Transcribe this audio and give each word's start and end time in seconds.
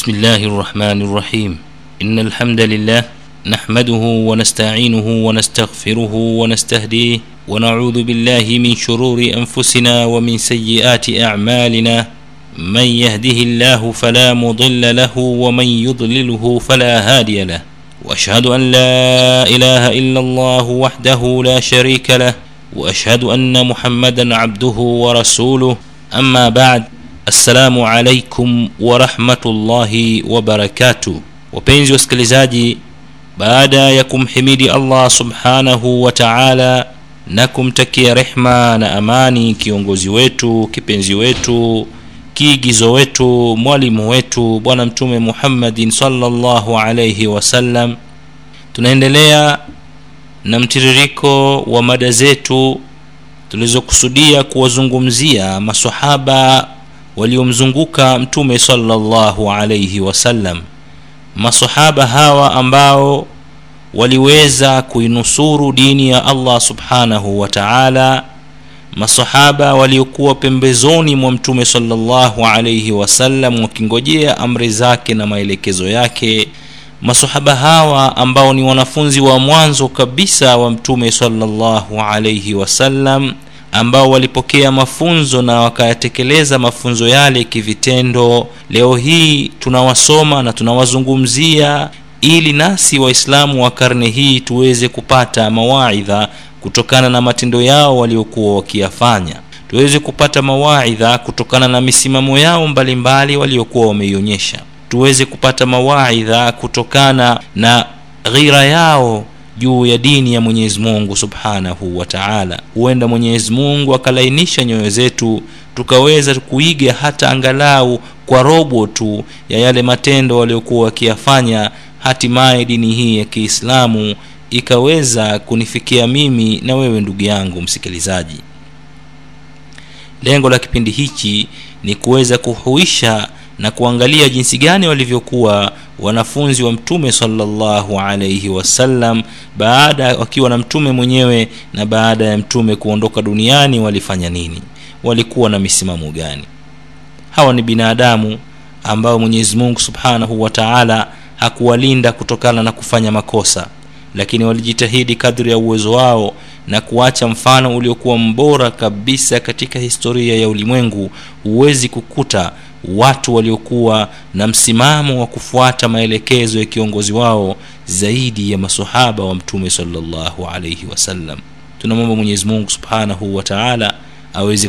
بسم 0.00 0.10
الله 0.16 0.44
الرحمن 0.44 1.02
الرحيم 1.02 1.58
إن 2.02 2.18
الحمد 2.18 2.60
لله 2.60 3.04
نحمده 3.46 4.02
ونستعينه 4.28 5.06
ونستغفره 5.26 6.14
ونستهديه 6.14 7.18
ونعوذ 7.48 8.02
بالله 8.02 8.46
من 8.64 8.76
شرور 8.76 9.20
أنفسنا 9.36 10.04
ومن 10.04 10.38
سيئات 10.38 11.06
أعمالنا 11.20 12.06
من 12.58 12.84
يهده 13.04 13.38
الله 13.44 13.92
فلا 13.92 14.34
مضل 14.34 14.96
له 14.96 15.18
ومن 15.18 15.66
يضلله 15.66 16.58
فلا 16.58 16.94
هادي 17.18 17.44
له 17.44 17.62
واشهد 18.04 18.46
ان 18.46 18.70
لا 18.72 19.42
اله 19.44 19.84
الا 19.98 20.20
الله 20.20 20.64
وحده 20.64 21.42
لا 21.44 21.60
شريك 21.60 22.10
له 22.10 22.34
واشهد 22.76 23.24
ان 23.24 23.66
محمدا 23.66 24.36
عبده 24.36 24.76
ورسوله 25.04 25.76
اما 26.14 26.48
بعد 26.48 26.84
assalamu 27.30 27.86
alaikum 27.86 28.68
warahmatullahi 28.80 30.24
wabarakatuh 30.28 31.14
wapenzi 31.52 31.92
wasikilizaji 31.92 32.78
baada 33.38 33.76
ya 33.76 34.04
kumhimidi 34.04 34.70
allah 34.70 35.10
subhanahu 35.10 36.02
wa 36.02 36.12
taala 36.12 36.86
na 37.26 37.48
kumtakia 37.48 38.14
rehma 38.14 38.78
na 38.78 38.92
amani 38.94 39.54
kiongozi 39.54 40.08
wetu 40.08 40.68
kipenzi 40.72 41.14
wetu 41.14 41.86
kiigizo 42.34 42.92
wetu 42.92 43.56
mwalimu 43.56 44.08
wetu 44.08 44.60
bwana 44.60 44.86
mtume 44.86 45.18
muhammadin 45.18 45.90
salllahu 45.90 46.78
alaihi 46.78 47.26
wasallam 47.26 47.96
tunaendelea 48.72 49.58
na 50.44 50.58
mtiririko 50.58 51.60
wa 51.62 51.82
mada 51.82 52.10
zetu 52.10 52.80
tulizokusudia 53.48 54.42
kuwazungumzia 54.44 55.60
masahaba 55.60 56.68
waliomzunguka 57.16 58.18
mtume 58.18 58.58
sallallahu 58.58 59.52
alaihi 59.52 60.00
wasallam. 60.00 60.60
Masahaba 61.36 62.06
hawa 62.06 62.54
ambao 62.54 63.26
waliweza 63.94 64.82
kuinusuru 64.82 65.72
dini 65.72 66.08
ya 66.10 66.24
allah 66.24 66.60
subhanahu 66.60 67.40
wa 67.40 67.48
taala. 67.48 68.24
Masahaba 68.96 69.74
waliokuwa 69.74 70.34
pembezoni 70.34 71.16
mwa 71.16 71.32
mtume 71.32 71.64
salllahu 71.64 72.46
alaihi 72.46 72.92
wasallam 72.92 73.62
wakingojea 73.62 74.38
amri 74.38 74.70
zake 74.70 75.14
na 75.14 75.26
maelekezo 75.26 75.88
yake. 75.88 76.48
Masahaba 77.02 77.56
hawa 77.56 78.16
ambao 78.16 78.52
ni 78.52 78.62
wanafunzi 78.62 79.20
wa 79.20 79.38
mwanzo 79.38 79.88
kabisa 79.88 80.56
wa 80.56 80.70
mtume 80.70 81.10
salllahu 81.12 82.00
alaihi 82.00 82.54
wasallam 82.54 83.34
ambao 83.72 84.10
walipokea 84.10 84.72
mafunzo 84.72 85.42
na 85.42 85.60
wakayatekeleza 85.60 86.58
mafunzo 86.58 87.08
yale 87.08 87.44
kivitendo. 87.44 88.46
Leo 88.70 88.96
hii 88.96 89.48
tunawasoma 89.58 90.42
na 90.42 90.52
tunawazungumzia 90.52 91.90
ili 92.20 92.52
nasi 92.52 92.98
waislamu 92.98 93.64
wa 93.64 93.70
karne 93.70 94.08
hii 94.08 94.40
tuweze 94.40 94.88
kupata 94.88 95.50
mawaidha 95.50 96.28
kutokana 96.60 97.08
na 97.08 97.20
matendo 97.20 97.62
yao 97.62 97.98
waliokuwa 97.98 98.56
wakiyafanya. 98.56 99.36
Tuweze 99.68 99.98
kupata 99.98 100.42
mawaidha 100.42 101.18
kutokana 101.18 101.68
na 101.68 101.80
misimamo 101.80 102.38
yao 102.38 102.68
mbalimbali 102.68 103.36
waliokuwa 103.36 103.86
wameionyesha. 103.86 104.58
Tuweze 104.88 105.24
kupata 105.26 105.66
mawaidha 105.66 106.52
kutokana 106.52 107.40
na 107.56 107.86
ghira 108.32 108.64
yao 108.64 109.24
juu 109.60 109.86
ya 109.86 109.98
dini 109.98 110.34
ya 110.34 110.40
mwenyezi 110.40 110.80
mungu 110.80 111.16
subhanahu 111.16 111.98
wa 111.98 112.06
taala. 112.06 112.62
Huenda 112.74 113.08
mwenyezi 113.08 113.52
mungu 113.52 113.94
akalainisha 113.94 114.64
nyoyo 114.64 114.90
zetu 114.90 115.42
tukaweza 115.74 116.34
kuiga 116.34 116.92
hata 116.92 117.30
angalau 117.30 118.00
kwa 118.26 118.42
robo 118.42 118.86
tu 118.86 119.24
ya 119.48 119.58
yale 119.58 119.82
matendo 119.82 120.38
waliokuwa 120.38 120.84
wakiyafanya 120.84 121.70
hatimaye 121.98 122.64
dini 122.64 122.92
hii 122.94 123.18
ya 123.18 123.24
kiislamu 123.24 124.14
ikaweza 124.50 125.38
kunifikia 125.38 126.06
mimi 126.06 126.60
na 126.64 126.76
wewe 126.76 127.00
ndugu 127.00 127.22
yangu 127.22 127.62
msikilizaji. 127.62 128.40
Lengo 130.22 130.50
la 130.50 130.58
kipindi 130.58 130.90
hichi 130.90 131.48
ni 131.84 131.94
kuweza 131.94 132.38
kuhuisha 132.38 133.28
na 133.60 133.70
kuangalia 133.70 134.28
jinsi 134.28 134.58
gani 134.58 134.86
walivyokuwa 134.88 135.72
wanafunzi 135.98 136.62
wa 136.62 136.72
mtume 136.72 137.12
salllahu 137.12 138.00
alaihi 138.00 138.48
wasallam 138.48 139.22
baada 139.58 140.16
wakiwa 140.16 140.50
na 140.50 140.58
mtume 140.58 140.92
mwenyewe 140.92 141.48
na 141.72 141.86
baada 141.86 142.24
ya 142.24 142.38
mtume 142.38 142.76
kuondoka 142.76 143.22
duniani 143.22 143.80
walifanya 143.80 144.30
nini? 144.30 144.62
Walikuwa 145.04 145.50
na 145.50 145.58
misimamo 145.58 146.10
gani? 146.10 146.42
Hawa 147.30 147.52
ni 147.52 147.62
binadamu 147.62 148.38
ambao 148.84 149.18
mwenyezi 149.18 149.56
mungu 149.56 149.80
subhanahu 149.80 150.42
wa 150.42 150.50
taala 150.50 151.06
hakuwalinda 151.36 152.12
kutokana 152.12 152.62
na 152.62 152.72
kufanya 152.72 153.12
makosa 153.12 153.66
lakini 154.14 154.44
walijitahidi 154.44 155.14
kadri 155.16 155.50
ya 155.50 155.58
uwezo 155.58 155.92
wao 155.92 156.34
na 156.68 156.80
kuacha 156.80 157.28
mfano 157.28 157.76
uliokuwa 157.76 158.18
mbora 158.18 158.70
kabisa 158.70 159.40
katika 159.40 159.78
historia 159.78 160.36
ya 160.36 160.48
ulimwengu 160.48 161.10
huwezi 161.42 161.88
kukuta 161.88 162.52
watu 162.84 163.34
waliokuwa 163.34 164.08
na 164.34 164.46
msimamo 164.46 165.20
wa 165.20 165.26
kufuata 165.26 165.88
maelekezo 165.88 166.58
ya 166.58 166.64
kiongozi 166.64 167.12
wao 167.12 167.56
zaidi 167.86 168.52
ya 168.52 168.58
masahaba 168.58 169.24
wa 169.24 169.34
mtume 169.34 169.70
salllahu 169.70 170.46
alaihi 170.46 170.86
wasallam. 170.90 171.38
Tunamwomba 171.78 172.16
mwenyezi 172.16 172.46
mungu 172.46 172.70
subhanahu 172.70 173.36
wa 173.36 173.42
taala 173.42 173.94
aweze 174.34 174.68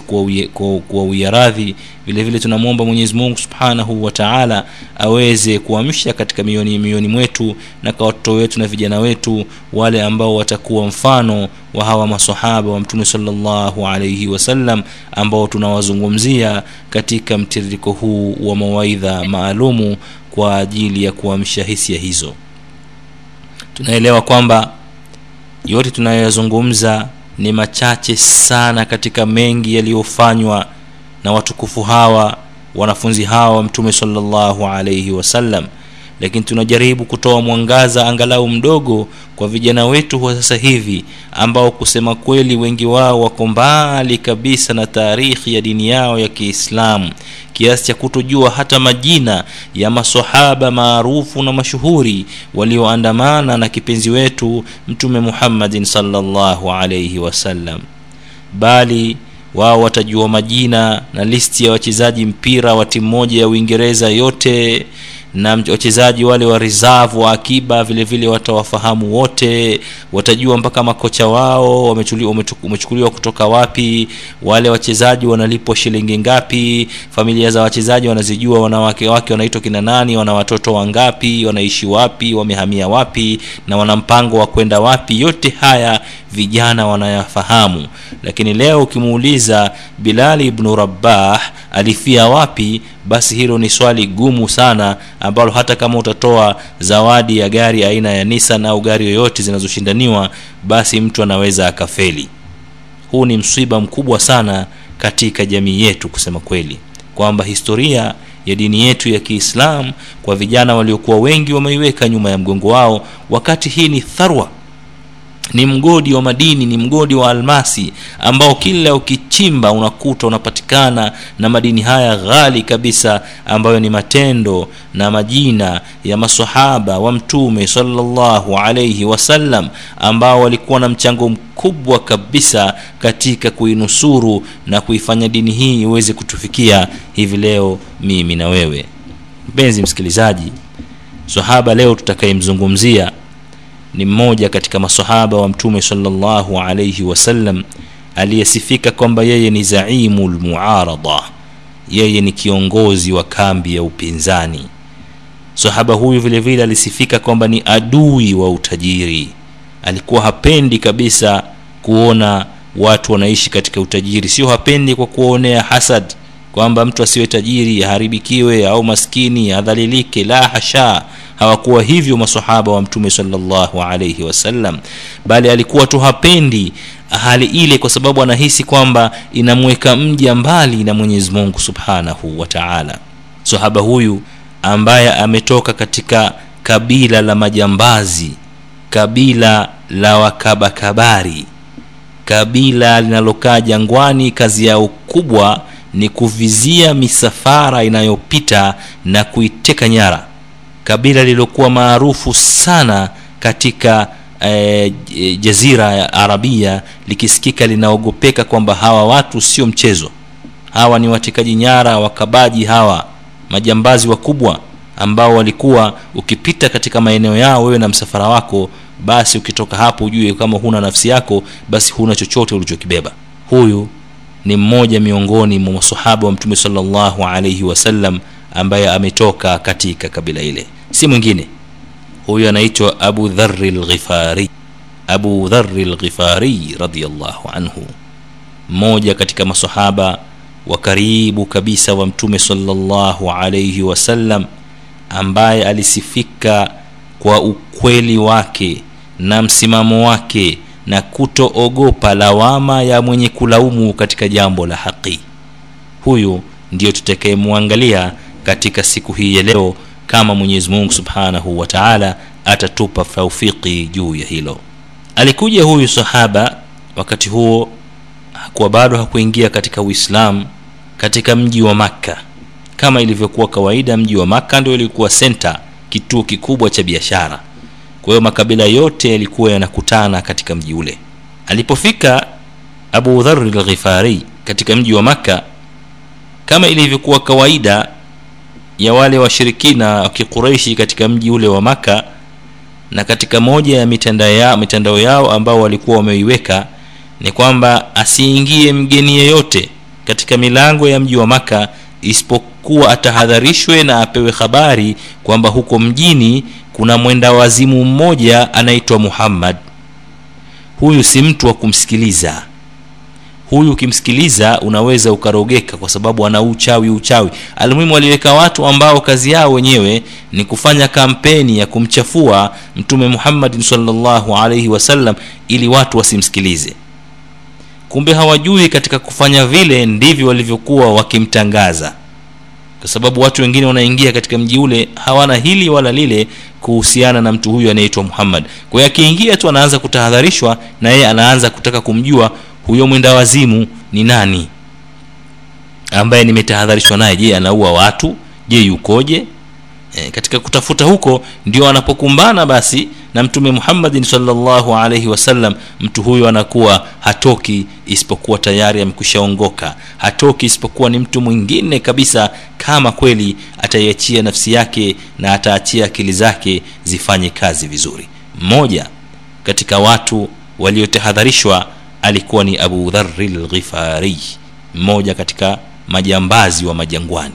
kuwawia 0.88 1.32
radhi 1.32 1.76
vile 2.06 2.24
vile 2.24 2.40
tunamwomba 2.40 2.86
mwenyezi 2.86 3.14
mungu 3.14 3.38
subhanahu 3.38 4.04
wa 4.04 4.12
taala 4.12 4.66
aweze 5.00 5.60
kuamsha 5.60 6.14
katika 6.14 6.44
mioni 6.44 6.80
mioni 6.80 7.08
mwetu 7.08 7.56
na 7.84 7.92
kwa 7.94 8.08
watoto 8.08 8.34
wetu 8.34 8.60
na 8.60 8.68
vijana 8.68 9.00
wetu 9.00 9.46
wale 9.74 10.04
ambao 10.04 10.36
watakuwa 10.36 10.88
mfano 10.88 11.48
wa 11.74 11.86
hawa 11.86 12.08
masahaba 12.08 12.72
wa 12.72 12.80
mtume 12.80 13.06
salllahu 13.06 13.88
alaihi 13.88 14.28
wasallam 14.28 14.84
ambao 15.12 15.48
tunawazungumzia 15.48 16.64
katika 16.90 17.38
mtiririko 17.38 17.92
huu 17.92 18.38
wa 18.42 18.56
mawaidha 18.56 19.24
maalumu 19.24 19.98
kwa 20.32 20.58
ajili 20.58 21.04
ya 21.04 21.12
kuamsha 21.12 21.64
hisia 21.64 22.00
hizo. 22.00 22.34
Tunaelewa 23.74 24.22
kwamba 24.22 24.72
yote 25.66 25.92
tunayoyazungumza 25.92 27.08
ni 27.38 27.52
machache 27.52 28.16
sana 28.18 28.86
katika 28.86 29.26
mengi 29.26 29.76
yaliyofanywa 29.76 30.66
na 31.24 31.32
watukufu 31.32 31.84
hawa 31.84 32.38
wanafunzi 32.76 33.24
hawa 33.24 33.56
wa 33.56 33.64
mtume 33.64 33.92
salllahu 33.92 34.68
alaihi 34.68 35.12
wasallam 35.12 35.68
lakini 36.22 36.44
tunajaribu 36.46 37.06
kutoa 37.06 37.42
mwangaza 37.42 38.08
angalau 38.08 38.48
mdogo 38.48 39.08
kwa 39.36 39.48
vijana 39.48 39.86
wetu 39.86 40.24
wa 40.24 40.36
sasa 40.36 40.56
hivi 40.56 41.06
ambao 41.32 41.72
kusema 41.72 42.16
kweli 42.16 42.56
wengi 42.56 42.86
wao 42.86 43.22
wako 43.22 43.48
mbali 43.48 44.18
kabisa 44.18 44.74
na 44.74 44.88
taarikhi 44.88 45.54
ya 45.54 45.62
dini 45.62 45.90
yao 45.90 46.20
ya 46.20 46.28
kiislamu. 46.28 47.10
Kiasi 47.54 47.86
cha 47.86 47.94
kutojua 47.94 48.50
hata 48.50 48.80
majina 48.80 49.44
ya 49.76 49.90
masahaba 49.90 50.72
maarufu 50.72 51.44
na 51.44 51.54
mashuhuri 51.54 52.26
walioandamana 52.54 53.58
na 53.58 53.70
kipenzi 53.70 54.10
wetu 54.10 54.64
mtume 54.88 55.20
muhammadin 55.20 55.86
salllahu 55.86 56.72
alaihi 56.72 57.20
wasallam 57.20 57.80
bali 58.54 59.18
wao 59.54 59.82
watajua 59.82 60.28
majina 60.28 61.02
na 61.14 61.26
listi 61.26 61.66
ya 61.66 61.72
wachezaji 61.72 62.26
mpira 62.26 62.74
wa 62.74 62.86
timu 62.86 63.08
moja 63.10 63.40
ya 63.42 63.48
uingereza 63.48 64.10
yote 64.10 64.86
na 65.34 65.64
wachezaji 65.72 66.24
wale 66.26 66.46
wa 66.46 66.60
reserve 66.60 67.18
wa 67.18 67.32
akiba 67.32 67.84
vile 67.84 68.04
vile 68.04 68.28
watawafahamu 68.28 69.16
wote 69.16 69.80
watajua 70.12 70.58
mpaka 70.58 70.84
makocha 70.84 71.28
wao 71.28 71.86
wamechukuliwa 72.64 73.10
kutoka 73.10 73.48
wapi 73.48 74.08
wale 74.42 74.70
wachezaji 74.70 75.26
wanalipwa 75.26 75.76
shilingi 75.76 76.18
ngapi 76.18 76.88
familia 77.10 77.52
za 77.52 77.62
wachezaji 77.62 78.08
wanazijua 78.08 78.60
wanawake 78.60 79.08
wake 79.10 79.34
wanaitwa 79.34 79.62
kina 79.62 79.82
nani 79.82 80.18
wana 80.18 80.34
watoto 80.34 80.74
wangapi 80.74 81.46
wanaishi 81.46 81.86
wapi 81.86 82.34
wamehamia 82.34 82.88
wapi 82.88 83.40
na 83.68 83.78
wana 83.78 83.96
mpango 83.96 84.38
wa 84.38 84.48
kwenda 84.48 84.80
wapi. 84.80 85.22
Yote 85.22 85.54
haya 85.60 86.02
vijana 86.34 86.88
wanayafahamu. 86.88 87.88
Lakini 88.24 88.54
leo 88.54 88.84
ukimuuliza 88.84 89.72
bilali 89.98 90.48
ibnu 90.48 90.76
rabah 90.76 91.42
alifia 91.72 92.28
wapi 92.28 92.82
basi 93.06 93.36
hilo 93.36 93.58
ni 93.58 93.70
swali 93.70 94.08
gumu 94.08 94.50
sana 94.50 94.98
ambalo 95.20 95.52
hata 95.52 95.76
kama 95.76 95.98
utatoa 96.00 96.56
zawadi 96.80 97.38
ya 97.38 97.50
gari 97.50 97.84
aina 97.84 98.12
ya 98.14 98.24
nissan 98.24 98.66
au 98.66 98.82
gari 98.82 99.06
yoyote 99.06 99.44
zinazoshindaniwa 99.44 100.30
basi 100.64 101.02
mtu 101.02 101.24
anaweza 101.24 101.68
akafeli. 101.68 102.28
Huu 103.12 103.26
ni 103.26 103.38
msiba 103.38 103.82
mkubwa 103.82 104.20
sana 104.20 104.66
katika 104.98 105.46
jamii 105.46 105.82
yetu 105.82 106.10
kusema 106.10 106.40
kweli. 106.40 106.78
Kwamba 107.16 107.44
historia 107.44 108.14
ya 108.46 108.56
dini 108.56 108.82
yetu 108.82 109.10
ya 109.10 109.20
kiislam 109.20 109.92
kwa 110.22 110.36
vijana 110.36 110.76
waliokuwa 110.76 111.18
wengi 111.20 111.54
wameiweka 111.54 112.10
nyuma 112.10 112.30
ya 112.30 112.38
mgongo 112.38 112.68
wao 112.68 113.08
wakati 113.30 113.70
hii 113.70 113.88
ni 113.90 114.02
tharwa 114.02 114.50
ni 115.54 115.66
mgodi 115.66 116.14
wa 116.14 116.22
madini 116.22 116.66
ni 116.66 116.78
mgodi 116.78 117.16
wa 117.16 117.32
almasi 117.32 117.94
ambao 118.20 118.56
kila 118.56 118.96
ukichimba 118.96 119.72
unakuta 119.72 120.28
unapatikana 120.28 121.12
na 121.40 121.50
madini 121.50 121.82
haya 121.82 122.16
ghali 122.16 122.62
kabisa 122.64 123.22
ambayo 123.46 123.80
ni 123.80 123.90
matendo 123.90 124.68
na 124.94 125.12
majina 125.12 125.82
ya 126.04 126.18
masahaba 126.18 127.00
wa 127.00 127.12
mtume 127.12 127.68
sallallahu 127.68 128.58
alaihi 128.58 129.06
wasallam 129.06 129.70
ambao 130.00 130.42
walikuwa 130.42 130.80
na 130.80 130.90
mchango 130.90 131.30
mkubwa 131.30 132.00
kabisa 132.00 132.74
katika 133.00 133.52
kuinusuru 133.52 134.44
na 134.68 134.82
kuifanya 134.82 135.28
dini 135.28 135.52
hii 135.52 135.82
iweze 135.82 136.14
kutufikia 136.14 136.88
hivi 137.14 137.38
leo 137.38 137.80
mimi 138.02 138.36
na 138.36 138.48
wewe. 138.48 138.86
Mpenzi 139.50 139.82
msikilizaji 139.84 140.52
sahaba 141.26 141.76
leo 141.76 141.96
tutakayemzungumzia 141.96 143.12
ni 143.94 144.06
mmoja 144.06 144.50
katika 144.50 144.80
masahaba 144.80 145.38
wa 145.38 145.50
mtume 145.50 145.82
sallallahu 145.82 146.60
alayhi 146.62 147.04
wasallam 147.04 147.64
aliyesifika 148.16 148.92
kwamba 148.92 149.24
yeye 149.24 149.50
ni 149.50 149.64
zaimu 149.64 150.28
lmuarada 150.30 151.22
yeye 151.90 152.22
ni 152.22 152.32
kiongozi 152.32 153.12
wa 153.12 153.24
kambi 153.24 153.76
ya 153.76 153.84
upinzani. 153.84 154.66
Sahaba 155.54 155.94
huyu 155.94 156.22
vile 156.22 156.40
vile 156.40 156.64
alisifika 156.64 157.20
kwamba 157.20 157.48
ni 157.48 157.62
adui 157.66 158.34
wa 158.34 158.50
utajiri. 158.50 159.30
Alikuwa 159.84 160.22
hapendi 160.22 160.78
kabisa 160.78 161.44
kuona 161.82 162.46
watu 162.76 163.12
wanaishi 163.12 163.50
katika 163.50 163.82
utajiri. 163.82 164.30
Sio 164.30 164.48
hapendi 164.48 164.96
kwa 164.96 165.08
kuonea 165.08 165.62
hasad 165.64 166.04
kwamba 166.52 166.86
mtu 166.86 167.04
asiwe 167.04 167.28
tajiri 167.28 167.84
aharibikiwe 167.84 168.68
au 168.68 168.84
maskini 168.84 169.52
adhalilike 169.52 170.24
la 170.24 170.48
hasha 170.48 171.04
hawakuwa 171.46 171.84
hivyo 171.84 172.18
masahaba 172.18 172.72
wa 172.72 172.82
mtume 172.82 173.10
sallallahu 173.10 173.84
alayhi 173.84 174.24
wasallam 174.24 174.78
bali 175.26 175.50
alikuwa 175.50 175.88
tu 175.88 176.00
hapendi 176.00 176.74
hali 177.10 177.46
ile 177.46 177.78
kwa 177.78 177.90
sababu 177.90 178.22
anahisi 178.24 178.64
kwamba 178.64 179.12
inamweka 179.34 179.96
mja 179.96 180.36
mbali 180.36 180.84
na 180.84 180.94
mwenyezi 180.94 181.32
mungu 181.32 181.60
subhanahu 181.60 182.40
wa 182.40 182.48
taala. 182.48 182.98
Sahaba 183.44 183.82
huyu 183.82 184.22
ambaye 184.62 185.14
ametoka 185.14 185.74
katika 185.74 186.34
kabila 186.64 187.22
la 187.22 187.36
majambazi 187.36 188.32
kabila 188.90 189.70
la 189.90 190.18
wakabakabari 190.18 191.46
kabila 192.26 193.02
linalokaa 193.02 193.62
jangwani 193.62 194.32
kazi 194.32 194.66
yao 194.66 194.88
kubwa 194.88 195.62
ni 195.94 196.10
kuvizia 196.10 196.94
misafara 196.94 197.84
inayopita 197.84 198.74
na 199.06 199.24
kuiteka 199.24 199.90
nyara 199.90 200.26
kabila 200.84 201.24
lililokuwa 201.24 201.70
maarufu 201.70 202.34
sana 202.34 203.10
katika 203.40 204.08
e, 204.40 204.90
jazira 205.40 205.94
ya 205.94 206.14
arabia 206.14 206.82
likisikika 207.08 207.68
linaogopeka 207.68 208.44
kwamba 208.44 208.76
hawa 208.76 209.06
watu 209.06 209.42
sio 209.42 209.66
mchezo. 209.68 210.12
Hawa 210.74 211.00
ni 211.00 211.08
watekaji 211.08 211.56
nyara 211.56 212.00
wakabaji 212.00 212.66
hawa 212.66 213.06
majambazi 213.50 214.08
wakubwa 214.08 214.60
ambao 214.98 215.36
walikuwa 215.36 215.94
ukipita 216.16 216.70
katika 216.70 217.02
maeneo 217.02 217.38
yao 217.38 217.64
wewe 217.64 217.78
na 217.80 217.88
msafara 217.88 218.28
wako 218.28 218.70
basi 219.06 219.38
ukitoka 219.38 219.78
hapo 219.78 220.06
ujue 220.06 220.34
kama 220.34 220.58
huna 220.58 220.82
nafsi 220.82 221.08
yako 221.10 221.44
basi 221.70 221.94
huna 221.94 222.16
chochote 222.16 222.56
ulichokibeba. 222.56 223.12
Huyu 223.50 223.88
ni 224.46 224.56
mmoja 224.58 225.00
miongoni 225.00 225.60
mwa 225.60 225.74
masahaba 225.74 226.26
wa 226.28 226.34
mtume 226.34 226.56
salllahu 226.56 227.24
alaihi 227.28 227.64
wasallam 227.64 228.20
ambaye 228.54 228.90
ametoka 228.90 229.60
katika 229.60 230.10
kabila 230.10 230.42
ile. 230.42 230.66
Si 230.92 231.08
mwingine. 231.08 231.48
Huyu 232.26 232.50
anaitwa 232.50 233.00
abu 233.00 233.30
dhari 233.30 233.72
lghifari 233.72 234.50
abu 235.08 235.48
dhari 235.50 235.86
lghifari 235.86 236.76
radiallahu 236.80 237.50
anhu. 237.54 237.86
Mmoja 238.70 239.14
katika 239.16 239.46
masahaba 239.46 240.18
wa 240.68 240.78
karibu 240.78 241.46
kabisa 241.46 241.94
wa 241.94 242.08
mtume 242.08 242.40
salllahu 242.40 243.32
alaihi 243.32 243.82
wasallam 243.84 244.46
ambaye 245.10 245.66
alisifika 245.66 246.72
kwa 247.20 247.42
ukweli 247.42 248.18
wake 248.18 248.82
na 249.20 249.42
msimamo 249.42 250.08
wake 250.08 250.58
na 250.88 251.02
kutoogopa 251.02 252.16
lawama 252.16 252.84
ya 252.84 253.02
mwenye 253.02 253.30
kulaumu 253.30 253.94
katika 253.94 254.28
jambo 254.28 254.68
la 254.68 254.76
haki. 254.76 255.20
Huyu 256.04 256.42
ndiyo 256.72 256.92
tutakayemwangalia 256.92 258.12
katika 258.44 258.84
siku 258.84 259.14
hii 259.14 259.36
ya 259.36 259.44
leo 259.44 259.76
kama 260.08 260.36
mwenyezi 260.36 260.70
mungu 260.70 260.92
subhanahu 260.92 261.60
wa 261.60 261.68
taala 261.68 262.16
atatupa 262.46 263.06
taufiki 263.06 263.86
juu 263.88 264.16
ya 264.16 264.26
hilo. 264.26 264.60
Alikuja 265.16 265.64
huyu 265.64 265.88
sahaba 265.88 266.56
wakati 266.96 267.30
huo 267.30 267.70
hakuwa 268.34 268.70
bado 268.70 268.98
hakuingia 268.98 269.50
katika 269.50 269.82
uislamu 269.82 270.46
katika 270.98 271.36
mji 271.36 271.62
wa 271.62 271.76
makka. 271.76 272.18
Kama 272.78 273.02
ilivyokuwa 273.02 273.48
kawaida 273.48 273.98
mji 273.98 274.16
wa 274.16 274.26
makka 274.26 274.62
ndio 274.62 274.74
ilikuwa 274.74 275.10
senta 275.10 275.60
kituo 275.90 276.24
kikubwa 276.24 276.70
cha 276.70 276.84
biashara. 276.84 277.40
Kwa 278.02 278.14
hiyo 278.14 278.22
makabila 278.22 278.64
yote 278.66 279.12
yalikuwa 279.12 279.52
yanakutana 279.52 280.22
katika 280.22 280.56
mji 280.56 280.74
ule. 280.74 280.98
Alipofika 281.48 282.28
abu 282.92 283.24
dhari 283.24 283.52
lghifari 283.52 284.22
katika 284.44 284.76
mji 284.76 284.94
wa 284.94 285.02
makka 285.04 285.44
kama 286.46 286.68
ilivyokuwa 286.68 287.20
kawaida 287.20 287.88
ya 288.78 288.94
wale 288.94 289.18
washirikina 289.18 289.88
wa 289.96 290.10
kikureishi 290.10 290.76
katika 290.76 291.08
mji 291.10 291.32
ule 291.32 291.48
wa 291.48 291.62
maka 291.62 292.04
na 292.92 293.04
katika 293.04 293.40
moja 293.40 293.78
ya 293.80 293.86
mitandao 293.86 294.30
yao, 294.32 294.58
mitandao 294.58 295.00
yao 295.00 295.32
ambao 295.32 295.62
walikuwa 295.62 295.98
wameiweka 295.98 296.68
ni 297.20 297.32
kwamba 297.32 297.96
asiingie 297.96 298.74
mgeni 298.74 299.18
yeyote 299.18 299.70
katika 300.06 300.38
milango 300.38 300.90
ya 300.90 301.00
mji 301.00 301.16
wa 301.18 301.28
maka 301.28 301.68
isipokuwa 302.02 302.90
atahadharishwe 302.92 303.84
na 303.84 304.02
apewe 304.02 304.32
habari 304.32 304.96
kwamba 305.24 305.50
huko 305.50 305.80
mjini 305.80 306.44
kuna 306.74 306.98
mwenda 306.98 307.32
wazimu 307.32 307.86
mmoja 307.86 308.54
anaitwa 308.54 309.00
muhammad. 309.00 309.56
Huyu 310.80 311.04
si 311.04 311.22
mtu 311.22 311.48
wa 311.48 311.54
kumsikiliza 311.54 312.44
huyu 313.52 313.72
ukimsikiliza 313.72 314.60
unaweza 314.62 315.12
ukarogeka 315.12 315.78
kwa 315.78 315.90
sababu 315.90 316.26
ana 316.26 316.42
uchawi 316.42 316.90
uchawi. 316.90 317.30
Almuhimu 317.56 317.94
waliweka 317.94 318.34
watu 318.34 318.66
ambao 318.66 319.02
kazi 319.02 319.32
yao 319.32 319.54
wenyewe 319.54 320.04
ni 320.32 320.46
kufanya 320.46 320.88
kampeni 320.88 321.58
ya 321.60 321.66
kumchafua 321.66 322.56
mtume 322.76 323.08
muhammadin 323.08 323.62
salllahu 323.62 324.38
alaihi 324.38 324.68
wasallam 324.68 325.16
ili 325.48 325.68
watu 325.68 325.98
wasimsikilize. 325.98 326.74
Kumbe 327.90 328.14
hawajui 328.14 328.70
katika 328.70 329.00
kufanya 329.00 329.46
vile 329.46 329.86
ndivyo 329.86 330.28
walivyokuwa 330.28 330.94
wakimtangaza. 330.94 331.94
Kwa 332.80 332.90
sababu 332.90 333.22
watu 333.22 333.42
wengine 333.42 333.66
wanaingia 333.66 334.12
katika 334.12 334.38
mji 334.38 334.58
ule 334.58 334.90
hawana 334.96 335.36
hili 335.36 335.70
wala 335.70 335.92
lile 335.92 336.28
kuhusiana 336.62 337.22
na 337.22 337.32
mtu 337.32 337.52
huyu 337.52 337.72
anayeitwa 337.72 338.04
muhammad. 338.04 338.44
Kwa 338.70 338.80
hiyo 338.82 338.88
akiingia 338.94 339.38
tu 339.38 339.50
anaanza 339.50 339.80
kutahadharishwa 339.80 340.58
na 340.82 340.90
yeye 340.90 341.08
anaanza 341.08 341.50
kutaka 341.50 341.82
kumjua 341.82 342.32
huyo 342.68 342.88
mwenda 342.88 343.14
wazimu 343.14 343.68
ni 343.92 344.04
nani? 344.04 344.48
Ambaye 345.92 346.24
nimetahadharishwa 346.24 346.98
naye 346.98 347.16
je 347.16 347.36
anaua 347.36 347.72
watu? 347.72 348.16
Je 348.48 348.62
yukoje? 348.62 349.26
E, 349.96 350.12
katika 350.12 350.40
kutafuta 350.40 350.86
huko 350.86 351.24
ndio 351.46 351.70
anapokumbana 351.70 352.46
basi 352.46 352.88
na 353.14 353.24
mtume 353.24 353.52
muhammadin 353.52 354.04
salllahu 354.04 354.76
alaihi 354.76 355.08
wasallam. 355.08 355.56
Mtu 355.80 356.04
huyo 356.04 356.28
anakuwa 356.28 356.88
hatoki 357.00 357.66
isipokuwa 357.86 358.38
tayari 358.38 358.82
amekushaongoka 358.82 359.76
hatoki 359.98 360.46
isipokuwa 360.46 360.90
ni 360.90 361.00
mtu 361.00 361.22
mwingine 361.22 361.80
kabisa 361.80 362.30
kama 362.58 362.92
kweli 362.92 363.36
ataiachia 363.58 364.22
nafsi 364.24 364.54
yake 364.54 364.96
na 365.20 365.34
ataachia 365.34 365.86
akili 365.86 366.14
zake 366.14 366.62
zifanye 366.84 367.30
kazi 367.30 367.68
vizuri. 367.68 368.08
Mmoja 368.42 368.88
katika 369.44 369.80
watu 369.80 370.30
waliotahadharishwa 370.60 371.68
alikuwa 372.02 372.44
ni 372.44 372.58
abu 372.58 372.92
dhari 372.92 373.28
lghifari 373.28 374.18
mmoja 374.76 375.14
katika 375.14 375.58
majambazi 375.88 376.66
wa 376.66 376.74
majangwani. 376.74 377.34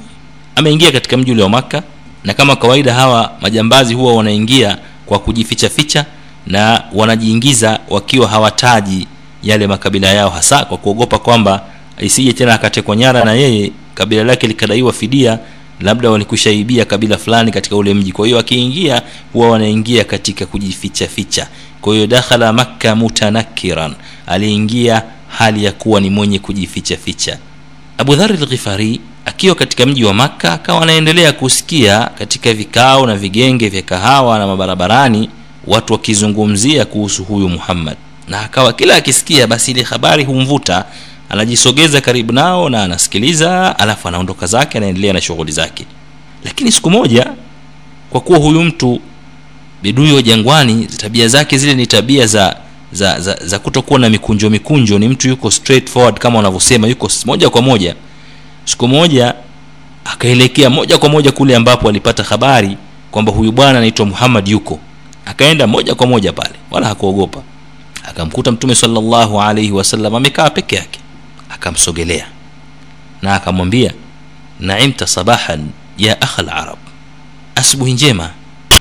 Ameingia 0.56 0.92
katika 0.92 1.16
mji 1.16 1.32
ule 1.32 1.42
wa 1.42 1.48
makka 1.48 1.82
na 2.24 2.34
kama 2.34 2.56
kawaida 2.56 2.94
hawa 2.94 3.32
majambazi 3.40 3.94
huwa 3.94 4.14
wanaingia 4.14 4.78
kwa 5.06 5.18
kujificha 5.18 5.68
ficha 5.68 6.04
na 6.46 6.82
wanajiingiza 6.92 7.80
wakiwa 7.88 8.28
hawataji 8.28 9.06
yale 9.42 9.66
makabila 9.66 10.08
yao 10.08 10.30
hasa 10.30 10.64
kwa 10.64 10.76
kuogopa 10.78 11.18
kwamba 11.18 11.62
isije 12.00 12.32
tena 12.32 12.54
akatekwa 12.54 12.96
nyara 12.96 13.24
na 13.24 13.32
yeye 13.32 13.72
kabila 13.94 14.24
lake 14.24 14.46
likadaiwa 14.46 14.92
fidia 14.92 15.38
labda 15.80 16.10
walikushaibia 16.10 16.84
kabila 16.84 17.18
fulani 17.18 17.50
katika 17.50 17.76
ule 17.76 17.94
mji. 17.94 18.12
Kwa 18.12 18.26
hiyo 18.26 18.38
akiingia 18.38 19.02
huwa 19.32 19.50
wanaingia 19.50 20.04
katika 20.04 20.46
kujificha 20.46 21.06
ficha 21.08 21.46
kwa 21.80 21.94
hiyo 21.94 22.06
dakhala 22.06 22.52
makka 22.52 22.94
mutanakiran 22.96 23.94
aliingia 24.26 25.02
hali 25.28 25.64
ya 25.64 25.72
kuwa 25.72 26.00
ni 26.00 26.10
mwenye 26.10 26.38
kujificha 26.38 26.96
ficha 26.96 27.38
abu 27.98 28.14
dhari 28.16 28.36
lghifari 28.36 29.00
akiwa 29.24 29.54
katika 29.54 29.86
mji 29.86 30.04
wa 30.04 30.14
makka 30.14 30.52
akawa 30.52 30.82
anaendelea 30.82 31.32
kusikia 31.32 32.10
katika 32.18 32.52
vikao 32.52 33.06
na 33.06 33.16
vigenge 33.16 33.68
vya 33.68 33.82
kahawa 33.82 34.38
na 34.38 34.46
mabarabarani 34.46 35.30
watu 35.66 35.92
wakizungumzia 35.92 36.84
kuhusu 36.84 37.24
huyu 37.24 37.48
muhammad. 37.48 37.96
Na 38.28 38.40
akawa 38.40 38.72
kila 38.72 38.96
akisikia 38.96 39.46
basi 39.46 39.70
ile 39.70 39.82
habari 39.82 40.24
humvuta. 40.24 40.84
Anajisogeza 41.28 42.00
karibu 42.00 42.32
nao 42.32 42.68
na 42.70 42.82
anasikiliza 42.82 43.78
alafu 43.78 44.08
anaondoka 44.08 44.46
zake 44.46 44.78
anaendelea 44.78 45.12
na 45.12 45.20
shughuli 45.20 45.52
zake. 45.52 45.86
Lakini 46.44 46.72
siku 46.72 46.90
moja 46.90 47.26
kwa 48.10 48.20
kuwa 48.20 48.38
huyu 48.38 48.62
mtu 48.62 49.00
wa 50.14 50.22
jangwani 50.22 50.86
tabia 50.86 51.28
zake 51.28 51.58
zile 51.58 51.74
ni 51.74 51.86
tabia 51.86 52.26
za 52.26 52.56
za, 52.92 53.20
za, 53.20 53.34
za 53.44 53.58
kutokuwa 53.58 53.98
na 54.00 54.10
mikunjo 54.10 54.50
mikunjo. 54.50 54.98
Ni 54.98 55.08
mtu 55.08 55.28
yuko 55.28 55.50
straightforward 55.50 56.18
kama 56.18 56.36
wanavyosema 56.36 56.86
yuko 56.88 57.10
moja 57.26 57.50
kwa 57.50 57.62
moja. 57.62 57.94
Siku 58.64 58.88
moja 58.88 59.34
akaelekea 60.04 60.70
moja 60.70 60.98
kwa 60.98 61.08
moja 61.08 61.32
kule 61.32 61.56
ambapo 61.56 61.88
alipata 61.88 62.22
habari 62.22 62.76
kwamba 63.10 63.32
huyu 63.32 63.52
bwana 63.52 63.78
anaitwa 63.78 64.06
muhammad 64.06 64.48
yuko. 64.48 64.80
Akaenda 65.26 65.66
moja 65.66 65.94
kwa 65.94 66.06
moja 66.06 66.32
pale 66.32 66.54
wala 66.70 66.86
hakuogopa. 66.88 67.42
Akamkuta 68.08 68.52
mtume 68.52 68.74
salllahu 68.74 69.42
alaihi 69.42 69.72
wasallam 69.72 70.14
amekaa 70.14 70.50
peke 70.50 70.76
yake. 70.76 71.00
Akamsogelea. 71.50 72.26
Na 73.22 73.34
akamwambia 73.34 73.92
naimta 74.60 75.06
sabahan 75.06 75.66
ya 75.98 76.20
akhal 76.20 76.48
arab. 76.48 76.78
Asubuhi 77.54 77.92
njema 77.92 78.30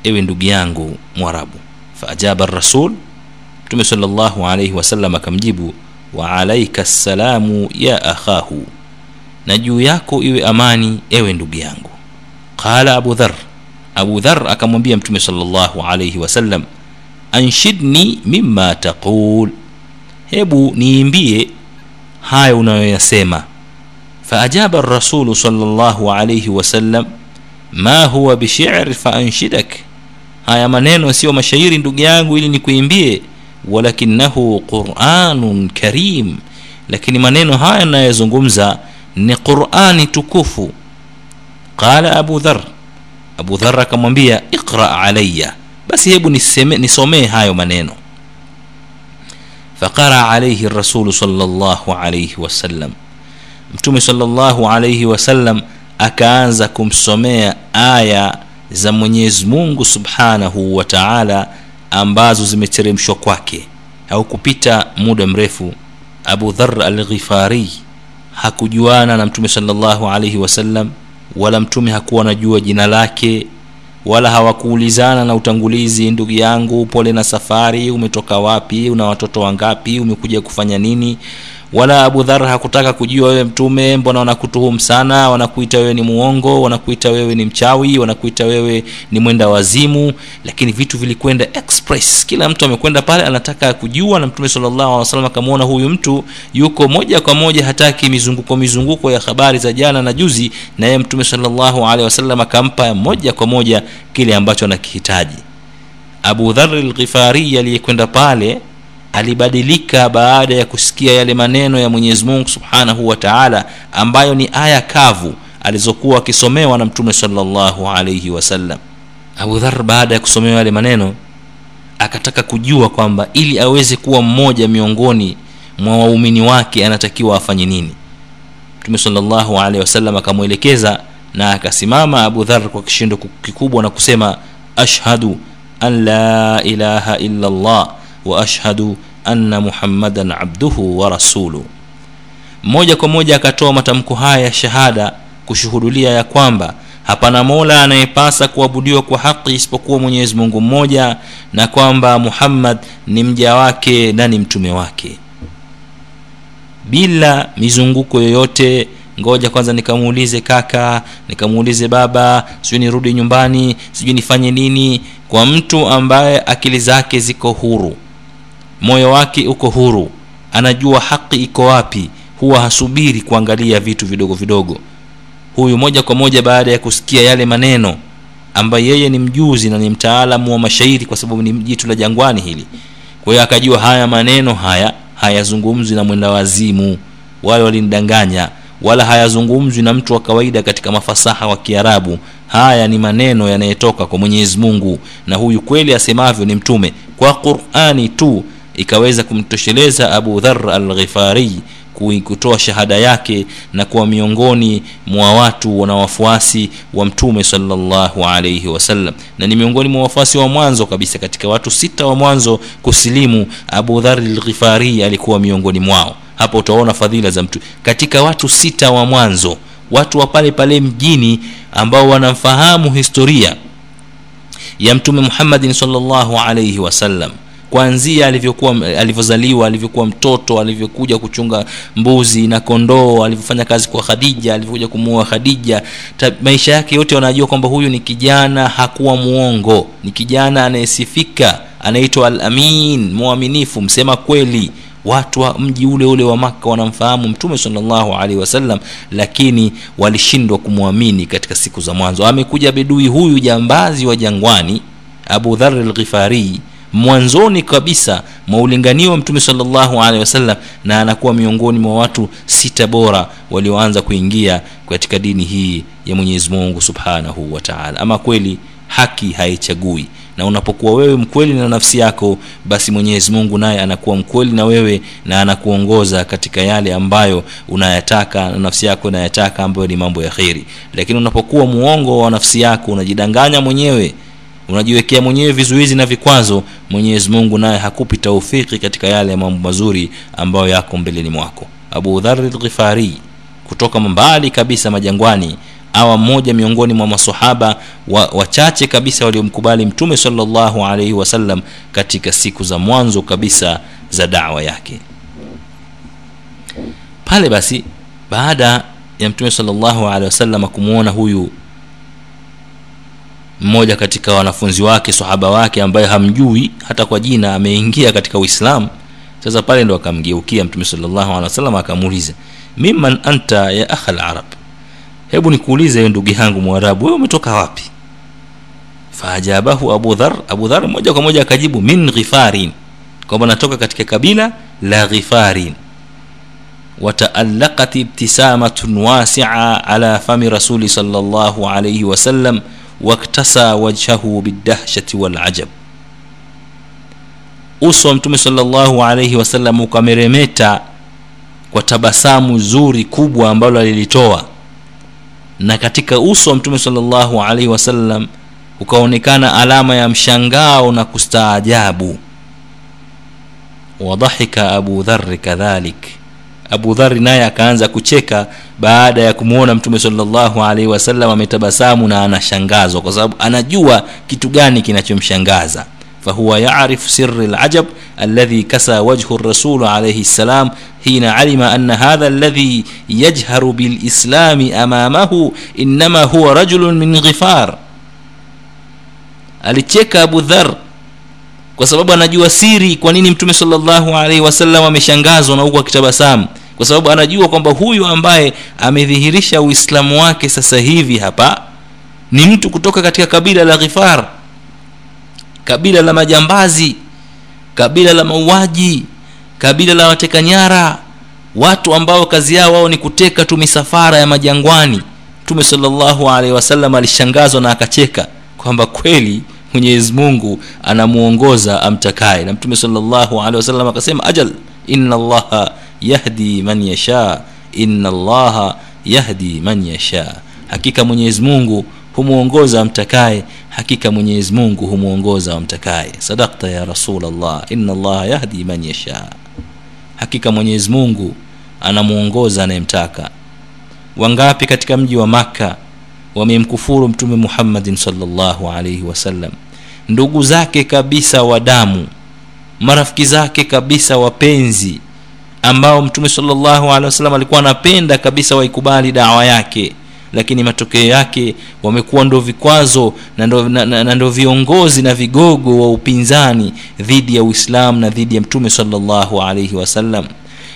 ewe 0.03 0.21
ndugu 0.21 0.43
yangu 0.45 0.97
mwarabu. 1.15 1.57
Faajaba 1.93 2.45
rasul 2.45 2.91
mtume 3.65 3.83
salllahu 3.83 4.47
alaihi 4.47 4.73
wasallam 4.73 5.15
akamjibu 5.15 5.73
wa 6.13 6.31
alaika 6.31 6.85
ssalamu 6.85 7.69
ya 7.73 8.03
akhahu 8.03 8.65
na 9.45 9.57
juu 9.57 9.81
yako 9.81 10.23
iwe 10.23 10.45
amani 10.45 10.99
ewe 11.09 11.33
ndugu 11.33 11.55
yangu. 11.57 11.89
Qala 12.57 12.95
abu 12.95 13.15
dhar 13.15 13.33
abu 13.95 14.19
dhar 14.21 14.47
akamwambia 14.47 14.97
mtume 14.97 15.19
salllahu 15.19 15.81
alaihi 15.81 16.17
wasallam 16.17 16.63
anshidni 17.31 18.19
mima 18.25 18.75
taqul. 18.75 19.49
Hebu 20.25 20.73
niimbie 20.75 21.47
haya 22.21 22.55
unayoyasema. 22.55 23.43
Faajaba 24.21 24.81
rasulu 24.81 25.35
salllahu 25.35 26.11
alaihi 26.13 26.49
wasallam 26.49 27.05
ma 27.75 28.05
huwa 28.05 28.35
bishir 28.35 28.93
faanshidak 28.93 29.75
haya 30.45 30.69
maneno 30.69 31.13
sio 31.13 31.33
mashairi 31.33 31.77
ndugu 31.77 32.01
yangu 32.01 32.37
ili 32.37 32.49
nikuimbie. 32.49 33.21
Walakinahu 33.67 34.59
quranun 34.59 35.69
karim. 35.69 36.37
Lakini 36.89 37.19
maneno 37.19 37.57
haya 37.57 37.85
nayozungumza 37.85 38.79
ni 39.15 39.35
qurani 39.35 40.07
tukufu. 40.07 40.71
Qala 41.77 42.15
abu 42.15 42.39
dhar 42.39 42.61
abu 43.37 43.57
dhar 43.57 43.79
akamwambia 43.79 44.41
iqra 44.51 45.01
alaya 45.01 45.53
basi 45.87 46.09
hebu 46.09 46.29
nisomee 46.77 47.25
hayo 47.25 47.53
maneno. 47.53 47.91
Faqara 49.79 50.29
alaihi 50.29 50.69
rasulu 50.69 51.13
salllahu 51.13 51.91
alaihi 51.93 52.35
wasallam 52.37 52.91
mtume 53.73 54.01
salllahu 54.01 54.69
alaihi 54.69 55.05
wasallam 55.05 55.61
akaanza 55.97 56.67
kumsomea 56.67 57.55
aya 57.73 58.37
za 58.71 58.91
mwenyezi 58.91 59.45
mungu 59.45 59.85
subhanahu 59.85 60.75
wa 60.75 60.83
taala 60.83 61.47
ambazo 61.91 62.45
zimeteremshwa 62.45 63.15
kwake. 63.15 63.67
Haukupita 64.09 64.85
muda 64.97 65.27
mrefu 65.27 65.73
abu 66.23 66.51
dhar 66.51 66.81
alghifari 66.83 67.69
hakujuana 68.33 69.17
na 69.17 69.25
mtume 69.25 69.47
salllahu 69.47 70.07
alaihi 70.09 70.37
wasallam 70.37 70.89
wala 71.35 71.59
mtume 71.59 71.91
hakuwa 71.91 72.21
anajua 72.21 72.59
jina 72.61 72.87
lake 72.87 73.47
wala 74.05 74.29
hawakuulizana 74.31 75.25
na 75.25 75.35
utangulizi 75.35 76.11
ndugu 76.11 76.31
yangu 76.31 76.85
pole 76.85 77.11
na 77.13 77.23
safari 77.23 77.91
umetoka 77.91 78.39
wapi 78.39 78.89
una 78.89 79.05
watoto 79.05 79.41
wangapi 79.41 79.99
umekuja 79.99 80.41
kufanya 80.41 80.77
nini 80.77 81.17
wala 81.73 82.03
abu 82.05 82.23
dhar 82.23 82.47
hakutaka 82.47 82.93
kujua 82.93 83.29
wewe 83.29 83.43
mtume 83.43 83.97
mbona 83.97 84.19
wanakutuhumu 84.19 84.79
sana 84.79 85.29
wanakuita 85.29 85.77
wewe 85.77 85.93
ni 85.93 86.01
muongo 86.01 86.61
wanakuita 86.61 87.09
wewe 87.11 87.35
ni 87.35 87.45
mchawi 87.45 87.97
wanakuita 87.97 88.45
wewe 88.45 88.83
ni 89.11 89.19
mwenda 89.19 89.47
wazimu. 89.47 90.13
Lakini 90.43 90.71
vitu 90.71 90.97
vilikwenda 90.97 91.47
express. 91.53 92.25
Kila 92.25 92.49
mtu 92.49 92.65
amekwenda 92.65 93.01
pale 93.01 93.23
anataka 93.23 93.73
kujua 93.73 94.19
na 94.19 94.27
mtume 94.27 94.49
sallallahu 94.49 95.25
akamwona 95.25 95.63
huyu 95.63 95.89
mtu 95.89 96.23
yuko 96.53 96.87
moja 96.87 97.21
kwa 97.21 97.35
moja 97.35 97.65
hataki 97.65 98.09
mizunguko 98.09 98.55
mizunguko 98.57 99.11
ya 99.11 99.19
habari 99.19 99.57
za 99.59 99.73
jana 99.73 100.01
na 100.01 100.13
juzi. 100.13 100.51
Na 100.77 100.85
yeye 100.85 100.97
mtume 100.97 101.23
sallallahu 101.23 101.85
alaihi 101.85 102.03
wasallam 102.03 102.41
akampa 102.41 102.93
moja 102.93 103.33
kwa 103.33 103.47
moja 103.47 103.83
kile 104.13 104.35
ambacho 104.35 104.65
anakihitaji. 104.65 105.35
Abu 106.23 106.53
dhar 106.53 106.69
lghifari 106.75 107.57
aliyekwenda 107.57 108.07
pale 108.07 108.61
alibadilika 109.15 110.09
baada 110.09 110.55
ya 110.55 110.65
kusikia 110.65 111.13
yale 111.13 111.33
maneno 111.33 111.79
ya 111.79 111.89
mwenyezi 111.89 112.25
mungu 112.25 112.49
subhanahu 112.49 113.07
wa 113.07 113.15
taala 113.15 113.65
ambayo 113.91 114.35
ni 114.35 114.49
aya 114.53 114.81
kavu 114.81 115.33
alizokuwa 115.63 116.17
akisomewa 116.17 116.77
na 116.77 116.85
mtume 116.85 117.13
salllahu 117.13 117.89
alaihi 117.89 118.29
wasallam 118.29 118.77
abu 119.37 119.59
dhar 119.59 119.83
baada 119.83 120.13
ya 120.15 120.19
kusomewa 120.21 120.57
yale 120.57 120.71
maneno 120.71 121.13
akataka 121.99 122.43
kujua 122.43 122.89
kwamba 122.89 123.27
ili 123.33 123.59
aweze 123.59 123.95
kuwa 123.95 124.21
mmoja 124.21 124.67
miongoni 124.67 125.37
mwa 125.77 125.97
waumini 125.97 126.41
wake 126.41 126.85
anatakiwa 126.85 127.37
afanye 127.37 127.65
nini. 127.65 127.91
Mtume 128.81 128.97
salllahu 128.97 129.59
alehi 129.59 129.79
wasallam 129.81 130.15
akamwelekeza 130.17 130.99
na 131.33 131.51
akasimama 131.51 132.23
abu 132.23 132.43
dhar 132.43 132.61
kwa 132.69 132.83
kishindo 132.83 133.17
kikubwa 133.41 133.83
na 133.83 133.89
kusema 133.89 134.37
ashhadu 134.75 135.37
an 135.79 136.03
la 136.03 136.61
ilaha 136.63 137.17
illa 137.17 137.49
llah 137.49 137.87
wa 138.25 138.41
ashhadu 138.41 138.97
anna 139.25 139.61
muhammadan 139.61 140.31
abduhu 140.31 140.99
wa 140.99 141.09
rasulu. 141.09 141.65
Moja 142.63 142.95
kwa 142.95 143.07
moja 143.07 143.35
akatoa 143.35 143.73
matamko 143.73 144.15
haya 144.15 144.45
ya 144.45 144.51
shahada 144.53 145.11
kushuhudulia 145.45 146.09
ya 146.09 146.23
kwamba 146.23 146.73
hapana 147.03 147.43
mola 147.43 147.83
anayepasa 147.83 148.47
kuabudiwa 148.47 149.01
kwa 149.01 149.17
haki 149.17 149.53
isipokuwa 149.53 149.99
mwenyezi 149.99 150.35
mungu 150.35 150.61
mmoja 150.61 151.15
na 151.53 151.67
kwamba 151.67 152.19
muhammad 152.19 152.77
ni 153.07 153.23
mja 153.23 153.55
wake 153.55 154.11
na 154.13 154.27
ni 154.27 154.39
mtume 154.39 154.71
wake. 154.71 155.17
Bila 156.89 157.49
mizunguko 157.57 158.21
yoyote 158.21 158.87
ngoja 159.19 159.49
kwanza 159.49 159.73
nikamuulize 159.73 160.41
kaka 160.41 161.01
nikamuulize 161.29 161.87
baba 161.87 162.47
sijui 162.61 162.79
nirudi 162.79 163.13
nyumbani 163.13 163.75
sijui 163.91 164.13
nifanye 164.13 164.51
nini 164.51 165.01
kwa 165.27 165.45
mtu 165.45 165.87
ambaye 165.87 166.43
akili 166.45 166.79
zake 166.79 167.19
ziko 167.19 167.51
huru 167.51 167.95
moyo 168.81 169.11
wake 169.11 169.47
uko 169.47 169.69
huru. 169.69 170.09
Anajua 170.51 170.99
haki 170.99 171.35
iko 171.43 171.65
wapi. 171.65 172.09
Huwa 172.39 172.59
hasubiri 172.61 173.21
kuangalia 173.21 173.79
vitu 173.79 174.05
vidogo 174.05 174.33
vidogo. 174.33 174.77
Huyu 175.55 175.77
moja 175.77 176.03
kwa 176.03 176.15
moja 176.15 176.41
baada 176.41 176.71
ya 176.71 176.79
kusikia 176.79 177.21
yale 177.21 177.45
maneno 177.45 177.95
ambaye 178.53 178.85
yeye 178.85 179.09
ni 179.09 179.19
mjuzi 179.19 179.69
na 179.69 179.77
ni 179.77 179.89
mtaalamu 179.89 180.51
wa 180.51 180.59
mashairi 180.59 181.05
kwa 181.05 181.17
sababu 181.17 181.41
ni 181.41 181.51
jitu 181.51 181.87
la 181.87 181.95
jangwani 181.95 182.41
hili. 182.41 182.65
Kwa 183.23 183.33
hiyo 183.33 183.43
akajua 183.43 183.79
haya 183.79 184.07
maneno 184.07 184.53
haya 184.53 184.93
hayazungumzwi 185.15 185.95
na 185.95 186.03
mwenda 186.03 186.31
wazimu 186.31 186.97
wale 187.43 187.63
walinidanganya 187.63 188.49
wala 188.81 189.05
hayazungumzwi 189.05 189.83
na 189.83 189.93
mtu 189.93 190.13
wa 190.13 190.19
kawaida 190.19 190.63
katika 190.63 190.91
mafasaha 190.91 191.47
wa 191.47 191.57
kiarabu. 191.57 192.19
Haya 192.47 192.87
ni 192.87 192.97
maneno 192.97 193.49
yanayetoka 193.49 194.05
kwa 194.05 194.19
mwenyezi 194.19 194.57
mungu 194.57 194.99
na 195.27 195.35
huyu 195.35 195.61
kweli 195.61 195.93
asemavyo 195.93 196.45
ni 196.45 196.55
mtume. 196.55 196.93
Kwa 197.17 197.33
qurani 197.33 198.09
tu 198.09 198.43
ikaweza 198.77 199.23
kumtosheleza 199.23 200.11
abu 200.11 200.39
dhar 200.41 200.69
alghifari 200.69 201.51
kutoa 202.23 202.59
shahada 202.59 202.97
yake 202.97 203.45
na 203.73 203.85
kuwa 203.85 204.07
miongoni 204.07 204.83
mwa 205.07 205.33
watu 205.33 205.85
na 205.85 205.95
wafuasi 205.95 206.69
wa 206.93 207.05
mtume 207.05 207.43
salllahu 207.43 208.25
alaihi 208.25 208.67
wasallam 208.67 209.13
na 209.37 209.47
ni 209.47 209.55
miongoni 209.55 209.89
mwa 209.89 210.03
wafuasi 210.03 210.37
wa 210.37 210.47
mwanzo 210.47 210.85
kabisa 210.85 211.19
katika 211.19 211.47
watu 211.47 211.71
sita 211.71 212.05
wa 212.05 212.15
mwanzo 212.15 212.59
kusilimu 212.81 213.47
abu 213.67 214.01
dhar 214.01 214.19
lghifari 214.23 215.03
alikuwa 215.03 215.39
miongoni 215.39 215.79
mwao. 215.79 216.15
Hapo 216.35 216.57
utaona 216.57 216.93
fadhila 216.93 217.31
za 217.31 217.43
mtu 217.43 217.59
katika 217.83 218.23
watu 218.23 218.49
sita 218.49 218.91
wa 218.91 219.05
mwanzo 219.05 219.57
watu 219.91 220.17
wa 220.19 220.27
pale 220.27 220.51
pale 220.51 220.81
mjini 220.81 221.39
ambao 221.71 222.09
wanamfahamu 222.09 222.91
historia 222.93 223.55
ya 224.79 224.95
mtume 224.95 225.21
muhammadin 225.21 225.73
salllahu 225.73 226.37
alaihi 226.39 226.79
wasallam 226.79 227.31
kuanzia 227.79 228.27
alivyokuwa 228.27 228.71
alivyozaliwa 228.99 229.67
alivyokuwa 229.67 230.05
mtoto 230.05 230.59
alivyokuja 230.59 231.17
kuchunga 231.17 231.65
mbuzi 231.95 232.47
na 232.47 232.59
kondoo 232.59 233.23
alivyofanya 233.25 233.65
kazi 233.65 233.89
kwa 233.89 234.03
khadija 234.03 234.53
alivyokuja 234.53 234.87
kumuoa 234.87 235.25
khadija. 235.25 235.81
Ta, 236.17 236.31
maisha 236.41 236.73
yake 236.73 236.95
yote 236.95 237.15
wanajua 237.15 237.47
kwamba 237.47 237.67
huyu 237.69 237.89
ni 237.89 237.99
kijana 237.99 238.67
hakuwa 238.67 239.15
muongo. 239.17 239.87
Ni 240.03 240.11
kijana 240.11 240.65
anayesifika 240.65 241.59
anaitwa 241.79 242.27
alamin 242.27 243.13
mwaminifu 243.13 243.81
msema 243.81 244.15
kweli. 244.17 244.71
Watu 245.05 245.39
wa 245.41 245.59
mji 245.59 245.85
ule 245.85 246.05
ule 246.05 246.23
wa 246.23 246.37
maka 246.37 246.69
wanamfahamu 246.69 247.27
mtume 247.27 247.57
salllahu 247.57 248.13
alaihi 248.13 248.35
wasallam 248.39 248.79
lakini 249.11 249.71
walishindwa 249.97 250.57
kumwamini 250.57 251.25
katika 251.25 251.55
siku 251.55 251.81
za 251.81 251.93
mwanzo. 251.93 252.27
Amekuja 252.27 252.71
bedui 252.71 253.07
huyu 253.07 253.39
jambazi 253.39 254.05
wa 254.05 254.15
jangwani 254.15 254.81
abu 255.27 255.55
dhar 255.55 255.73
lghifari 255.73 256.59
mwanzoni 256.95 257.61
kabisa 257.61 258.23
mwa 258.47 258.61
ulinganio 258.61 259.11
wa 259.11 259.17
mtume 259.17 259.39
salllahu 259.39 260.03
alehi 260.03 260.19
wasallam 260.19 260.57
na 260.85 261.01
anakuwa 261.01 261.33
miongoni 261.33 261.79
mwa 261.79 261.95
watu 261.95 262.29
sita 262.45 262.87
bora 262.87 263.27
walioanza 263.51 264.01
kuingia 264.01 264.61
katika 264.89 265.19
dini 265.19 265.43
hii 265.43 265.83
ya 266.05 266.15
mwenyezi 266.15 266.49
mungu 266.49 266.81
subhanahu 266.81 267.53
wa 267.53 267.61
taala. 267.61 267.99
Ama 267.99 268.17
kweli 268.17 268.57
haki 268.87 269.31
haichagui. 269.31 270.05
Na 270.37 270.45
unapokuwa 270.45 270.93
wewe 270.93 271.15
mkweli 271.15 271.53
na 271.53 271.69
nafsi 271.69 271.97
yako 271.97 272.37
basi 272.65 272.91
mwenyezi 272.91 273.31
mungu 273.31 273.57
naye 273.57 273.79
anakuwa 273.79 274.15
mkweli 274.15 274.51
na 274.51 274.65
wewe 274.65 275.01
na 275.25 275.41
anakuongoza 275.41 276.25
katika 276.25 276.61
yale 276.61 276.93
ambayo 276.93 277.43
unayataka 277.67 278.49
na 278.51 278.57
nafsi 278.57 278.85
yako 278.85 279.07
inayataka 279.09 279.63
ambayo 279.63 279.87
ni 279.87 279.95
mambo 279.95 280.23
ya 280.23 280.29
kheri. 280.29 280.65
Lakini 280.93 281.17
unapokuwa 281.19 281.65
muongo 281.65 282.17
wa 282.19 282.31
nafsi 282.31 282.61
yako 282.61 282.91
unajidanganya 282.91 283.61
mwenyewe 283.61 284.13
unajiwekea 284.69 285.21
mwenyewe 285.21 285.51
vizuizi 285.51 285.95
na 285.95 286.05
vikwazo 286.05 286.63
mwenyezi 286.89 287.29
mungu 287.29 287.57
naye 287.57 287.77
hakupi 287.79 288.17
taufiki 288.17 288.79
katika 288.79 289.07
yale 289.07 289.31
ya 289.31 289.37
mambo 289.37 289.59
mazuri 289.59 290.11
ambayo 290.37 290.67
yako 290.67 290.97
mbeleni 290.97 291.29
mwako. 291.29 291.67
Abu 291.91 292.21
dhari 292.21 292.49
lghifari 292.49 293.13
kutoka 293.67 293.99
mbali 293.99 294.51
kabisa 294.51 294.91
majangwani 294.91 295.57
awa 295.93 296.17
mmoja 296.17 296.53
miongoni 296.53 296.93
mwa 296.93 297.07
masahaba 297.07 297.75
wachache 298.07 298.85
wa 298.85 298.87
kabisa 298.91 299.25
waliomkubali 299.25 299.85
mtume 299.85 300.17
salllahu 300.17 300.85
alaihi 300.85 301.13
wasallam 301.13 301.61
katika 301.91 302.31
siku 302.31 302.63
za 302.63 302.77
mwanzo 302.79 303.21
kabisa 303.21 303.79
za 304.09 304.27
dawa 304.27 304.63
yake. 304.63 304.99
Pale 307.25 307.49
basi 307.49 307.83
baada 308.31 308.83
ya 309.19 309.29
mtume 309.29 309.51
salllahu 309.51 310.07
alehi 310.07 310.25
wasallam 310.25 310.67
kumwona 310.67 311.11
huyu 311.11 311.49
mmoja 313.61 313.95
katika 313.95 314.33
wanafunzi 314.33 314.83
wake 314.83 315.11
sahaba 315.11 315.49
wake 315.49 315.81
ambaye 315.81 316.07
hamjui 316.07 316.71
hata 316.87 317.05
kwa 317.05 317.19
jina 317.19 317.55
ameingia 317.55 318.11
katika 318.11 318.39
uislamu. 318.39 318.87
Sasa 319.43 319.61
pale 319.61 319.83
ndo 319.83 319.95
akamgeukia 319.95 320.63
mtume 320.63 320.85
wasallam 321.43 321.75
akamuuliza 321.75 322.33
mimman 322.77 323.19
anta 323.23 323.71
ya 323.71 323.89
akha 323.89 324.11
larab 324.11 324.45
hebu 325.31 325.51
nikuulize 325.51 326.09
ndugu 326.09 326.29
yangu 326.29 326.61
mwarabu 326.61 327.05
wewe 327.05 327.15
umetoka 327.17 327.53
wapi? 327.53 327.83
Faajabahu 329.11 329.91
abu 329.93 330.15
dhar 330.15 330.35
abu 330.47 330.67
dhar 330.67 330.87
moja 330.87 331.13
kwa 331.13 331.21
moja 331.21 331.41
akajibu 331.41 331.81
min 331.81 332.11
ghifarin. 332.11 332.71
Kwamba 333.27 333.47
natoka 333.47 333.77
katika 333.77 334.03
kabila 334.03 334.51
la 334.81 335.07
ghifarin. 335.07 335.73
Ibtisamatun 337.95 338.97
wasia 338.97 339.83
ala 339.83 340.19
fami 340.19 340.49
rasuli 340.49 340.89
sal 340.89 341.05
llahu 341.05 341.69
alaihi 341.69 342.03
wasallam 342.03 342.59
waktasa 343.01 343.75
wajhahu 343.75 344.41
bidahshati 344.41 345.17
walajab. 345.17 345.67
Uso 347.81 348.07
wa 348.07 348.13
mtume 348.15 348.37
salllahu 348.37 349.03
alaihi 349.03 349.35
wasallam 349.35 349.81
ukameremeta 349.81 350.81
kwa 351.71 351.81
tabasamu 351.83 352.59
zuri 352.59 353.03
kubwa 353.05 353.49
ambalo 353.49 353.79
alilitoa. 353.79 354.45
Na 355.59 355.77
katika 355.77 356.19
uso 356.19 356.49
wa 356.49 356.55
mtume 356.55 356.79
salllahu 356.79 357.43
alaihi 357.43 357.67
wasallam 357.67 358.27
ukaonekana 358.79 359.53
alama 359.53 359.95
ya 359.95 360.09
mshangao 360.09 360.91
na 360.91 361.05
kustaajabu. 361.05 362.17
Wadhahika 363.99 364.71
abu 364.71 365.03
dhari 365.03 365.37
kadhalik 365.37 365.95
Abu 366.69 366.93
Dhari 366.93 367.19
naye 367.19 367.45
akaanza 367.45 367.87
kucheka 367.87 368.47
baada 368.79 369.21
ya 369.21 369.33
kumwona 369.33 369.75
Mtume 369.75 369.99
sallallahu 369.99 370.63
alaihi 370.63 370.87
wasallam 370.87 371.29
ametabasamu 371.29 372.07
na 372.07 372.23
anashangazwa, 372.23 373.01
kwa 373.01 373.11
sababu 373.13 373.35
anajua 373.39 374.03
kitu 374.27 374.49
gani 374.49 374.81
kinachomshangaza. 374.81 375.85
fahuwa 376.25 376.59
yarifu 376.59 377.09
sirri 377.09 377.47
lajab 377.47 377.85
aladhi 378.17 378.63
kasa 378.63 379.01
wajhu 379.01 379.37
rasul 379.37 379.83
alaihi 379.83 380.23
ssalam 380.25 380.69
hina 381.03 381.35
alima 381.35 381.71
ana 381.71 381.97
hadha 381.97 382.27
aladhi 382.27 382.85
yajharu 383.09 383.73
bilislami 383.73 384.73
amamahu 384.73 385.53
innama 385.75 386.23
huwa 386.23 386.53
rajulun 386.53 386.97
min 386.97 387.21
ghifar. 387.21 387.77
Alicheka 389.63 390.21
Abu 390.23 390.41
Dhar 390.41 390.75
kwa 391.75 391.87
sababu 391.87 392.13
anajua 392.13 392.49
siri 392.49 392.95
kwa 392.95 393.13
nini 393.13 393.31
mtume 393.31 393.53
salllahu 393.53 394.17
alaihi 394.17 394.41
wasallam 394.41 394.83
ameshangazwa 394.83 395.55
na 395.57 395.61
huku 395.61 395.79
akitabasamu. 395.79 396.47
Kwa 396.77 396.85
sababu 396.85 397.11
anajua 397.11 397.47
kwamba 397.49 397.71
huyu 397.71 398.05
ambaye 398.07 398.53
amedhihirisha 398.77 399.61
uislamu 399.61 400.21
wake 400.21 400.49
sasa 400.49 400.77
hivi 400.77 401.17
hapa 401.17 401.61
ni 402.31 402.45
mtu 402.45 402.69
kutoka 402.69 403.01
katika 403.01 403.27
kabila 403.27 403.63
la 403.63 403.77
ghifar 403.77 404.27
kabila 405.63 406.01
la 406.01 406.13
majambazi 406.13 406.95
kabila 407.75 408.13
la 408.13 408.23
mauaji 408.23 409.03
kabila 409.57 409.93
la 409.93 410.07
watekanyara 410.07 410.97
watu 411.55 411.95
ambao 411.95 412.25
kazi 412.25 412.55
yao 412.55 412.73
wao 412.73 412.89
ni 412.89 412.97
kuteka 412.97 413.45
tu 413.45 413.57
misafara 413.57 414.17
ya 414.17 414.27
majangwani. 414.27 415.01
Mtume 415.43 415.63
salllahu 415.63 416.29
alaihi 416.29 416.53
wasallam 416.53 416.95
alishangazwa 416.95 417.61
na 417.61 417.71
akacheka 417.71 418.27
kwamba 418.57 418.85
kweli 418.85 419.41
mwenyezi 419.75 420.13
mungu 420.13 420.59
anamuongoza 420.83 421.81
amtakaye. 421.81 422.45
Na 422.45 422.53
mtume 422.53 422.75
salllahu 422.75 423.41
alehi 423.41 423.55
wasallam 423.55 423.87
akasema 423.87 424.23
ajal 424.23 424.51
inna 424.87 425.15
allaha 425.15 425.71
yahdi 426.01 426.63
man 426.63 426.83
yasha 426.83 427.41
inna 427.71 428.09
allaha 428.09 428.75
yahdi 429.05 429.61
man 429.61 429.87
yasha. 429.87 430.35
Hakika 430.67 431.05
mwenyezi 431.05 431.41
mungu 431.41 431.85
humwongoza 432.15 432.81
amtakaye. 432.81 433.43
Hakika 433.69 434.11
mwenyezi 434.11 434.53
mungu 434.53 434.87
humwongoza 434.87 435.53
amtakaye. 435.53 436.11
Sadakta 436.19 436.69
ya 436.69 436.85
rasulllah 436.85 437.63
inna 437.69 437.93
allaha 437.93 438.25
yahdi 438.25 438.63
man 438.63 438.83
yasha. 438.83 439.25
Hakika 440.15 440.51
mwenyezi 440.51 440.89
mungu 440.91 441.35
anamwongoza 441.81 442.63
anayemtaka. 442.63 443.29
Wangapi 444.17 444.65
katika 444.65 444.97
mji 444.97 445.17
wa 445.17 445.27
makka 445.27 445.75
wamemkufuru 446.35 447.07
mtume 447.07 447.35
muhammadin 447.35 447.95
salllahu 447.95 448.69
alaihi 448.71 449.03
wasallam 449.03 449.51
ndugu 450.09 450.43
zake 450.43 450.83
kabisa 450.83 451.43
wa 451.43 451.59
damu 451.59 452.07
marafiki 452.79 453.25
zake 453.25 453.63
kabisa 453.63 454.17
wapenzi 454.17 454.99
ambao 455.61 456.01
mtume 456.01 456.29
salllahu 456.29 456.87
alehi 456.91 457.05
wasallam 457.05 457.33
alikuwa 457.33 457.59
anapenda 457.59 458.17
kabisa 458.17 458.55
waikubali 458.55 459.11
dawa 459.11 459.45
yake 459.45 459.93
lakini 460.33 460.63
matokeo 460.63 461.03
yake 461.03 461.55
wamekuwa 461.83 462.25
ndo 462.25 462.39
vikwazo 462.39 463.13
na 463.37 463.47
ndo, 464.15 464.29
viongozi 464.29 465.01
na 465.01 465.15
vigogo 465.15 465.81
wa 465.81 465.91
upinzani 465.91 466.73
dhidi 466.99 467.35
ya 467.35 467.43
uislamu 467.43 467.99
na 467.99 468.09
dhidi 468.09 468.35
ya 468.35 468.41
mtume 468.41 468.69
salllahu 468.69 469.41
alaihi 469.41 469.75
wasallam. 469.75 470.25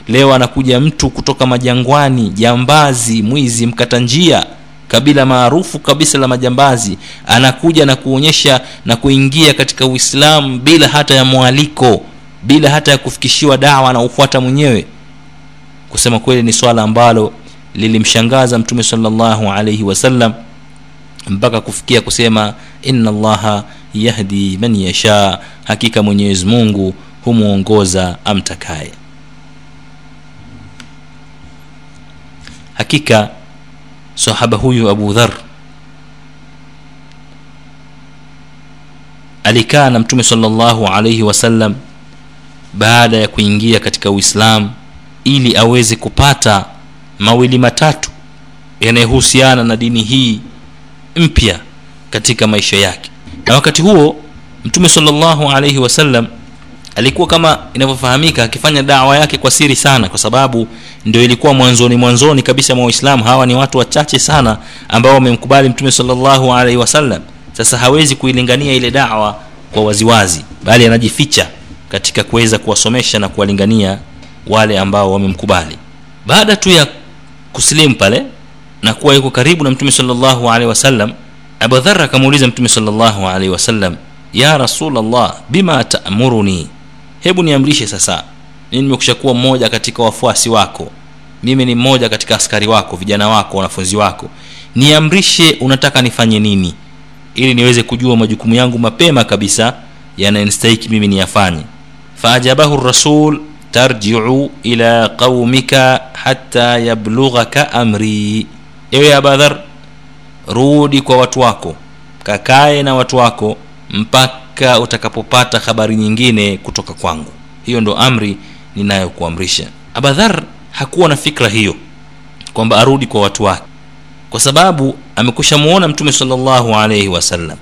Leo 0.08 0.34
anakuja 0.34 0.80
mtu 0.80 1.10
kutoka 1.10 1.46
majangwani 1.46 2.30
jambazi 2.30 3.22
mwizi 3.24 3.66
mkata 3.66 4.00
njia 4.00 4.46
kabila 4.90 5.26
maarufu 5.26 5.80
kabisa 5.80 6.18
la 6.18 6.28
majambazi 6.28 6.98
anakuja 7.28 7.86
na 7.86 7.96
kuonyesha 7.96 8.62
na 8.86 8.96
kuingia 8.96 9.54
katika 9.54 9.86
uislamu 9.86 10.60
bila 10.60 10.88
hata 10.88 11.16
ya 11.16 11.26
mwaliko 11.26 12.02
bila 12.44 12.70
hata 12.70 12.92
ya 12.92 12.98
kufikishiwa 12.98 13.58
dawa 13.58 13.94
na 13.94 14.02
ufuata 14.02 14.42
mwenyewe. 14.42 14.86
Kusema 15.90 16.20
kweli 16.20 16.44
ni 16.44 16.54
swala 16.54 16.84
ambalo 16.84 17.34
lilimshangaza 17.76 18.58
mtume 18.58 18.84
salllahu 18.84 19.52
alaihi 19.52 19.84
wasallam 19.84 20.34
mpaka 21.28 21.62
kufikia 21.62 22.02
kusema 22.02 22.54
inna 22.82 23.10
allaha 23.10 23.64
yahdi 23.94 24.58
man 24.62 24.76
yasha 24.76 25.40
hakika 25.64 26.04
mwenyezi 26.04 26.46
mungu 26.46 26.94
humwongoza 27.26 28.18
amtakaye. 28.26 28.92
Hakika 32.74 33.30
sahaba 34.20 34.58
huyu 34.58 34.90
abu 34.90 35.14
dhar 35.14 35.32
alikaa 39.44 39.90
na 39.90 40.00
mtume 40.00 40.24
salllahu 40.24 40.88
alaihi 40.88 41.24
wasallam 41.24 41.76
baada 42.74 43.18
ya 43.18 43.28
kuingia 43.28 43.80
katika 43.80 44.12
uislamu 44.12 44.72
ili 45.24 45.58
aweze 45.58 45.96
kupata 45.96 46.66
mawili 47.20 47.58
matatu 47.58 48.12
yanayohusiana 48.80 49.64
na 49.64 49.76
dini 49.76 50.02
hii 50.04 50.42
mpya 51.16 51.60
katika 52.10 52.48
maisha 52.48 52.78
yake. 52.78 53.10
Na 53.46 53.54
wakati 53.56 53.82
huo 53.82 54.16
mtume 54.66 54.90
salllahu 54.90 55.52
alaihi 55.52 55.78
wasallam 55.78 56.28
alikuwa 57.00 57.28
kama 57.28 57.58
inavyofahamika 57.74 58.44
akifanya 58.44 58.84
dawa 58.84 59.18
yake 59.18 59.38
kwa 59.38 59.52
siri 59.52 59.76
sana 59.76 60.10
kwa 60.10 60.18
sababu 60.20 60.68
ndio 61.06 61.24
ilikuwa 61.24 61.54
mwanzoni 61.54 61.96
mwanzoni 61.96 62.42
kabisa 62.42 62.76
mwa 62.76 62.86
uislamu. 62.86 63.24
Hawa 63.24 63.46
ni 63.46 63.56
watu 63.56 63.78
wachache 63.78 64.20
sana 64.20 64.58
ambao 64.90 65.14
wamemkubali 65.14 65.70
mtume 65.70 65.92
salllahu 65.92 66.54
alaihi 66.54 66.78
wasallam. 66.78 67.22
Sasa 67.54 67.78
hawezi 67.78 68.16
kuilingania 68.16 68.74
ile 68.74 68.92
dawa 68.92 69.36
kwa 69.72 69.84
waziwazi 69.84 70.46
bali 70.64 70.86
anajificha 70.86 71.48
katika 71.90 72.24
kuweza 72.24 72.58
kuwasomesha 72.58 73.20
na 73.20 73.30
kuwalingania 73.30 74.00
wale 74.48 74.80
ambao 74.80 75.12
wamemkubali. 75.14 75.78
Baada 76.26 76.56
tu 76.56 76.70
ya 76.70 76.88
kusilimu 77.54 77.96
pale 77.96 78.24
na 78.84 78.94
kuwa 78.94 79.16
yuko 79.16 79.30
karibu 79.32 79.64
na 79.64 79.72
mtume 79.72 79.92
salllahu 79.92 80.50
alaihi 80.52 80.70
wasallam 80.70 81.12
abudhar 81.60 82.02
akamuuliza 82.02 82.48
mtume 82.48 82.70
salllahu 82.70 83.28
alaihi 83.28 83.50
wasallam 83.50 83.96
ya 84.34 84.58
rasulllah 84.58 85.34
bima 85.50 85.84
taamuruni 85.84 86.68
hebu 87.20 87.44
niamrishe 87.44 87.88
sasa 87.88 88.24
mimi 88.72 88.84
nimekusha 88.84 89.16
kuwa 89.16 89.34
mmoja 89.34 89.70
katika 89.70 90.04
wafuasi 90.04 90.50
wako? 90.50 90.92
Mimi 91.44 91.66
ni 91.66 91.76
mmoja 91.76 92.10
katika 92.10 92.36
askari 92.36 92.68
wako 92.68 92.96
vijana 92.96 93.30
wako 93.30 93.58
wanafunzi 93.58 93.96
wako. 93.98 94.30
Niamrishe 94.76 95.58
unataka 95.62 96.02
nifanye 96.02 96.40
nini? 96.40 96.74
Ili 97.36 97.54
niweze 97.54 97.84
kujua 97.84 98.16
majukumu 98.18 98.56
yangu 98.56 98.80
mapema 98.80 99.24
kabisa 99.24 99.74
yanayonistahiki 100.18 100.90
mimi 100.90 101.08
niyafanye. 101.08 101.62
Faajabahu 102.16 102.78
rasul 102.78 103.40
tarjiu 103.72 104.52
ila 104.64 105.10
qaumika 105.10 106.02
hata 106.14 106.78
yablughaka 106.78 107.72
amri. 107.72 108.48
Ewe 108.92 109.16
abadhar 109.16 109.60
rudi 110.48 111.02
kwa 111.02 111.18
watu 111.18 111.40
wako 111.40 111.76
kakae 112.24 112.84
na 112.84 112.96
watu 112.96 113.18
wako 113.18 113.58
mpaka 113.90 114.34
utakapopata 114.80 115.60
habari 115.60 115.96
nyingine 115.96 116.58
kutoka 116.58 116.94
kwangu. 116.94 117.32
Hiyo 117.66 117.82
ndo 117.82 117.96
amri 117.98 118.38
ninayokuamrisha. 118.76 119.68
Abadhar 119.94 120.44
hakuwa 120.72 121.10
na 121.10 121.16
fikra 121.16 121.50
hiyo 121.50 121.76
kwamba 122.54 122.78
arudi 122.78 123.06
kwa 123.08 123.22
watu 123.22 123.44
wake 123.44 123.64
kwa 124.30 124.40
sababu 124.40 124.96
amekusha 125.16 125.58
muona 125.58 125.88
mtume 125.88 126.12
salllahu 126.12 126.76
alaihi 126.76 127.08
wasallam 127.08 127.58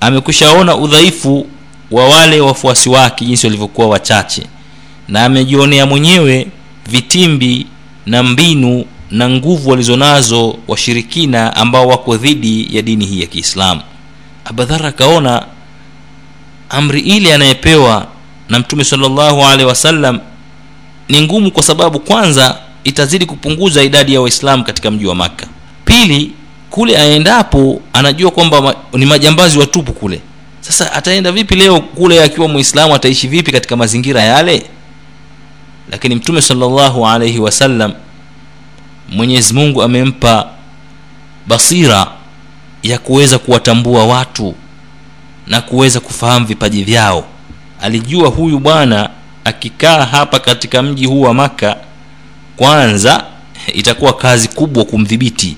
amekushaona 0.00 0.76
udhaifu 0.76 1.46
wa 1.90 2.08
wale 2.08 2.40
wafuasi 2.40 2.88
wake 2.88 3.24
jinsi 3.24 3.46
walivyokuwa 3.46 3.88
wachache 3.88 4.42
na 5.08 5.24
amejionea 5.24 5.86
mwenyewe 5.86 6.46
vitimbi 6.86 7.66
na 8.06 8.22
mbinu 8.22 8.84
na 9.10 9.28
nguvu 9.28 9.70
walizonazo 9.70 10.56
washirikina 10.68 11.56
ambao 11.56 11.86
wako 11.88 12.16
dhidi 12.16 12.76
ya 12.76 12.82
dini 12.82 13.06
hii 13.06 13.20
ya 13.20 13.26
kiislamu. 13.26 13.80
Abadhar 14.44 14.86
akaona 14.86 15.46
amri 16.70 17.00
ile 17.00 17.34
anayepewa 17.34 18.06
na 18.48 18.58
mtume 18.58 18.84
salllahu 18.84 19.44
alaihi 19.44 19.64
wasallam 19.64 20.20
ni 21.08 21.20
ngumu 21.22 21.50
kwa 21.50 21.62
sababu 21.62 22.00
kwanza 22.00 22.58
itazidi 22.84 23.26
kupunguza 23.26 23.82
idadi 23.82 24.14
ya 24.14 24.20
waislamu 24.20 24.64
katika 24.64 24.90
mji 24.90 25.06
wa 25.06 25.14
makka. 25.14 25.46
Pili 25.84 26.32
kule 26.70 26.98
aendapo 26.98 27.80
anajua 27.92 28.30
kwamba 28.30 28.74
ni 28.92 29.06
majambazi 29.06 29.58
watupu 29.58 29.92
kule. 29.92 30.20
Sasa 30.60 30.92
ataenda 30.92 31.32
vipi 31.32 31.54
leo 31.54 31.80
kule 31.80 32.22
akiwa 32.24 32.48
muislamu 32.48 32.94
ataishi 32.94 33.28
vipi 33.28 33.52
katika 33.52 33.76
mazingira 33.76 34.22
yale? 34.22 34.66
Lakini 35.90 36.14
mtume 36.14 36.42
salllahu 36.42 37.06
alaihi 37.08 37.38
wasallam 37.38 37.92
mwenyezi 39.08 39.54
mungu 39.54 39.82
amempa 39.82 40.48
basira 41.46 42.06
ya 42.82 42.98
kuweza 42.98 43.38
kuwatambua 43.38 44.06
watu 44.06 44.54
na 45.46 45.60
kuweza 45.60 46.00
kufahamu 46.00 46.46
vipaji 46.46 46.84
vyao. 46.84 47.24
Alijua 47.80 48.28
huyu 48.28 48.58
bwana 48.58 49.10
akikaa 49.44 50.04
hapa 50.04 50.38
katika 50.40 50.82
mji 50.82 51.06
huu 51.06 51.20
wa 51.20 51.34
maka 51.34 51.76
kwanza 52.56 53.24
itakuwa 53.74 54.12
kazi 54.12 54.48
kubwa 54.48 54.84
kumdhibiti. 54.84 55.56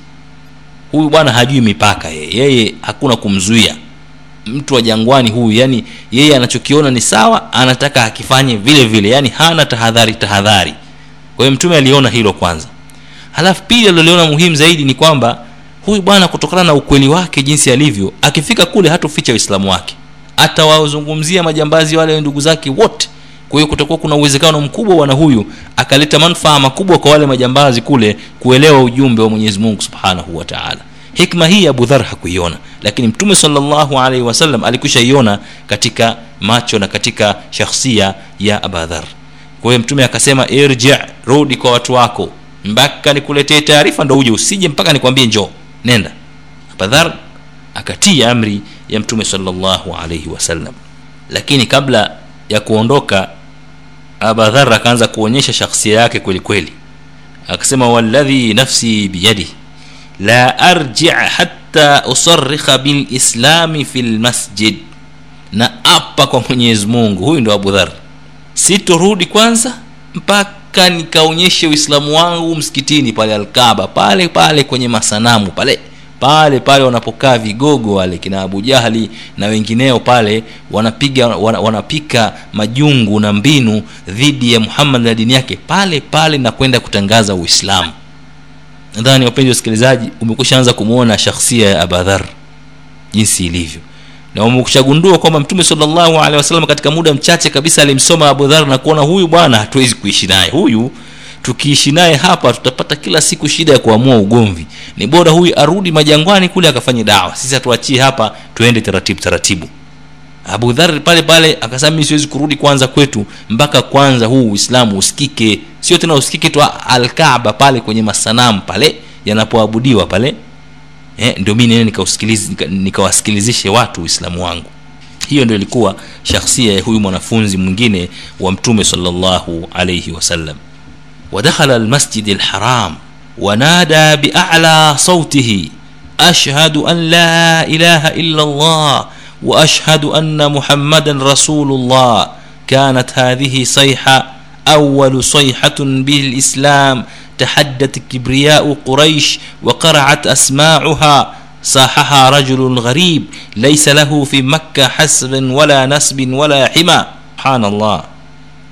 Huyu 0.93 1.11
bwana 1.11 1.33
hajui 1.33 1.61
mipaka 1.61 2.09
yeye 2.09 2.37
yeye 2.37 2.75
hakuna 2.83 3.17
kumzuia. 3.17 3.77
Mtu 4.47 4.75
wa 4.75 4.83
jangwani 4.83 5.31
huyu 5.31 5.59
yani 5.61 5.85
yeye 6.11 6.37
anachokiona 6.37 6.91
ni 6.91 7.01
sawa 7.01 7.53
anataka 7.53 8.05
akifanye 8.05 8.57
vile 8.57 8.85
vile 8.85 9.09
yani 9.09 9.29
hana 9.29 9.67
tahadhari 9.67 10.15
tahadhari. 10.15 10.75
Kwa 11.37 11.45
hiyo 11.45 11.55
mtume 11.55 11.77
aliona 11.77 12.09
hilo 12.09 12.33
kwanza. 12.33 12.67
Halafu 13.33 13.63
pili 13.63 13.89
aliloliona 13.89 14.25
muhimu 14.27 14.57
zaidi 14.57 14.85
ni 14.85 14.95
kwamba 14.95 15.39
huyu 15.87 16.03
bwana 16.03 16.29
kutokana 16.29 16.65
na 16.65 16.75
ukweli 16.75 17.09
wake 17.09 17.43
jinsi 17.43 17.71
alivyo 17.71 18.13
akifika 18.23 18.67
kule 18.67 18.89
hatoficha 18.89 19.33
uislamu 19.33 19.71
wake. 19.71 19.95
Atawazungumzia 20.37 21.43
majambazi 21.43 21.97
wale 21.97 22.21
ndugu 22.21 22.41
zake 22.41 22.71
wote. 22.71 23.09
Kwa 23.49 23.61
hiyo 23.61 23.67
kutakuwa 23.67 23.99
kuna 23.99 24.15
uwezekano 24.17 24.61
mkubwa 24.61 24.97
bwana 24.97 25.13
huyu 25.13 25.47
akaleta 25.77 26.19
manufaa 26.19 26.59
makubwa 26.59 26.99
kwa 26.99 27.11
wale 27.11 27.27
majambazi 27.27 27.81
kule 27.81 28.17
kuelewa 28.41 28.83
ujumbe 28.83 29.23
wa 29.23 29.31
mwenyezi 29.31 29.59
mungu 29.59 29.83
subhanahu 29.83 30.37
wataala 30.37 30.81
hikma 31.15 31.47
hii 31.47 31.67
abu 31.67 31.87
dhar 31.87 32.03
hakuiona 32.05 32.57
lakini 32.83 33.09
mtume 33.09 33.35
salllahu 33.35 33.99
alaihi 34.01 34.23
wasallam 34.25 34.65
alikwisha 34.65 35.01
iona 35.01 35.39
katika 35.67 36.17
macho 36.41 36.79
na 36.79 36.89
katika 36.89 37.35
shakhsia 37.51 38.15
ya 38.39 38.63
abadhar 38.63 39.05
kwa 39.63 39.71
hiyo 39.73 39.79
mtume 39.81 40.05
akasema 40.05 40.49
irji 40.51 40.95
rudi 41.25 41.57
kwa 41.57 41.71
watu 41.71 41.93
wako 41.93 42.29
mpaka 42.65 43.13
nikuletee 43.13 43.61
taarifa 43.61 44.05
ndo 44.05 44.19
uje 44.19 44.31
usije 44.31 44.69
mpaka 44.69 44.93
nikwambie 44.93 45.27
njoo 45.27 45.49
nenda. 45.85 46.11
Abadhar 46.73 47.13
akatii 47.75 48.25
amri 48.25 48.61
ya 48.89 49.01
mtume 49.01 49.25
salllahu 49.25 49.95
alaihi 49.97 50.29
wasallam. 50.29 50.75
Lakini 51.31 51.67
kabla 51.67 52.11
ya 52.49 52.61
kuondoka 52.61 53.29
abadhar 54.21 54.73
akaanza 54.73 55.09
kuonyesha 55.09 55.53
shakhsia 55.53 56.01
yake 56.01 56.21
kweli 56.21 56.41
kweli. 56.41 56.73
Akasema 57.49 57.89
walladhi 57.89 58.55
nafsi 58.55 59.09
biyadi 59.09 59.49
la 60.21 60.59
arji 60.59 61.09
hatta 61.09 62.03
usarikha 62.07 62.79
bilislami 62.79 63.85
fi 63.85 64.03
lmasjid 64.03 64.77
na 65.53 65.85
apa 65.85 66.27
kwa 66.27 66.41
mwenyezi 66.49 66.87
mungu 66.87 67.25
huyu 67.25 67.41
ndo 67.41 67.53
abu 67.53 67.71
dhar 67.71 67.89
sitorudi 68.55 69.27
kwanza 69.27 69.79
mpaka 70.15 70.51
nikaonyeshe 70.91 71.67
uislamu 71.67 72.15
wangu 72.17 72.55
msikitini 72.57 73.13
pale 73.13 73.35
alkaba 73.35 73.87
pale 73.87 74.29
pale 74.29 74.65
kwenye 74.65 74.89
masanamu 74.89 75.51
pale. 75.51 75.79
Pale 76.21 76.61
pale 76.61 76.85
wanapokaa 76.85 77.39
vigogo 77.39 77.95
wale 77.95 78.19
kina 78.19 78.43
abu 78.43 78.63
jahli 78.63 79.11
na 79.39 79.47
wengineo 79.47 80.01
pale 80.01 80.43
wanapiga 80.71 81.29
wana, 81.29 81.61
wanapika 81.61 82.33
majungu 82.53 83.21
na 83.21 83.33
mbinu 83.33 83.83
dhidi 84.09 84.53
ya 84.53 84.61
muhammad 84.61 85.03
na 85.03 85.15
dini 85.15 85.33
yake. 85.33 85.57
Pale 85.67 86.01
pale 86.01 86.39
na 86.39 86.51
kwenda 86.53 86.81
kutangaza 86.81 87.35
uislamu. 87.35 87.93
Nadhani 88.97 89.25
wapenzi 89.25 89.49
wasikilizaji 89.49 90.09
umekushaanza 90.21 90.73
kumwona 90.73 91.19
shakhsia 91.19 91.69
ya 91.71 91.81
abadhar. 91.83 92.25
Jinsi 93.13 93.47
ilivyo 93.47 93.81
na 94.35 94.45
umekushagundua 94.45 95.19
kwamba 95.19 95.41
mtume 95.41 95.65
salllahu 95.65 96.19
alehi 96.19 96.37
wasallam 96.37 96.67
katika 96.67 96.91
muda 96.91 97.15
mchache 97.15 97.51
kabisa 97.51 97.83
alimsoma 97.83 98.29
abu 98.29 98.47
dhar 98.47 98.67
na 98.67 98.79
kuona 98.79 99.01
huyu 99.03 99.29
bwana 99.29 99.57
hatuwezi 99.59 99.95
kuishi 99.95 100.27
naye. 100.27 100.51
Huyu 100.51 100.91
tukiishi 101.43 101.93
naye 101.93 102.17
hapa 102.17 102.53
tutapata 102.53 102.97
kila 102.97 103.21
siku 103.21 103.49
shida 103.49 103.73
ya 103.73 103.79
kuamua 103.79 104.17
ugomvi. 104.17 104.67
Ni 104.97 105.07
bora 105.07 105.31
huyu 105.33 105.59
arudi 105.61 105.93
majangwani 105.93 106.49
kule 106.49 106.69
akafanye 106.69 107.05
dawa. 107.05 107.37
Sisi 107.37 107.55
hatuachie 107.55 108.01
hapa 108.01 108.35
tuende 108.55 108.81
taratibu 108.81 109.21
taratibu. 109.21 109.69
Abu 110.45 110.73
dhar 110.73 111.01
pale 111.01 111.23
pale 111.23 111.59
akasema 111.61 111.97
mi 111.97 112.05
siwezi 112.05 112.27
kurudi 112.27 112.57
kwanza 112.57 112.89
kwetu 112.89 113.27
mpaka 113.51 113.83
kwanza 113.83 114.27
huu 114.27 114.51
uislamu 114.51 114.99
usikike. 114.99 115.61
Sio 115.81 115.99
tena 115.99 116.15
usikike 116.15 116.51
tu 116.51 116.63
alkaba 116.89 117.53
pale 117.53 117.81
kwenye 117.81 118.03
masanamu 118.03 118.61
pale 118.67 118.97
yanapoabudiwa 119.25 120.07
pale 120.07 120.35
eh, 121.19 121.35
ndio 121.39 121.55
mimi 121.55 121.75
nene 121.75 121.85
nikawasikilizishe 122.71 123.69
nika 123.69 123.79
watu 123.81 124.03
Uislamu 124.03 124.45
wangu. 124.45 124.65
Hiyo 125.29 125.45
ndio 125.45 125.57
ilikuwa 125.57 125.97
shakhsia 126.23 126.73
ya 126.73 126.83
huyu 126.83 127.01
mwanafunzi 127.01 127.57
mwingine 127.57 128.09
wa 128.41 128.53
Mtume 128.53 128.85
sallallahu 128.85 129.69
alayhi 129.75 130.13
wasallam. 130.13 130.57
Wadakhala 131.33 131.75
almasjid 131.75 132.31
alharam 132.31 132.97
wanada 133.39 134.17
bi'a'la 134.17 134.99
sautihi 134.99 135.73
ashhadu 136.19 136.89
an 136.89 137.11
la 137.11 137.67
ilaha 137.67 138.13
illa 138.15 138.43
Allah 138.43 139.09
wa 139.43 139.63
ashhadu 139.63 140.15
anna 140.15 140.49
Muhammadan 140.49 141.21
rasulullah. 141.21 142.31
Kanat 142.67 143.13
hadhihi 143.15 143.67
sayha 143.67 144.27
awwalu 144.65 145.23
sayhatun 145.23 146.05
bil 146.05 146.35
تحدت 147.38 148.00
كبرياء 148.10 148.78
قريش 148.86 149.40
وقرعت 149.64 150.28
اسماعها 150.28 151.34
صاحها 151.64 152.30
رجل 152.30 152.80
غريب 152.80 153.24
ليس 153.56 153.88
له 153.90 154.24
في 154.24 154.42
مكه 154.42 154.88
حسب 154.88 155.34
ولا 155.44 155.86
نسب 155.86 156.30
ولا 156.34 156.68
حمى 156.76 157.06
سبحان 157.38 157.66
الله 157.66 158.04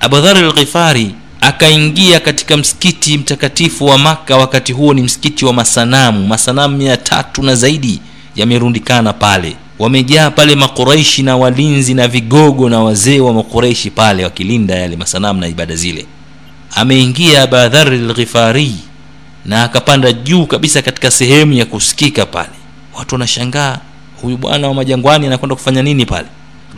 ابو 0.02 0.16
ذر 0.18 0.36
الغفاري 0.36 1.10
akaingia 1.40 2.20
katika 2.20 2.56
msikiti 2.56 3.18
mtakatifu 3.18 3.86
wa 3.86 3.98
maka 3.98 4.36
wakati 4.36 4.72
huo 4.72 4.94
ni 4.94 5.02
msikiti 5.02 5.44
wa 5.44 5.52
masanamu 5.52 6.26
masanamu 6.26 6.76
mia 6.76 6.96
tatu 6.96 7.42
na 7.42 7.54
zaidi 7.54 8.00
yamerundikana 8.36 9.12
pale 9.12 9.56
wamejaa 9.78 10.30
pale 10.30 10.54
makuraishi 10.54 11.22
na 11.22 11.36
walinzi 11.36 11.94
na 11.94 12.08
vigogo 12.08 12.68
na 12.68 12.80
wazee 12.80 13.20
wa 13.20 13.32
makuraishi 13.32 13.90
pale 13.90 14.24
wakilinda 14.24 14.74
yale 14.74 14.96
masanamu 14.96 15.40
na 15.40 15.48
ibada 15.48 15.76
zile 15.76 16.06
ameingia 16.75 17.41
abadhari 17.43 17.97
lghifari 17.97 18.75
na 19.45 19.63
akapanda 19.63 20.11
juu 20.13 20.45
kabisa 20.45 20.81
katika 20.81 21.11
sehemu 21.11 21.53
ya 21.53 21.65
kusikika 21.65 22.25
pale. 22.25 22.49
Watu 22.99 23.15
wanashangaa 23.15 23.77
huyu 24.21 24.37
bwana 24.37 24.67
wa 24.67 24.73
majangwani 24.73 25.27
anakwenda 25.27 25.55
kufanya 25.55 25.81
nini 25.81 26.05
pale? 26.05 26.27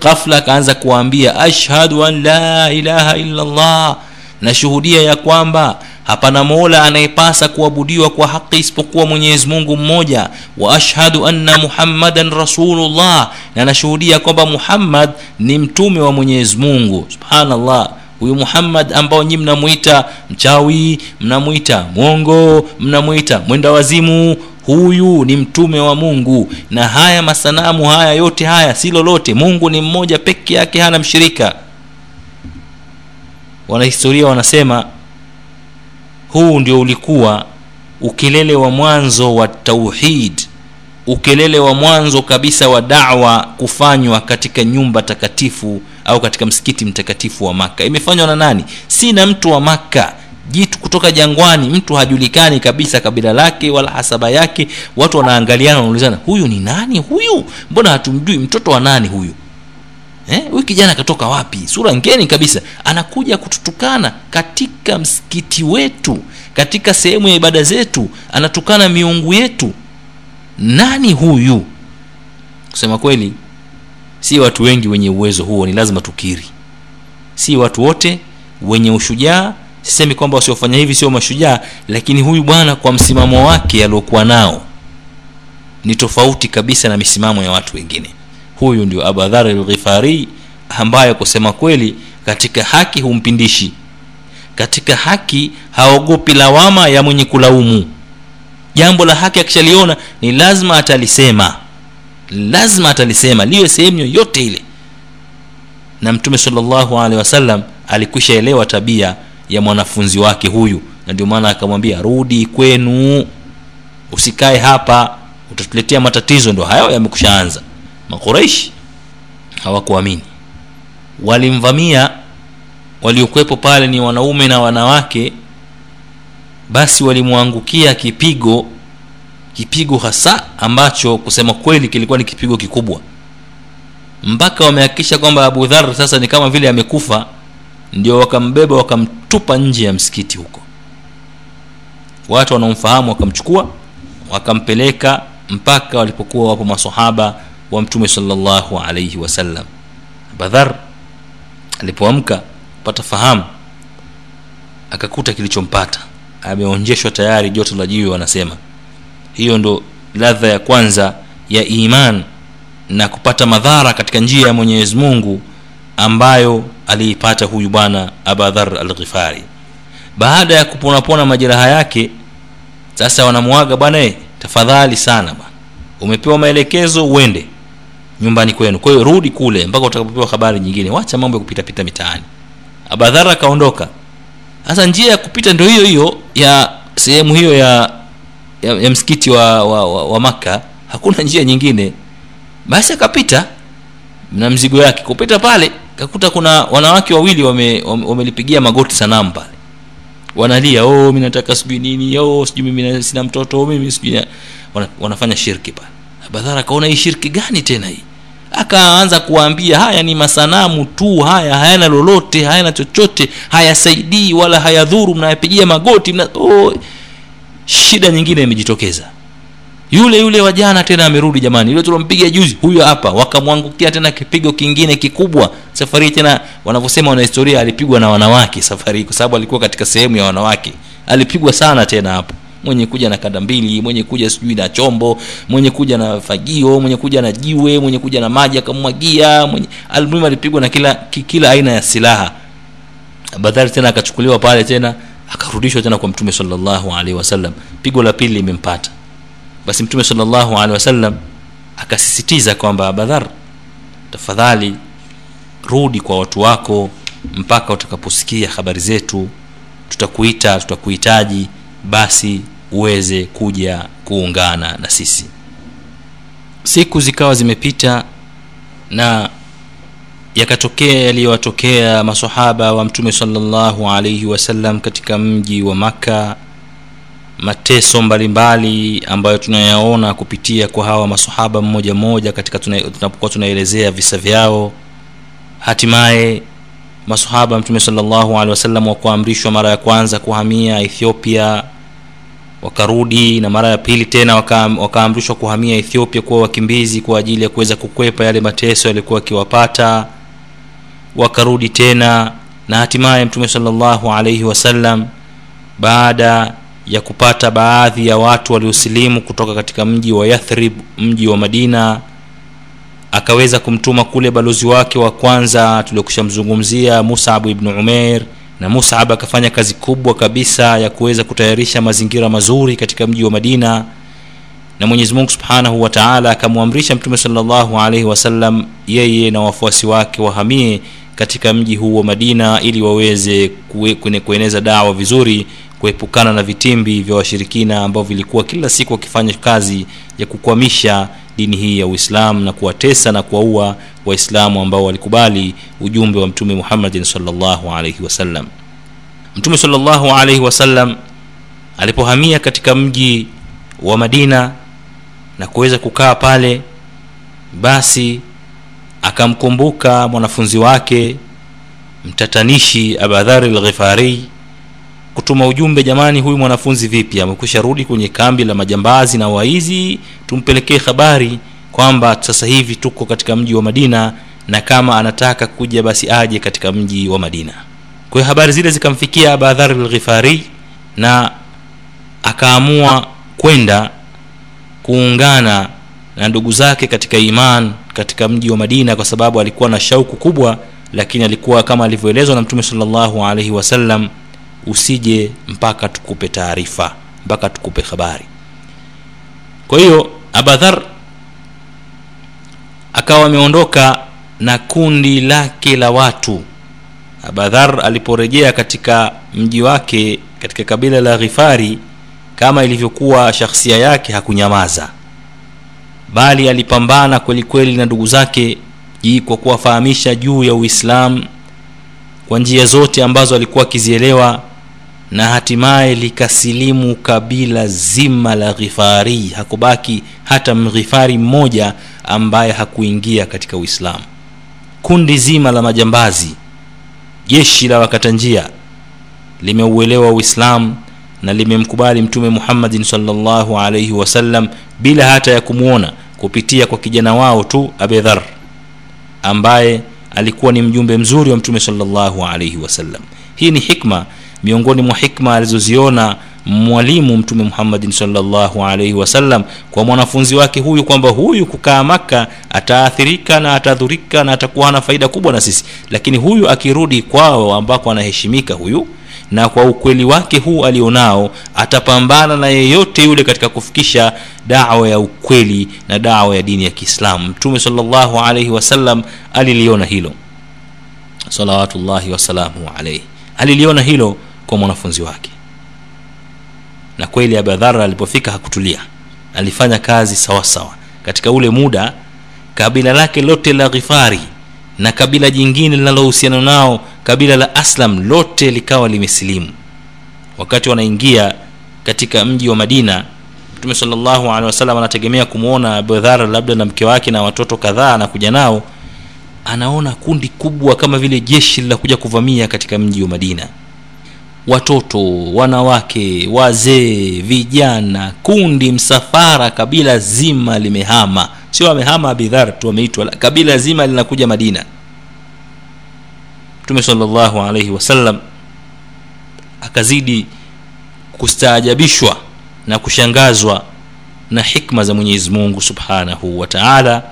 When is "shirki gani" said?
206.95-207.61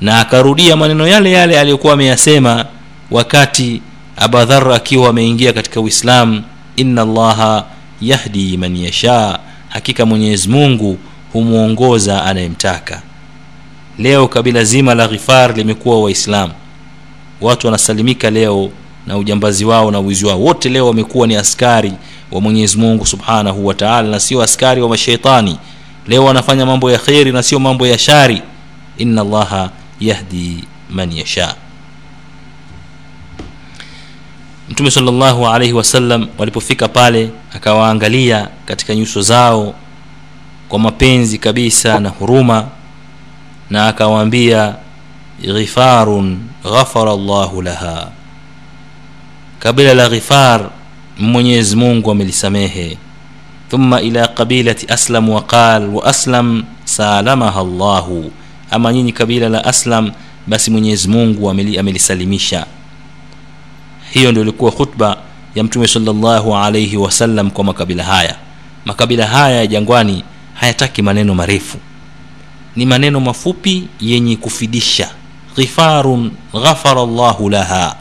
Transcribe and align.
na 0.00 0.20
akarudia 0.20 0.76
maneno 0.76 1.06
yale 1.06 1.32
yale 1.32 1.60
aliyokuwa 1.60 1.92
ameyasema 1.92 2.64
wakati 3.10 3.82
abadhar 4.16 4.72
akiwa 4.72 5.08
ameingia 5.10 5.52
katika 5.52 5.80
uislamu 5.80 6.42
inna 6.76 7.02
allaha 7.02 7.64
yahdi 8.00 8.56
man 8.56 8.76
yasha 8.76 9.38
hakika 9.68 10.06
mwenyezi 10.06 10.48
mungu 10.48 10.98
humwongoza 11.32 12.24
anayemtaka 12.24 13.02
leo 13.98 14.28
kabila 14.28 14.64
zima 14.64 14.94
la 14.94 15.08
ghifar 15.08 15.56
limekuwa 15.56 16.00
waislamu. 16.02 16.52
Watu 17.40 17.66
wanasalimika 17.66 18.30
leo 18.30 18.70
na 19.06 19.16
ujambazi 19.18 19.64
wao 19.64 19.90
na 19.90 19.98
wizi 19.98 20.26
wao. 20.26 20.40
Wote 20.40 20.68
leo 20.68 20.86
wamekuwa 20.86 21.26
ni 21.26 21.36
askari 21.36 21.92
wa 22.32 22.40
mwenyezi 22.40 22.78
mungu 22.78 23.06
subhanahu 23.06 23.66
wa 23.66 23.74
taala 23.74 24.08
na 24.08 24.20
sio 24.20 24.42
askari 24.42 24.82
wa 24.82 24.88
masheitani 24.88 25.58
leo 26.06 26.24
wanafanya 26.24 26.66
mambo 26.66 26.90
ya 26.90 26.98
kheri 26.98 27.32
na 27.32 27.42
sio 27.42 27.58
mambo 27.58 27.86
ya 27.86 27.98
shari. 27.98 28.42
Inna 28.98 29.20
allaha 29.22 29.70
yahdi 30.00 30.64
man 30.90 31.12
yasha. 31.12 31.54
Mtume 34.70 34.90
salllahu 34.90 35.46
alaihi 35.48 35.72
wasallam 35.72 36.26
walipofika 36.38 36.88
pale 36.88 37.30
akawaangalia 37.54 38.48
katika 38.64 38.94
nyuso 38.94 39.22
zao 39.22 39.74
kwa 40.68 40.78
mapenzi 40.78 41.38
kabisa 41.38 42.00
na 42.00 42.08
huruma 42.08 42.66
na 43.70 43.88
akawaambia 43.88 44.74
ghifarun 45.42 46.38
ghafara 46.64 47.16
llahu 47.16 47.62
laha. 47.62 48.08
Kabila 49.58 49.94
la 49.94 50.08
ghifar 50.08 50.70
mwenyezi 51.18 51.76
mungu 51.76 52.10
amelisamehe. 52.10 52.98
Thumma 53.70 54.00
ila 54.00 54.28
qabilati 54.28 54.86
aslam 54.86 55.28
waqal 55.28 55.88
wa 55.88 56.04
aslam 56.04 56.64
salamaha 56.84 57.64
llahu 57.64 58.30
ama 58.70 58.92
nyinyi 58.92 59.12
kabila 59.12 59.48
la 59.48 59.64
aslam 59.64 60.12
basi 60.46 60.70
mwenyezi 60.70 61.08
mungu 61.08 61.50
amelisalimisha. 61.50 62.66
Hiyo 64.10 64.30
ndio 64.30 64.42
ilikuwa 64.42 64.72
khutba 64.72 65.16
ya 65.54 65.64
mtume 65.64 65.88
salllahu 65.88 66.56
alaihi 66.56 66.96
wasallam 66.96 67.50
kwa 67.50 67.64
makabila 67.64 68.04
haya. 68.04 68.36
Makabila 68.84 69.26
haya 69.26 69.56
ya 69.56 69.66
jangwani 69.66 70.24
hayataki 70.54 71.02
maneno 71.02 71.34
marefu 71.34 71.78
ni 72.78 72.86
maneno 72.86 73.20
mafupi 73.20 73.84
yenye 74.00 74.36
kufidisha. 74.36 75.10
Ghifarun 75.56 76.30
ghafara 76.52 77.06
llahu 77.06 77.50
laha. 77.50 77.96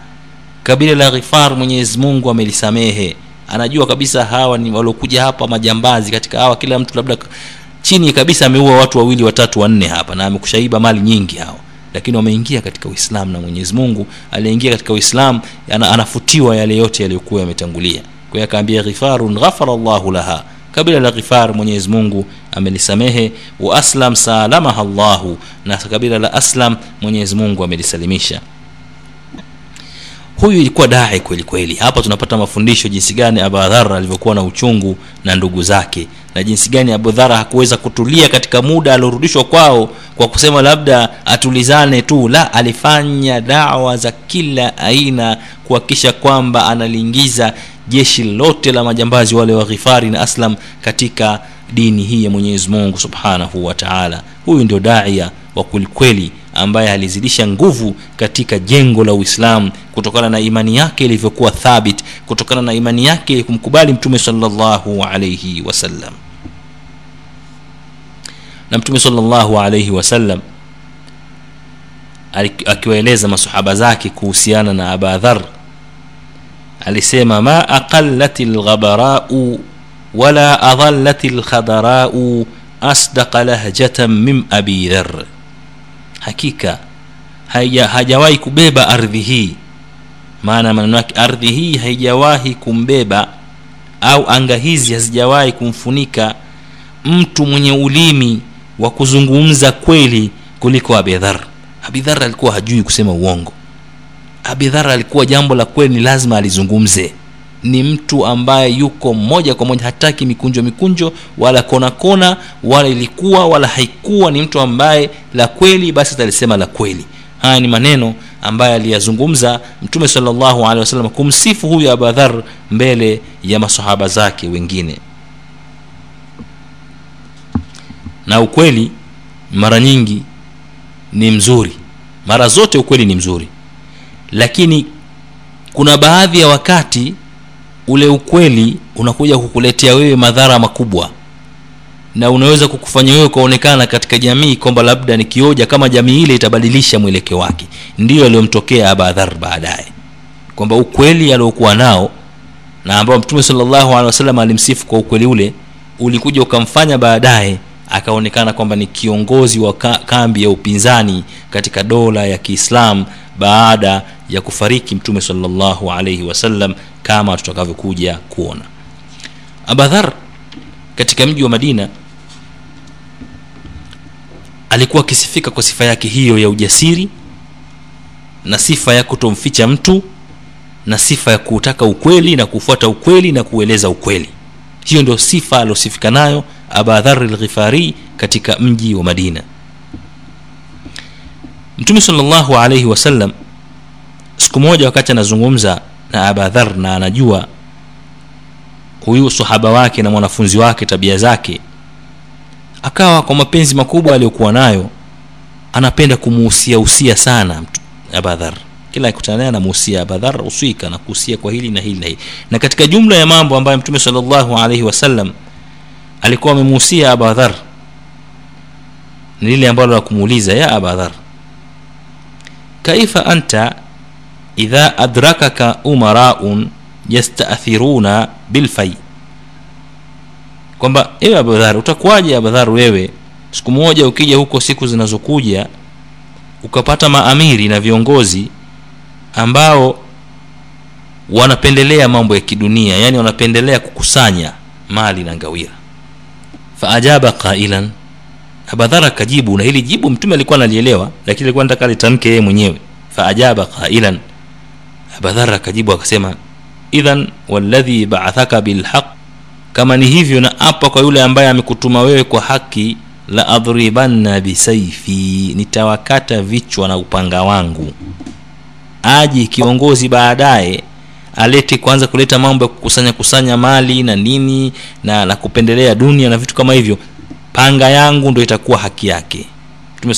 Kabila 0.64 0.96
la 0.96 1.12
ghifar 1.12 1.56
mwenyezi 1.58 1.98
mungu 1.98 2.30
amelisamehe. 2.30 3.16
Anajua 3.48 3.88
kabisa 3.88 4.26
hawa 4.26 4.58
ni 4.58 4.72
waliokuja 4.72 5.24
hapa 5.24 5.48
majambazi 5.48 6.12
katika 6.12 6.40
hawa 6.40 6.56
kila 6.56 6.80
mtu 6.80 6.96
labda 6.96 7.18
chini 7.82 8.14
kabisa 8.14 8.46
ameua 8.46 8.72
watu 8.78 8.98
wawili 8.98 9.24
watatu 9.24 9.60
wanne 9.60 9.88
hapa 9.88 10.16
na 10.16 10.26
amekushaiba 10.26 10.80
mali 10.80 11.00
nyingi 11.00 11.36
hawa 11.36 11.58
lakini 11.94 12.18
wameingia 12.18 12.62
katika 12.62 12.90
uislamu 12.90 13.32
na 13.32 13.40
mwenyezi 13.42 13.74
mungu 13.74 14.08
aliyeingia 14.32 14.72
katika 14.72 14.94
uislamu 14.94 15.42
ana, 15.72 15.92
anafutiwa 15.92 16.56
yale 16.56 16.78
yote 16.78 17.04
yaliyokuwa 17.04 17.42
yametangulia. 17.42 18.02
Kwa 18.32 18.44
akaambia 18.44 18.84
ghifarun 18.84 19.40
ghafara 19.40 19.76
llahu 19.78 20.12
laha 20.12 20.44
kabila 20.78 21.00
la 21.00 21.12
ghifar 21.12 21.54
mwenyezi 21.56 21.90
mungu 21.90 22.26
amelisamehe. 22.52 23.32
Wa 23.60 23.84
salamaha 23.84 24.84
llahu 24.84 25.38
na 25.66 25.78
kabila 25.78 26.20
la 26.20 26.34
aslam 26.34 26.76
mwenyezi 27.02 27.36
mungu 27.36 27.64
amelisalimisha. 27.64 28.42
Huyu 30.36 30.60
ilikuwa 30.62 30.88
dai 30.88 31.20
kweli 31.20 31.44
kweli. 31.44 31.76
Hapa 31.76 32.02
tunapata 32.02 32.38
mafundisho 32.38 32.90
jinsi 32.90 33.14
gani 33.14 33.42
abadhar 33.42 33.94
alivyokuwa 33.94 34.36
na 34.36 34.44
uchungu 34.44 34.98
na 35.24 35.36
ndugu 35.36 35.64
zake 35.64 36.08
na 36.36 36.44
jinsi 36.44 36.70
gani 36.70 36.92
abudhara 36.92 37.38
hakuweza 37.38 37.78
kutulia 37.78 38.30
katika 38.30 38.62
muda 38.62 38.94
aliorudishwa 38.94 39.44
kwao 39.44 39.90
kwa 40.16 40.28
kusema 40.28 40.62
labda 40.62 41.10
atulizane 41.26 42.02
tu. 42.02 42.28
La 42.30 42.54
alifanya 42.54 43.42
dawa 43.42 43.98
za 43.98 44.12
kila 44.12 44.78
aina 44.78 45.38
kuhakikisha 45.64 46.12
kwamba 46.12 46.68
analiingiza 46.68 47.54
jeshi 47.88 48.24
lote 48.24 48.72
la 48.72 48.84
majambazi 48.84 49.36
wale 49.36 49.54
wa 49.54 49.66
ghifari 49.66 50.10
na 50.10 50.22
aslam 50.22 50.56
katika 50.82 51.40
dini 51.74 52.04
hii 52.04 52.24
ya 52.24 52.30
mwenyezi 52.30 52.70
mungu 52.70 52.98
subhanahu 53.00 53.66
wa 53.66 53.74
taala. 53.74 54.24
Huyu 54.46 54.64
ndio 54.64 54.80
daia 54.80 55.32
wa 55.56 55.64
kwelikweli 55.64 56.32
ambaye 56.54 56.92
alizidisha 56.92 57.48
nguvu 57.48 57.96
katika 58.18 58.60
jengo 58.60 59.04
la 59.04 59.14
uislamu 59.14 59.72
kutokana 59.94 60.30
na 60.30 60.40
imani 60.40 60.76
yake 60.76 61.06
ilivyokuwa 61.06 61.52
thabit 61.52 62.04
kutokana 62.26 62.62
na 62.62 62.74
imani 62.74 63.06
yake 63.06 63.44
kumkubali 63.44 63.94
mtume 63.94 64.20
salllahu 64.20 65.04
alaihi 65.04 65.62
wasallam 65.62 66.14
na 68.72 68.78
mtume 68.78 69.00
salllahu 69.00 69.60
alaihi 69.60 69.92
wasallam 69.92 70.40
akiwaeleza 72.66 73.28
masahaba 73.28 73.76
zake 73.76 74.10
kuhusiana 74.10 74.74
na 74.74 74.92
abadhar 74.92 75.42
alisema 76.86 77.42
ma 77.42 77.70
aqallat 77.70 78.40
lghabarau 78.40 79.60
wala 80.14 80.62
adhallat 80.62 81.24
lkhadarau 81.24 82.46
asdaqa 82.82 83.44
lahjatan 83.44 84.12
min 84.12 84.44
abi 84.50 84.90
dhar 84.90 85.26
hakika 86.20 86.80
haja, 87.48 87.88
hajawahi 87.88 88.38
kubeba 88.38 88.88
ardhi 88.88 89.22
hii. 89.22 89.56
Maana 90.44 90.74
maneno 90.74 90.98
yake 90.98 91.16
ardhi 91.20 91.52
hii 91.52 91.78
haijawahi 91.78 92.54
kumbeba 92.56 93.28
au 94.02 94.30
anga 94.30 94.56
hizi 94.58 94.94
hazijawahi 94.94 95.52
kumfunika 95.52 96.36
mtu 97.06 97.46
mwenye 97.46 97.72
ulimi 97.72 98.42
wa 98.80 98.90
kuzungumza 98.92 99.72
kweli 99.72 100.32
kuliko 100.60 100.98
abidhar 100.98 101.40
abidhar 101.88 102.24
alikuwa 102.24 102.52
hajui 102.54 102.84
kusema 102.84 103.12
uongo 103.12 103.54
abidhar 104.48 104.88
alikuwa 104.90 105.26
jambo 105.26 105.56
la 105.56 105.66
kweli 105.66 105.96
ni 105.96 106.02
lazima 106.02 106.38
alizungumze. 106.38 107.14
Ni 107.64 107.84
mtu 107.84 108.26
ambaye 108.26 108.72
yuko 108.74 109.14
moja 109.14 109.56
kwa 109.56 109.66
moja 109.66 109.84
hataki 109.84 110.26
mikunjo 110.26 110.64
mikunjo 110.64 111.14
wala 111.38 111.62
kona 111.64 111.92
kona 111.92 112.38
wala 112.64 112.88
ilikuwa 112.90 113.46
wala 113.48 113.68
haikuwa 113.68 114.32
ni 114.32 114.42
mtu 114.42 114.60
ambaye 114.60 115.10
la 115.34 115.48
kweli 115.48 115.92
basi 115.92 116.14
atalisema 116.14 116.58
la 116.58 116.66
kweli. 116.66 117.06
Haya 117.40 117.60
ni 117.60 117.68
maneno 117.68 118.14
ambaye 118.42 118.74
aliyazungumza 118.74 119.60
mtume 119.82 120.08
salllahu 120.08 120.66
alehi 120.66 120.80
wasallam 120.80 121.10
kumsifu 121.10 121.68
huyu 121.70 121.92
abadhar 121.92 122.44
mbele 122.72 123.22
ya 123.44 123.60
masahaba 123.60 124.08
zake 124.08 124.48
wengine. 124.48 124.98
Na 128.28 128.42
ukweli 128.42 128.92
mara 129.54 129.80
nyingi 129.80 130.24
ni 131.14 131.32
mzuri. 131.32 131.72
Mara 132.28 132.48
zote 132.48 132.78
ukweli 132.78 133.06
ni 133.06 133.16
mzuri 133.16 133.48
lakini 134.32 134.86
kuna 135.74 135.98
baadhi 135.98 136.40
ya 136.40 136.48
wakati 136.48 137.14
ule 137.88 138.08
ukweli 138.08 138.78
unakuja 138.96 139.38
kukuletea 139.38 139.96
wewe 139.96 140.16
madhara 140.16 140.60
makubwa. 140.60 141.10
Na 142.16 142.32
unaweza 142.32 142.68
kukufanya 142.68 143.14
wewe 143.14 143.26
ukaonekana 143.26 143.88
katika 143.88 144.18
jamii 144.18 144.56
kwamba 144.56 144.84
labda 144.84 145.18
ni 145.18 145.26
kioja 145.26 145.66
kama 145.66 145.90
jamii 145.90 146.22
ile 146.22 146.36
itabadilisha 146.36 147.00
mwelekeo 147.00 147.38
wake. 147.38 147.66
Ndiyo 147.98 148.26
aliyomtokea 148.26 148.92
abadhar 148.92 149.36
baadaye. 149.36 149.86
Kwamba 150.56 150.76
ukweli 150.76 151.34
aliokuwa 151.34 151.76
nao 151.76 152.12
na 152.86 153.00
ambao 153.00 153.20
mtume 153.20 153.44
salllahu 153.44 153.92
alehi 153.92 154.06
wasallam 154.06 154.40
alimsifu 154.40 154.86
kwa 154.86 155.00
ukweli 155.00 155.26
ule 155.26 155.54
ulikuja 156.00 156.42
ukamfanya 156.42 156.98
baadaye 156.98 157.58
akaonekana 157.98 158.54
kwamba 158.54 158.76
ni 158.76 158.88
kiongozi 158.88 159.60
wa 159.60 159.74
kambi 160.06 160.44
ya 160.44 160.50
upinzani 160.50 161.24
katika 161.50 161.84
dola 161.84 162.26
ya 162.26 162.38
kiislam 162.38 163.06
baada 163.40 164.02
ya 164.30 164.42
kufariki 164.42 164.96
mtume 164.96 165.22
salllahu 165.22 165.92
alaihi 165.92 166.24
wasallam 166.24 166.74
kama 167.04 167.38
tutakavyokuja 167.38 168.18
kuona. 168.30 168.62
Abadhar 169.68 170.14
katika 170.96 171.26
mji 171.28 171.44
wa 171.44 171.50
madina 171.50 171.90
alikuwa 174.70 175.04
akisifika 175.04 175.52
kwa 175.52 175.64
sifa 175.64 175.86
yake 175.86 176.08
hiyo 176.08 176.38
ya 176.38 176.50
ujasiri 176.50 177.10
na 178.46 178.58
sifa 178.60 178.94
ya 178.94 179.04
kutomficha 179.04 179.68
mtu 179.68 180.04
na 180.86 180.98
sifa 180.98 181.32
ya 181.32 181.38
kutaka 181.38 181.86
ukweli 181.86 182.36
na 182.36 182.46
kufuata 182.46 182.88
ukweli 182.88 183.32
na 183.32 183.44
kueleza 183.44 183.90
ukweli. 183.90 184.30
Hiyo 184.86 185.02
ndio 185.02 185.18
sifa 185.18 185.60
aliosifika 185.60 186.12
nayo 186.12 186.44
abadhar 186.70 187.24
lghifari 187.24 187.94
katika 188.18 188.60
mji 188.60 188.96
wa 188.96 189.04
madina. 189.04 189.44
Mtume 191.78 192.02
salllahu 192.02 192.58
alaihi 192.58 192.86
wasallam 192.86 193.32
siku 194.38 194.60
moja 194.60 194.86
wakati 194.86 195.12
anazungumza 195.12 195.82
na 196.12 196.28
abadhar 196.28 196.78
na 196.78 196.96
anajua 196.96 197.48
huyu 199.06 199.30
sahaba 199.30 199.70
wake 199.70 200.02
na 200.02 200.10
mwanafunzi 200.10 200.58
wake 200.58 200.86
tabia 200.86 201.18
zake 201.18 201.60
akawa 202.84 203.22
kwa 203.22 203.36
mapenzi 203.36 203.76
makubwa 203.76 204.16
aliyokuwa 204.16 204.52
nayo 204.54 204.90
anapenda 205.74 206.18
kumuhusiahusia 206.18 207.16
sana 207.16 207.64
abadhar 208.14 208.54
kila 208.92 209.08
akutana 209.08 209.38
naye 209.38 209.50
anamuhusia 209.50 210.02
abadhar 210.02 210.42
usika 210.42 210.90
na 210.90 210.98
kuhusia 210.98 211.38
kwa 211.38 211.52
hili 211.52 211.70
na 211.72 211.82
hili 211.82 212.00
na 212.00 212.06
hili. 212.06 212.18
Na 212.52 212.60
katika 212.60 212.88
jumla 212.88 213.16
ya 213.16 213.26
mambo 213.26 213.58
ambayo 213.58 213.78
mtume 213.78 214.00
salllahu 214.00 214.58
alaihi 214.58 214.84
wasallam 214.84 215.32
alikuwa 216.22 216.54
amemuhusia 216.54 217.12
abadhar 217.12 217.54
ni 219.42 219.50
lile 219.50 219.70
ambalo 219.70 219.94
la 219.94 220.02
kumuuliza 220.02 220.54
ya 220.54 220.72
abadhar 220.72 221.12
kaifa 222.84 223.26
anta 223.26 223.76
idha 224.56 224.98
adrakaka 224.98 225.76
umaraun 225.84 226.70
yastathiruna 227.10 228.28
bilfai? 228.50 228.94
Kwamba 230.80 231.10
ewe 231.20 231.38
abadhar 231.38 231.78
utakuwaje 231.78 232.36
abadhar 232.36 232.70
wewe? 232.70 233.10
Siku 233.52 233.72
moja 233.72 234.08
ukija 234.08 234.38
huko 234.38 234.60
siku 234.62 234.88
zinazokuja 234.88 235.68
ukapata 236.64 237.10
maamiri 237.10 237.68
na 237.68 237.80
viongozi 237.80 238.48
ambao 239.34 240.00
wanapendelea 241.30 242.08
mambo 242.08 242.36
ya 242.36 242.42
kidunia 242.42 242.98
yani 242.98 243.18
wanapendelea 243.18 243.80
kukusanya 243.80 244.54
mali 244.90 245.24
na 245.24 245.36
ngawira 245.36 245.72
faajaba 246.82 247.32
qailan. 247.32 247.90
Abadhar 248.68 249.06
akajibu 249.06 249.58
na 249.58 249.64
hili 249.64 249.82
jibu 249.82 250.10
mtume 250.10 250.34
alikuwa 250.36 250.56
analielewa 250.56 251.12
lakini 251.26 251.46
alikuwa 251.46 251.64
nataka 251.66 251.88
litamke 251.88 252.30
yeye 252.30 252.42
mwenyewe. 252.42 252.76
Faajaba 253.16 253.66
qailan. 253.66 254.20
Abadhar 255.18 255.54
akajibu 255.54 255.92
akasema 255.92 256.36
idhan 256.92 257.28
walladhi 257.48 258.06
ba'athaka 258.06 258.62
bilhaq. 258.62 259.06
Kama 259.74 259.98
ni 259.98 260.06
hivyo 260.08 260.42
na 260.42 260.60
apa 260.60 260.90
kwa 260.90 261.02
yule 261.02 261.24
ambaye 261.24 261.50
amekutuma 261.50 262.02
wewe 262.02 262.24
kwa 262.24 262.42
haki 262.42 262.98
la 263.28 263.48
adhribanna 263.48 264.42
bisaifi 264.42 265.54
nitawakata 265.56 266.42
vichwa 266.42 266.88
na 266.88 266.98
upanga 266.98 267.44
wangu. 267.44 267.94
Aji 269.04 269.48
kiongozi 269.48 270.10
baadaye 270.10 270.84
alete 271.38 271.78
kwanza 271.78 272.08
kuleta 272.08 272.40
mambo 272.40 272.66
ya 272.66 272.70
kukusanya 272.70 273.14
kusanya 273.14 273.58
mali 273.58 274.04
na 274.04 274.16
nini 274.16 274.74
na 275.04 275.26
na 275.26 275.36
kupendelea 275.36 275.96
dunia 275.96 276.30
na 276.30 276.38
vitu 276.38 276.56
kama 276.56 276.74
hivyo 276.74 276.98
panga 277.54 277.90
yangu 277.90 278.32
ndo 278.32 278.42
itakuwa 278.42 278.78
haki 278.78 279.08
yake. 279.08 279.46
Mtume 279.98 280.14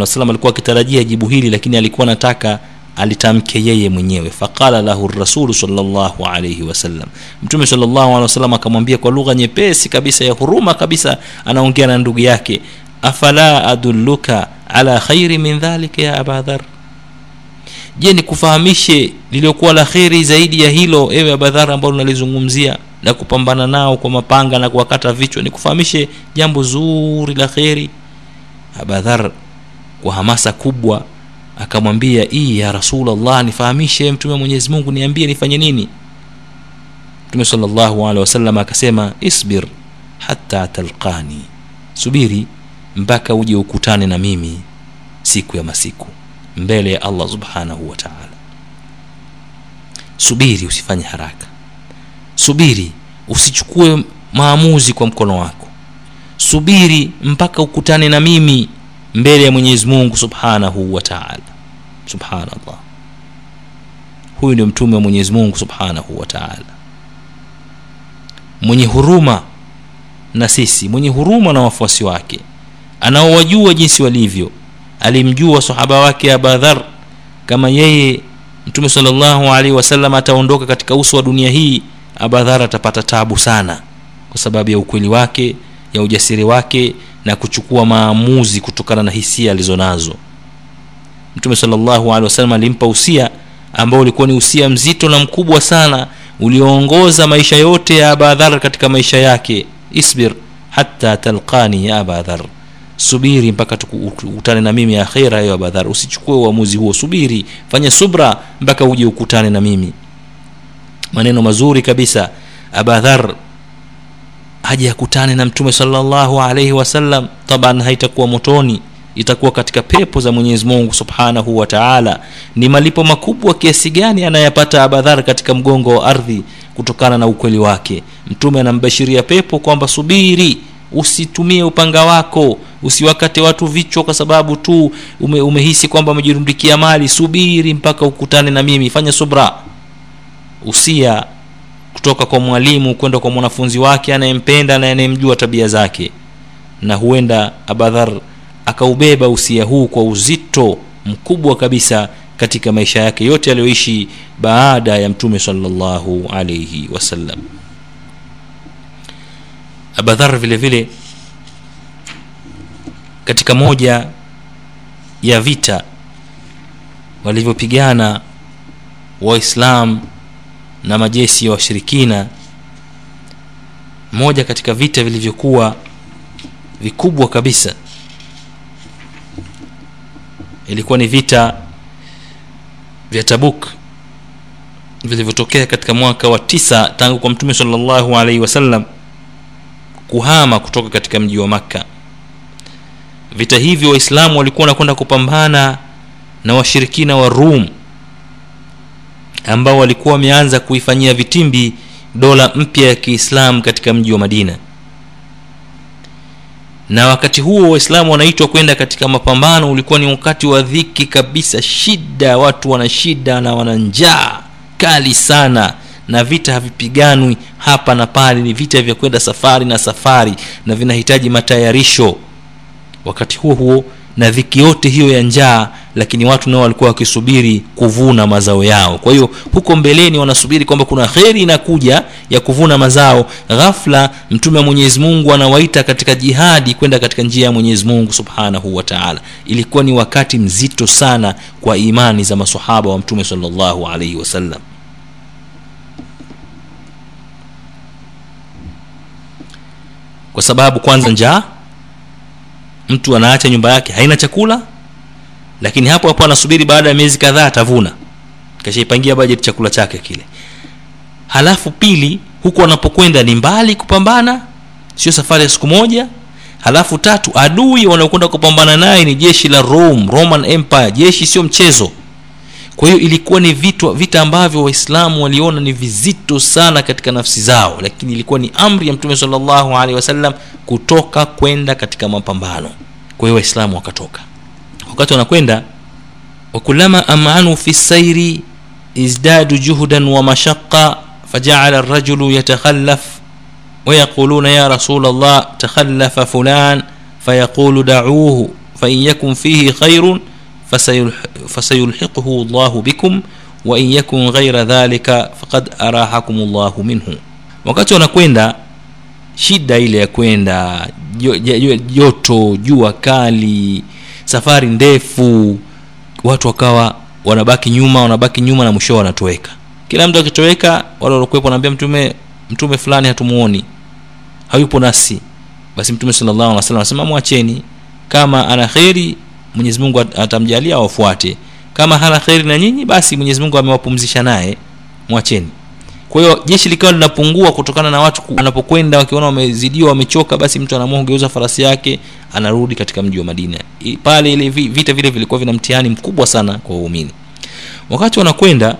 wasallam 0.00 0.30
alikuwa 0.30 0.50
akitarajia 0.52 1.04
jibu 1.04 1.28
hili 1.28 1.50
lakini 1.50 1.76
alikuwa 1.76 2.06
anataka 2.06 2.58
alitamke 2.96 3.64
yeye 3.64 3.88
mwenyewe. 3.90 4.30
Faqala 4.30 4.82
lahu 4.82 5.08
rasulu 5.08 5.54
salllahu 5.54 6.26
alaihi 6.26 6.62
wasallam. 6.62 7.08
Mtume 7.42 7.66
salllahu 7.66 7.98
alehi 7.98 8.22
wasallam 8.22 8.54
akamwambia 8.54 8.98
kwa 8.98 9.10
lugha 9.10 9.34
nyepesi 9.34 9.88
kabisa 9.88 10.24
ya 10.24 10.32
huruma 10.32 10.74
kabisa 10.74 11.16
anaongea 11.44 11.86
na 11.86 11.98
ndugu 11.98 12.18
yake 12.18 12.60
afala 13.02 13.64
adulluka 13.66 14.48
ala 14.68 15.00
khairi 15.00 15.38
min 15.38 15.58
dhalika 15.58 16.02
ya 16.02 16.18
abadhar 16.20 16.60
je 17.98 18.12
nikufahamishe 18.12 19.12
liliokuwa 19.32 19.72
la 19.72 19.84
kheri 19.84 20.24
zaidi 20.24 20.62
ya 20.62 20.70
hilo 20.70 21.12
ewe 21.12 21.32
abadhara 21.32 21.74
ambalo 21.74 21.96
nalizungumzia 21.96 22.78
na 23.02 23.14
kupambana 23.14 23.66
nao 23.66 23.96
kwa 23.96 24.10
mapanga 24.10 24.58
na 24.58 24.70
kuwakata 24.70 25.12
vichwa? 25.12 25.42
Nikufahamishe 25.42 26.08
jambo 26.34 26.62
zuri 26.62 27.34
la 27.34 27.48
kheri. 27.48 27.90
Abadhar 28.80 29.30
kwa 30.02 30.14
hamasa 30.14 30.52
kubwa 30.52 31.04
akamwambia 31.58 32.26
ii 32.34 32.58
ya 32.58 32.72
rasulllah 32.72 33.44
nifahamishe 33.44 34.12
mtume 34.12 34.34
mwenyezi 34.34 34.70
mungu 34.70 34.92
niambie 34.92 35.26
nifanye 35.26 35.58
nini? 35.58 35.88
Mtume 37.28 37.44
salllahu 37.44 38.08
akasema 38.60 39.12
isbir 39.20 39.64
hata 40.18 40.66
talqani 40.68 41.40
subiri 41.94 42.46
mpaka 42.96 43.34
uje 43.34 43.56
ukutane 43.56 44.06
na 44.06 44.18
mimi 44.18 44.60
siku 45.22 45.56
ya 45.56 45.62
masiku 45.62 46.06
mbele 46.56 46.92
ya 46.92 47.02
allah 47.02 47.28
subhanahu 47.28 47.90
wa 47.90 47.96
subiri 50.16 50.66
usifanye 50.66 51.02
haraka. 51.04 51.46
Subiri 52.34 52.92
usichukue 53.28 54.04
maamuzi 54.32 54.92
kwa 54.92 55.06
mkono 55.06 55.38
wako. 55.38 55.68
Subiri 56.36 57.10
mpaka 57.22 57.62
ukutane 57.62 58.08
na 58.08 58.20
mimi 58.20 58.68
mbele 59.14 59.44
ya 59.44 59.50
mwenyezi 59.52 59.86
mungu 59.86 60.16
subhanahu 60.16 60.94
wa 60.94 61.02
taala. 61.02 61.38
Subhanallah. 62.06 62.78
Huyu 64.40 64.52
ndio 64.54 64.66
mtume 64.66 64.94
wa 64.94 65.00
mwenyezi 65.00 65.32
mungu 65.32 65.56
subhanahu 65.56 66.18
wa 66.18 66.26
taala. 66.26 66.64
Mwenye 68.62 68.86
huruma 68.86 69.42
na 70.34 70.48
sisi 70.48 70.88
mwenye 70.88 71.08
huruma 71.08 71.52
na 71.52 71.60
wafuasi 71.60 72.04
wake 72.04 72.40
anaowajua 73.00 73.74
jinsi 73.74 74.02
walivyo 74.02 74.50
alimjua 75.04 75.62
sahaba 75.62 76.00
wake 76.00 76.32
abadhar 76.32 76.82
kama 77.46 77.68
yeye 77.68 78.20
mtume 78.66 78.88
salllahu 78.88 79.44
alaihi 79.52 79.72
wasallam 79.76 80.14
ataondoka 80.14 80.66
katika 80.66 80.94
uso 80.94 81.16
wa 81.16 81.22
dunia 81.22 81.50
hii 81.50 81.82
abadhar 82.16 82.62
atapata 82.62 83.02
tabu 83.02 83.38
sana 83.38 83.80
kwa 84.30 84.40
sababu 84.40 84.70
ya 84.70 84.78
ukweli 84.78 85.08
wake 85.08 85.56
ya 85.92 86.02
ujasiri 86.02 86.44
wake 86.44 86.94
na 87.24 87.36
kuchukua 87.36 87.86
maamuzi 87.86 88.60
kutokana 88.60 89.02
na 89.02 89.10
hisia 89.10 89.52
alizonazo 89.52 90.14
mtume 91.36 91.56
salllahu 91.56 92.12
alehi 92.12 92.24
wasallam 92.24 92.52
alimpa 92.52 92.86
usia 92.86 93.30
ambao 93.72 94.00
ulikuwa 94.00 94.26
ni 94.26 94.32
usia 94.32 94.68
mzito 94.68 95.08
na 95.08 95.18
mkubwa 95.18 95.60
sana 95.60 96.06
ulioongoza 96.40 97.26
maisha 97.26 97.56
yote 97.56 97.96
ya 97.96 98.10
abadhar 98.10 98.60
katika 98.60 98.88
maisha 98.88 99.16
yake. 99.18 99.66
Isbir 99.92 100.34
hata 100.70 101.16
talqani 101.16 101.86
ya 101.86 101.98
abadhar 101.98 102.40
subiri 102.96 103.52
mpaka 103.52 103.78
ukutane 103.92 104.60
na 104.60 104.72
mimi 104.72 104.96
akhira 104.96 105.40
hiyo 105.40 105.54
abadhar 105.54 105.88
usichukue 105.88 106.34
uamuzi 106.36 106.76
huo 106.76 106.92
subiri 106.92 107.44
fanya 107.68 107.90
subra 107.90 108.36
mpaka 108.60 108.84
uje 108.84 109.06
ukutane 109.06 109.50
na 109.50 109.60
mimi. 109.60 109.92
Maneno 111.12 111.42
mazuri 111.42 111.82
kabisa 111.82 112.30
abadhar 112.72 113.34
haja 114.62 114.88
yakutane 114.88 115.34
na 115.34 115.44
mtume 115.44 115.72
salllahu 115.72 116.40
alaihi 116.42 116.72
wasallam. 116.72 117.28
Taban 117.46 117.82
haitakuwa 117.82 118.26
motoni 118.26 118.80
itakuwa 119.14 119.50
katika 119.50 119.82
pepo 119.82 120.20
za 120.20 120.32
mwenyezi 120.32 120.66
mungu 120.66 120.94
subhanahu 120.94 121.56
wa 121.56 121.66
taala. 121.66 122.20
Ni 122.56 122.68
malipo 122.68 123.04
makubwa 123.04 123.54
kiasi 123.54 123.90
gani 123.90 124.24
anayapata 124.24 124.82
abadhar 124.82 125.24
katika 125.24 125.54
mgongo 125.54 125.90
wa 125.96 126.06
ardhi 126.06 126.42
kutokana 126.74 127.18
na 127.18 127.26
ukweli 127.26 127.58
wake? 127.58 128.02
Mtume 128.26 128.60
anambashiria 128.60 129.22
pepo 129.22 129.58
kwamba 129.58 129.88
subiri 129.88 130.58
usitumie 130.94 131.62
upanga 131.62 132.04
wako 132.04 132.58
usiwakate 132.82 133.40
watu 133.40 133.66
vichwa 133.66 134.04
kwa 134.04 134.14
sababu 134.14 134.56
tu 134.56 134.92
ume, 135.20 135.40
umehisi 135.40 135.88
kwamba 135.88 136.12
umejirundikia 136.12 136.76
mali. 136.76 137.08
Subiri 137.08 137.74
mpaka 137.74 138.06
ukutane 138.06 138.50
na 138.50 138.62
mimi. 138.62 138.90
Fanya 138.90 139.12
subra. 139.12 139.52
Usia 140.66 141.24
kutoka 141.92 142.26
kwa 142.26 142.40
mwalimu 142.40 142.94
kwenda 142.94 143.18
kwa 143.18 143.30
mwanafunzi 143.30 143.78
wake 143.78 144.14
anayempenda 144.14 144.78
na 144.78 144.90
anayemjua 144.90 145.36
tabia 145.36 145.68
zake. 145.68 146.10
Na 146.82 146.94
huenda 146.94 147.52
abadhar 147.66 148.12
akaubeba 148.66 149.28
usia 149.28 149.64
huu 149.64 149.86
kwa 149.86 150.02
uzito 150.02 150.78
mkubwa 151.06 151.56
kabisa 151.56 152.08
katika 152.36 152.72
maisha 152.72 153.00
yake 153.00 153.24
yote 153.24 153.50
aliyoishi 153.50 154.08
baada 154.40 154.98
ya 154.98 155.08
mtume 155.08 155.38
sallallahu 155.38 156.26
alaihi 156.32 156.88
wasallam 156.92 157.38
abadhar 159.96 160.38
vile 160.38 160.56
vile 160.56 160.88
katika 163.24 163.54
moja 163.54 164.06
ya 165.22 165.40
vita 165.40 165.84
walivyopigana 167.24 168.20
waislam 169.20 170.00
na 170.84 170.98
majeshi 170.98 171.44
ya 171.44 171.50
wa 171.50 171.54
washirikina 171.54 172.26
moja 174.12 174.44
katika 174.44 174.74
vita 174.74 175.04
vilivyokuwa 175.04 175.76
vikubwa 176.80 177.28
kabisa 177.28 177.74
ilikuwa 180.66 180.98
ni 180.98 181.06
vita 181.06 181.54
vya 183.10 183.22
tabuk 183.22 183.66
vilivyotokea 185.04 185.66
katika 185.66 185.94
mwaka 185.94 186.28
wa 186.28 186.38
tisa 186.38 186.88
tangu 186.96 187.18
kwa 187.18 187.30
mtume 187.30 187.54
salllahu 187.54 188.16
alaihi 188.18 188.40
wasallam 188.40 188.84
kuhama 190.18 190.60
kutoka 190.60 190.90
katika 190.90 191.20
mji 191.20 191.38
wa 191.38 191.48
makka. 191.48 191.84
Vita 193.36 193.58
hivyo 193.58 193.90
waislamu 193.90 194.38
walikuwa 194.38 194.62
wanakwenda 194.66 194.94
kupambana 194.94 195.78
na 196.44 196.54
washirikina 196.54 197.16
wa 197.16 197.28
rum 197.28 197.66
ambao 199.46 199.78
walikuwa 199.78 200.12
wameanza 200.14 200.60
kuifanyia 200.60 201.14
vitimbi 201.14 201.72
dola 202.14 202.52
mpya 202.54 202.88
ya 202.88 202.94
kiislamu 202.94 203.62
katika 203.62 203.92
mji 203.94 204.12
wa 204.12 204.18
madina. 204.18 204.56
Na 206.88 207.06
wakati 207.08 207.40
huo 207.40 207.70
waislamu 207.70 208.12
wanaitwa 208.12 208.48
kwenda 208.48 208.74
katika 208.74 209.08
mapambano 209.08 209.72
ulikuwa 209.72 209.98
ni 209.98 210.06
wakati 210.06 210.46
wa 210.46 210.62
dhiki 210.62 211.06
kabisa 211.06 211.62
shida 211.62 212.38
watu 212.38 212.70
wana 212.70 212.88
shida 212.88 213.40
na 213.40 213.54
wana 213.54 213.74
njaa 213.74 214.40
kali 214.78 215.14
sana 215.14 215.74
na 216.08 216.24
vita 216.24 216.52
havipiganwi 216.52 217.36
hapa 217.58 217.94
na 217.94 218.06
pale 218.06 218.40
ni 218.42 218.52
vita 218.52 218.82
vya 218.82 218.94
kwenda 218.94 219.20
safari 219.20 219.64
na 219.64 219.78
safari 219.78 220.34
na 220.66 220.74
vinahitaji 220.74 221.30
matayarisho. 221.30 222.16
Wakati 223.04 223.38
huo 223.38 223.54
huo 223.54 223.84
na 224.16 224.30
dhiki 224.30 224.58
yote 224.58 224.88
hiyo 224.88 225.08
ya 225.12 225.22
njaa 225.22 225.68
lakini 225.94 226.24
watu 226.24 226.50
nao 226.50 226.60
walikuwa 226.60 226.88
wakisubiri 226.88 227.62
kuvuna 227.76 228.26
mazao 228.26 228.64
yao. 228.64 228.98
Kwa 228.98 229.12
hiyo 229.12 229.30
huko 229.52 229.76
mbeleni 229.76 230.18
wanasubiri 230.18 230.64
kwamba 230.64 230.84
kuna 230.84 231.06
kheri 231.06 231.42
inakuja 231.42 232.02
ya 232.30 232.40
kuvuna 232.40 232.78
mazao. 232.78 233.26
Ghafla 233.48 234.10
mtume 234.30 234.58
wa 234.58 234.64
mwenyezi 234.64 235.00
mungu 235.00 235.32
anawaita 235.32 235.82
katika 235.82 236.14
jihadi 236.14 236.74
kwenda 236.74 236.98
katika 236.98 237.22
njia 237.22 237.44
ya 237.44 237.52
mwenyezi 237.52 237.84
mungu 237.86 238.12
subhanahu 238.12 238.76
wa 238.76 238.82
taala. 238.82 239.20
Ilikuwa 239.46 239.84
ni 239.84 239.92
wakati 239.92 240.38
mzito 240.38 240.86
sana 240.86 241.34
kwa 241.60 241.76
imani 241.76 242.24
za 242.24 242.36
masahaba 242.36 242.90
wa 242.90 242.98
mtume 242.98 243.24
salllahu 243.24 243.86
alaihi 243.88 244.16
wasallam 244.16 244.60
kwa 250.34 250.42
sababu 250.42 250.80
kwanza 250.80 251.08
njaa 251.08 251.42
mtu 252.88 253.16
anaacha 253.16 253.48
nyumba 253.48 253.72
yake 253.72 253.92
haina 253.92 254.16
chakula 254.16 254.60
lakini 255.60 255.88
hapo 255.88 256.08
hapo 256.08 256.24
anasubiri 256.24 256.64
baada 256.64 256.88
ya 256.88 256.94
miezi 256.94 257.18
kadhaa 257.18 257.46
atavuna. 257.46 257.92
Kashaipangia 258.62 259.14
bajeti 259.16 259.42
chakula 259.42 259.70
chake 259.70 259.98
kile. 259.98 260.24
Halafu 261.26 261.70
pili 261.70 262.20
huku 262.42 262.60
wanapokwenda 262.60 263.22
ni 263.22 263.34
mbali 263.34 263.74
kupambana 263.74 264.40
sio 264.94 265.12
safari 265.12 265.42
ya 265.42 265.48
siku 265.48 265.66
moja. 265.66 266.06
Halafu 266.60 266.98
tatu 266.98 267.30
adui 267.34 267.86
wanaokwenda 267.86 268.28
kupambana 268.28 268.76
naye 268.76 269.04
ni 269.04 269.14
jeshi 269.14 269.48
la 269.48 269.62
rome 269.62 270.06
roman 270.12 270.44
empire. 270.44 270.90
Jeshi 270.92 271.26
sio 271.26 271.42
mchezo 271.42 271.90
kwa 272.75 272.87
hiyo 272.87 272.99
ilikuwa 272.99 273.39
ni 273.39 273.53
vitu, 273.53 273.91
vita 273.91 274.21
ambavyo 274.21 274.63
waislamu 274.63 275.23
waliona 275.23 275.61
ni 275.61 275.73
vizito 275.73 276.39
sana 276.39 276.81
katika 276.81 277.11
nafsi 277.11 277.41
zao 277.41 277.77
lakini 277.81 278.13
ilikuwa 278.13 278.39
ni 278.39 278.51
amri 278.55 278.87
ya 278.87 278.93
mtume 278.93 279.15
salllahu 279.15 279.77
alehi 279.77 279.95
wasallam 279.95 280.33
kutoka 280.65 281.25
kwenda 281.25 281.75
katika 281.75 282.07
mapambano 282.09 282.69
kwa 283.17 283.27
hiyo 283.27 283.35
waislamu 283.35 283.75
wakatoka 283.75 284.21
wakati 284.89 285.13
wanakwenda 285.13 285.63
wakulama 286.53 287.07
amanu 287.07 287.57
fi 287.57 287.73
sairi 287.73 288.41
izdadu 288.95 289.57
juhdan 289.57 290.03
wa 290.07 290.23
mashaqa 290.23 290.97
fajaala 291.31 291.81
rajulu 291.81 292.31
yatakhallaf 292.31 292.99
ويقولون 293.85 294.45
يا 294.45 294.67
رسول 294.67 295.05
الله 295.05 295.39
تخلف 295.59 296.19
فلان 296.19 296.83
فيقول 297.25 297.85
دعوه 297.85 298.49
فإن 298.81 298.97
يكن 298.97 299.33
فيه 299.33 299.71
خير 299.71 300.03
fasayulh- 300.03 300.19
fasayulhiquhu 301.46 302.44
llahu 302.50 302.82
bikum 302.82 303.22
wa 303.64 303.78
yakun 303.78 304.30
ghaira 304.32 304.64
dhalika 304.64 305.30
faqad 305.40 305.70
arahakum 305.78 306.36
llahu 306.52 306.84
minhu 306.84 307.14
wakati 307.64 307.94
wanakwenda 307.94 308.54
shida 309.34 309.78
ile 309.78 309.98
ya 309.98 310.06
kwenda 310.06 310.88
jo- 311.16 311.38
jo- 311.38 311.58
jo- 311.58 311.76
joto 311.76 312.56
jua 312.62 312.92
kali 312.92 313.84
safari 314.24 314.66
ndefu 314.66 315.58
watu 316.24 316.46
wakawa 316.48 316.94
wanabaki 317.24 317.70
nyuma 317.70 318.02
wanabaki 318.02 318.40
nyuma 318.40 318.64
na 318.64 318.72
mwisho 318.72 318.96
wanatoweka. 318.96 319.50
Kila 319.88 320.08
mtu 320.08 320.18
akitoweka 320.18 320.70
wale 321.00 321.14
waliokuwepo 321.14 321.46
wanaambia 321.46 321.70
mtume 321.70 322.14
mtume 322.50 322.78
fulani 322.78 323.08
hatumuoni 323.08 323.64
hayupo 324.48 324.80
nasi. 324.80 325.20
Basi 325.76 325.92
mtume 325.92 326.12
sallallahu 326.12 326.42
alaihi 326.42 326.56
wasallam 326.56 326.78
anasema 326.80 327.04
mwacheni 327.04 327.62
kama 328.08 328.48
ana 328.48 328.66
kheri 328.68 329.16
mwenyezi 329.54 329.78
mungu 329.80 330.00
atamjalia 330.00 330.78
wafuate. 330.78 331.36
Kama 331.74 331.98
hana 331.98 332.20
kheri 332.20 332.42
na 332.44 332.58
nyinyi 332.58 332.84
basi 332.84 333.16
mwenyezi 333.16 333.40
mungu 333.40 333.58
amewapumzisha 333.58 334.22
naye. 334.22 334.56
Mwacheni. 335.08 335.48
Kwa 336.08 336.22
hiyo 336.22 336.42
jeshi 336.46 336.68
likawa 336.68 336.92
linapungua 336.92 337.52
kutokana 337.52 337.90
na 337.90 338.00
watu 338.00 338.22
wanapokwenda 338.36 338.98
wakiona 338.98 339.26
wamezidiwa 339.26 339.88
wamechoka 339.88 340.36
basi 340.36 340.58
mtu 340.58 340.76
anaamua 340.76 340.98
kugeuza 340.98 341.28
farasi 341.28 341.62
yake 341.62 342.00
anarudi 342.32 342.74
katika 342.74 343.02
mji 343.02 343.18
wa 343.18 343.24
madina. 343.24 343.58
Pale 344.02 344.32
ile 344.32 344.48
vita 344.50 344.92
vile 344.92 345.10
vilikuwa 345.10 345.40
vina 345.40 345.52
mtihani 345.52 345.88
mkubwa 345.88 346.26
sana 346.26 346.58
kwa 346.58 346.76
waumini. 346.76 347.10
Wakati 347.90 348.18
wanakwenda 348.18 348.76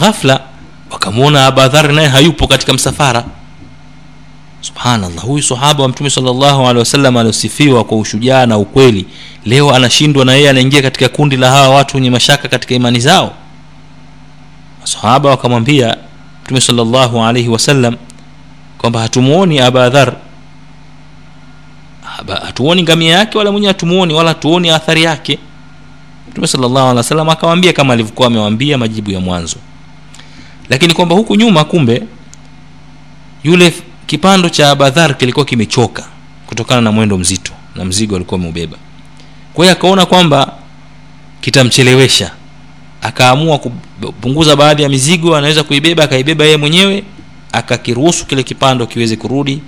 ghafla 0.00 0.40
wakamwona 0.90 1.46
abadhar 1.46 1.92
naye 1.92 2.08
hayupo 2.08 2.46
katika 2.46 2.72
msafara 2.72 3.24
subhanallah. 4.62 5.24
Huyu 5.24 5.42
sahaba 5.42 5.82
wa 5.82 5.88
mtume 5.88 6.10
salllahu 6.10 6.62
alehi 6.62 6.78
wasallam 6.78 7.16
aliosifiwa 7.16 7.84
kwa 7.84 7.98
ushujaa 7.98 8.46
na 8.46 8.58
ukweli 8.58 9.06
leo 9.44 9.74
anashindwa 9.74 10.24
na 10.24 10.32
yeye 10.34 10.50
anaingia 10.50 10.82
katika 10.82 11.08
kundi 11.08 11.36
la 11.36 11.50
hawa 11.50 11.68
watu 11.74 11.96
wenye 11.96 12.10
mashaka 12.10 12.48
katika 12.48 12.74
imani 12.74 13.00
zao. 13.00 13.34
Masahaba 14.80 15.30
wakamwambia 15.30 15.96
mtume 16.44 16.60
salllahu 16.60 17.22
alaihi 17.24 17.48
wasallam 17.48 17.96
kwamba 18.78 19.00
hatumuoni 19.00 19.60
abadhar 19.60 20.12
hatuoni 22.44 22.82
ngamia 22.82 23.12
yake 23.18 23.38
wala 23.38 23.52
mwenyewe 23.52 23.72
hatumuoni 23.72 24.14
wala 24.14 24.28
hatuoni 24.28 24.70
athari 24.70 25.02
yake. 25.02 25.38
Mtume 26.30 26.46
salllahu 26.46 27.30
akawambia 27.30 27.72
kama 27.72 27.92
alivyokuwa 27.92 28.26
amewambia 28.28 28.78
majibu 28.78 29.10
ya 29.10 29.20
mwanzo. 29.20 29.56
Lakini 30.68 30.94
kwamba 30.94 31.14
huku 31.14 31.34
nyuma 31.34 31.64
kumbe 31.64 32.02
yule 33.44 33.72
kipando 34.12 34.48
cha 34.48 34.70
abadhar 34.70 35.16
kilikuwa 35.18 35.44
kimechoka 35.44 36.04
kutokana 36.46 36.80
na 36.80 36.92
mwendo 36.92 37.18
mzito 37.18 37.52
na 37.76 37.84
mzigo 37.84 38.16
alikuwa 38.16 38.40
ameubeba. 38.40 38.76
Kwa 39.54 39.64
hiyo 39.64 39.72
akaona 39.72 40.06
kwamba 40.06 40.52
kitamchelewesha. 41.40 42.30
Akaamua 43.02 43.58
kupunguza 43.58 44.56
baadhi 44.56 44.82
ya 44.82 44.88
mizigo 44.88 45.36
anaweza 45.36 45.62
kuibeba 45.62 46.04
akaibeba 46.04 46.44
yeye 46.44 46.56
mwenyewe 46.56 47.04
akakiruhusu 47.52 48.26
kile 48.26 48.42
kipando 48.42 48.86
kiweze 48.86 49.16
kurudi 49.16 49.60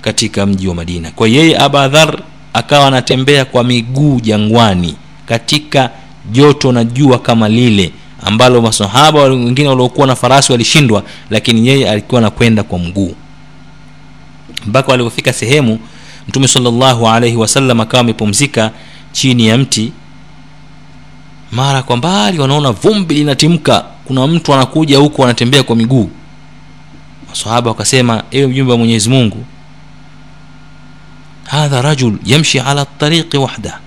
katika 0.00 0.46
mji 0.46 0.68
wa 0.68 0.74
madina. 0.74 1.10
Kwa 1.10 1.28
yeye 1.28 1.58
abadhar 1.58 2.18
akawa 2.52 2.86
anatembea 2.86 3.44
kwa 3.44 3.64
miguu 3.64 4.20
jangwani 4.20 4.94
katika 5.26 5.90
joto 6.32 6.72
na 6.72 6.84
jua 6.84 7.18
kama 7.18 7.48
lile 7.48 7.92
ambalo 8.22 8.62
masahaba 8.62 9.22
wengine 9.22 9.68
waliokuwa 9.68 10.06
na 10.06 10.16
farasi 10.16 10.52
walishindwa 10.52 11.02
lakini 11.30 11.68
yeye 11.68 11.90
alikuwa 11.90 12.18
anakwenda 12.20 12.62
kwa 12.62 12.78
mguu 12.78 13.14
mpaka 14.66 14.90
walipofika 14.92 15.32
sehemu 15.32 15.78
mtume 16.28 16.48
salllahu 16.48 17.08
alaihi 17.08 17.36
wasallam 17.36 17.80
akawa 17.80 18.00
amepumzika 18.00 18.70
chini 19.12 19.46
ya 19.46 19.58
mti. 19.58 19.92
Mara 21.52 21.82
kwa 21.82 21.96
mbali 21.96 22.38
wanaona 22.38 22.70
vumbi 22.72 23.14
linatimka. 23.14 23.84
Kuna 24.04 24.26
mtu 24.26 24.54
anakuja 24.54 24.98
huku 24.98 25.24
anatembea 25.24 25.62
kwa 25.62 25.76
miguu. 25.76 26.10
Masahaba 27.28 27.70
wakasema 27.70 28.22
ewe 28.30 28.46
mjumbe 28.46 28.72
wa 28.72 28.78
mwenyezi 28.78 29.08
mungu 29.10 29.44
hadha 31.44 31.82
rajul 31.82 32.18
yamshi 32.24 32.60
ala 32.60 32.84
tariqi 32.84 33.36
wahda. 33.36 33.78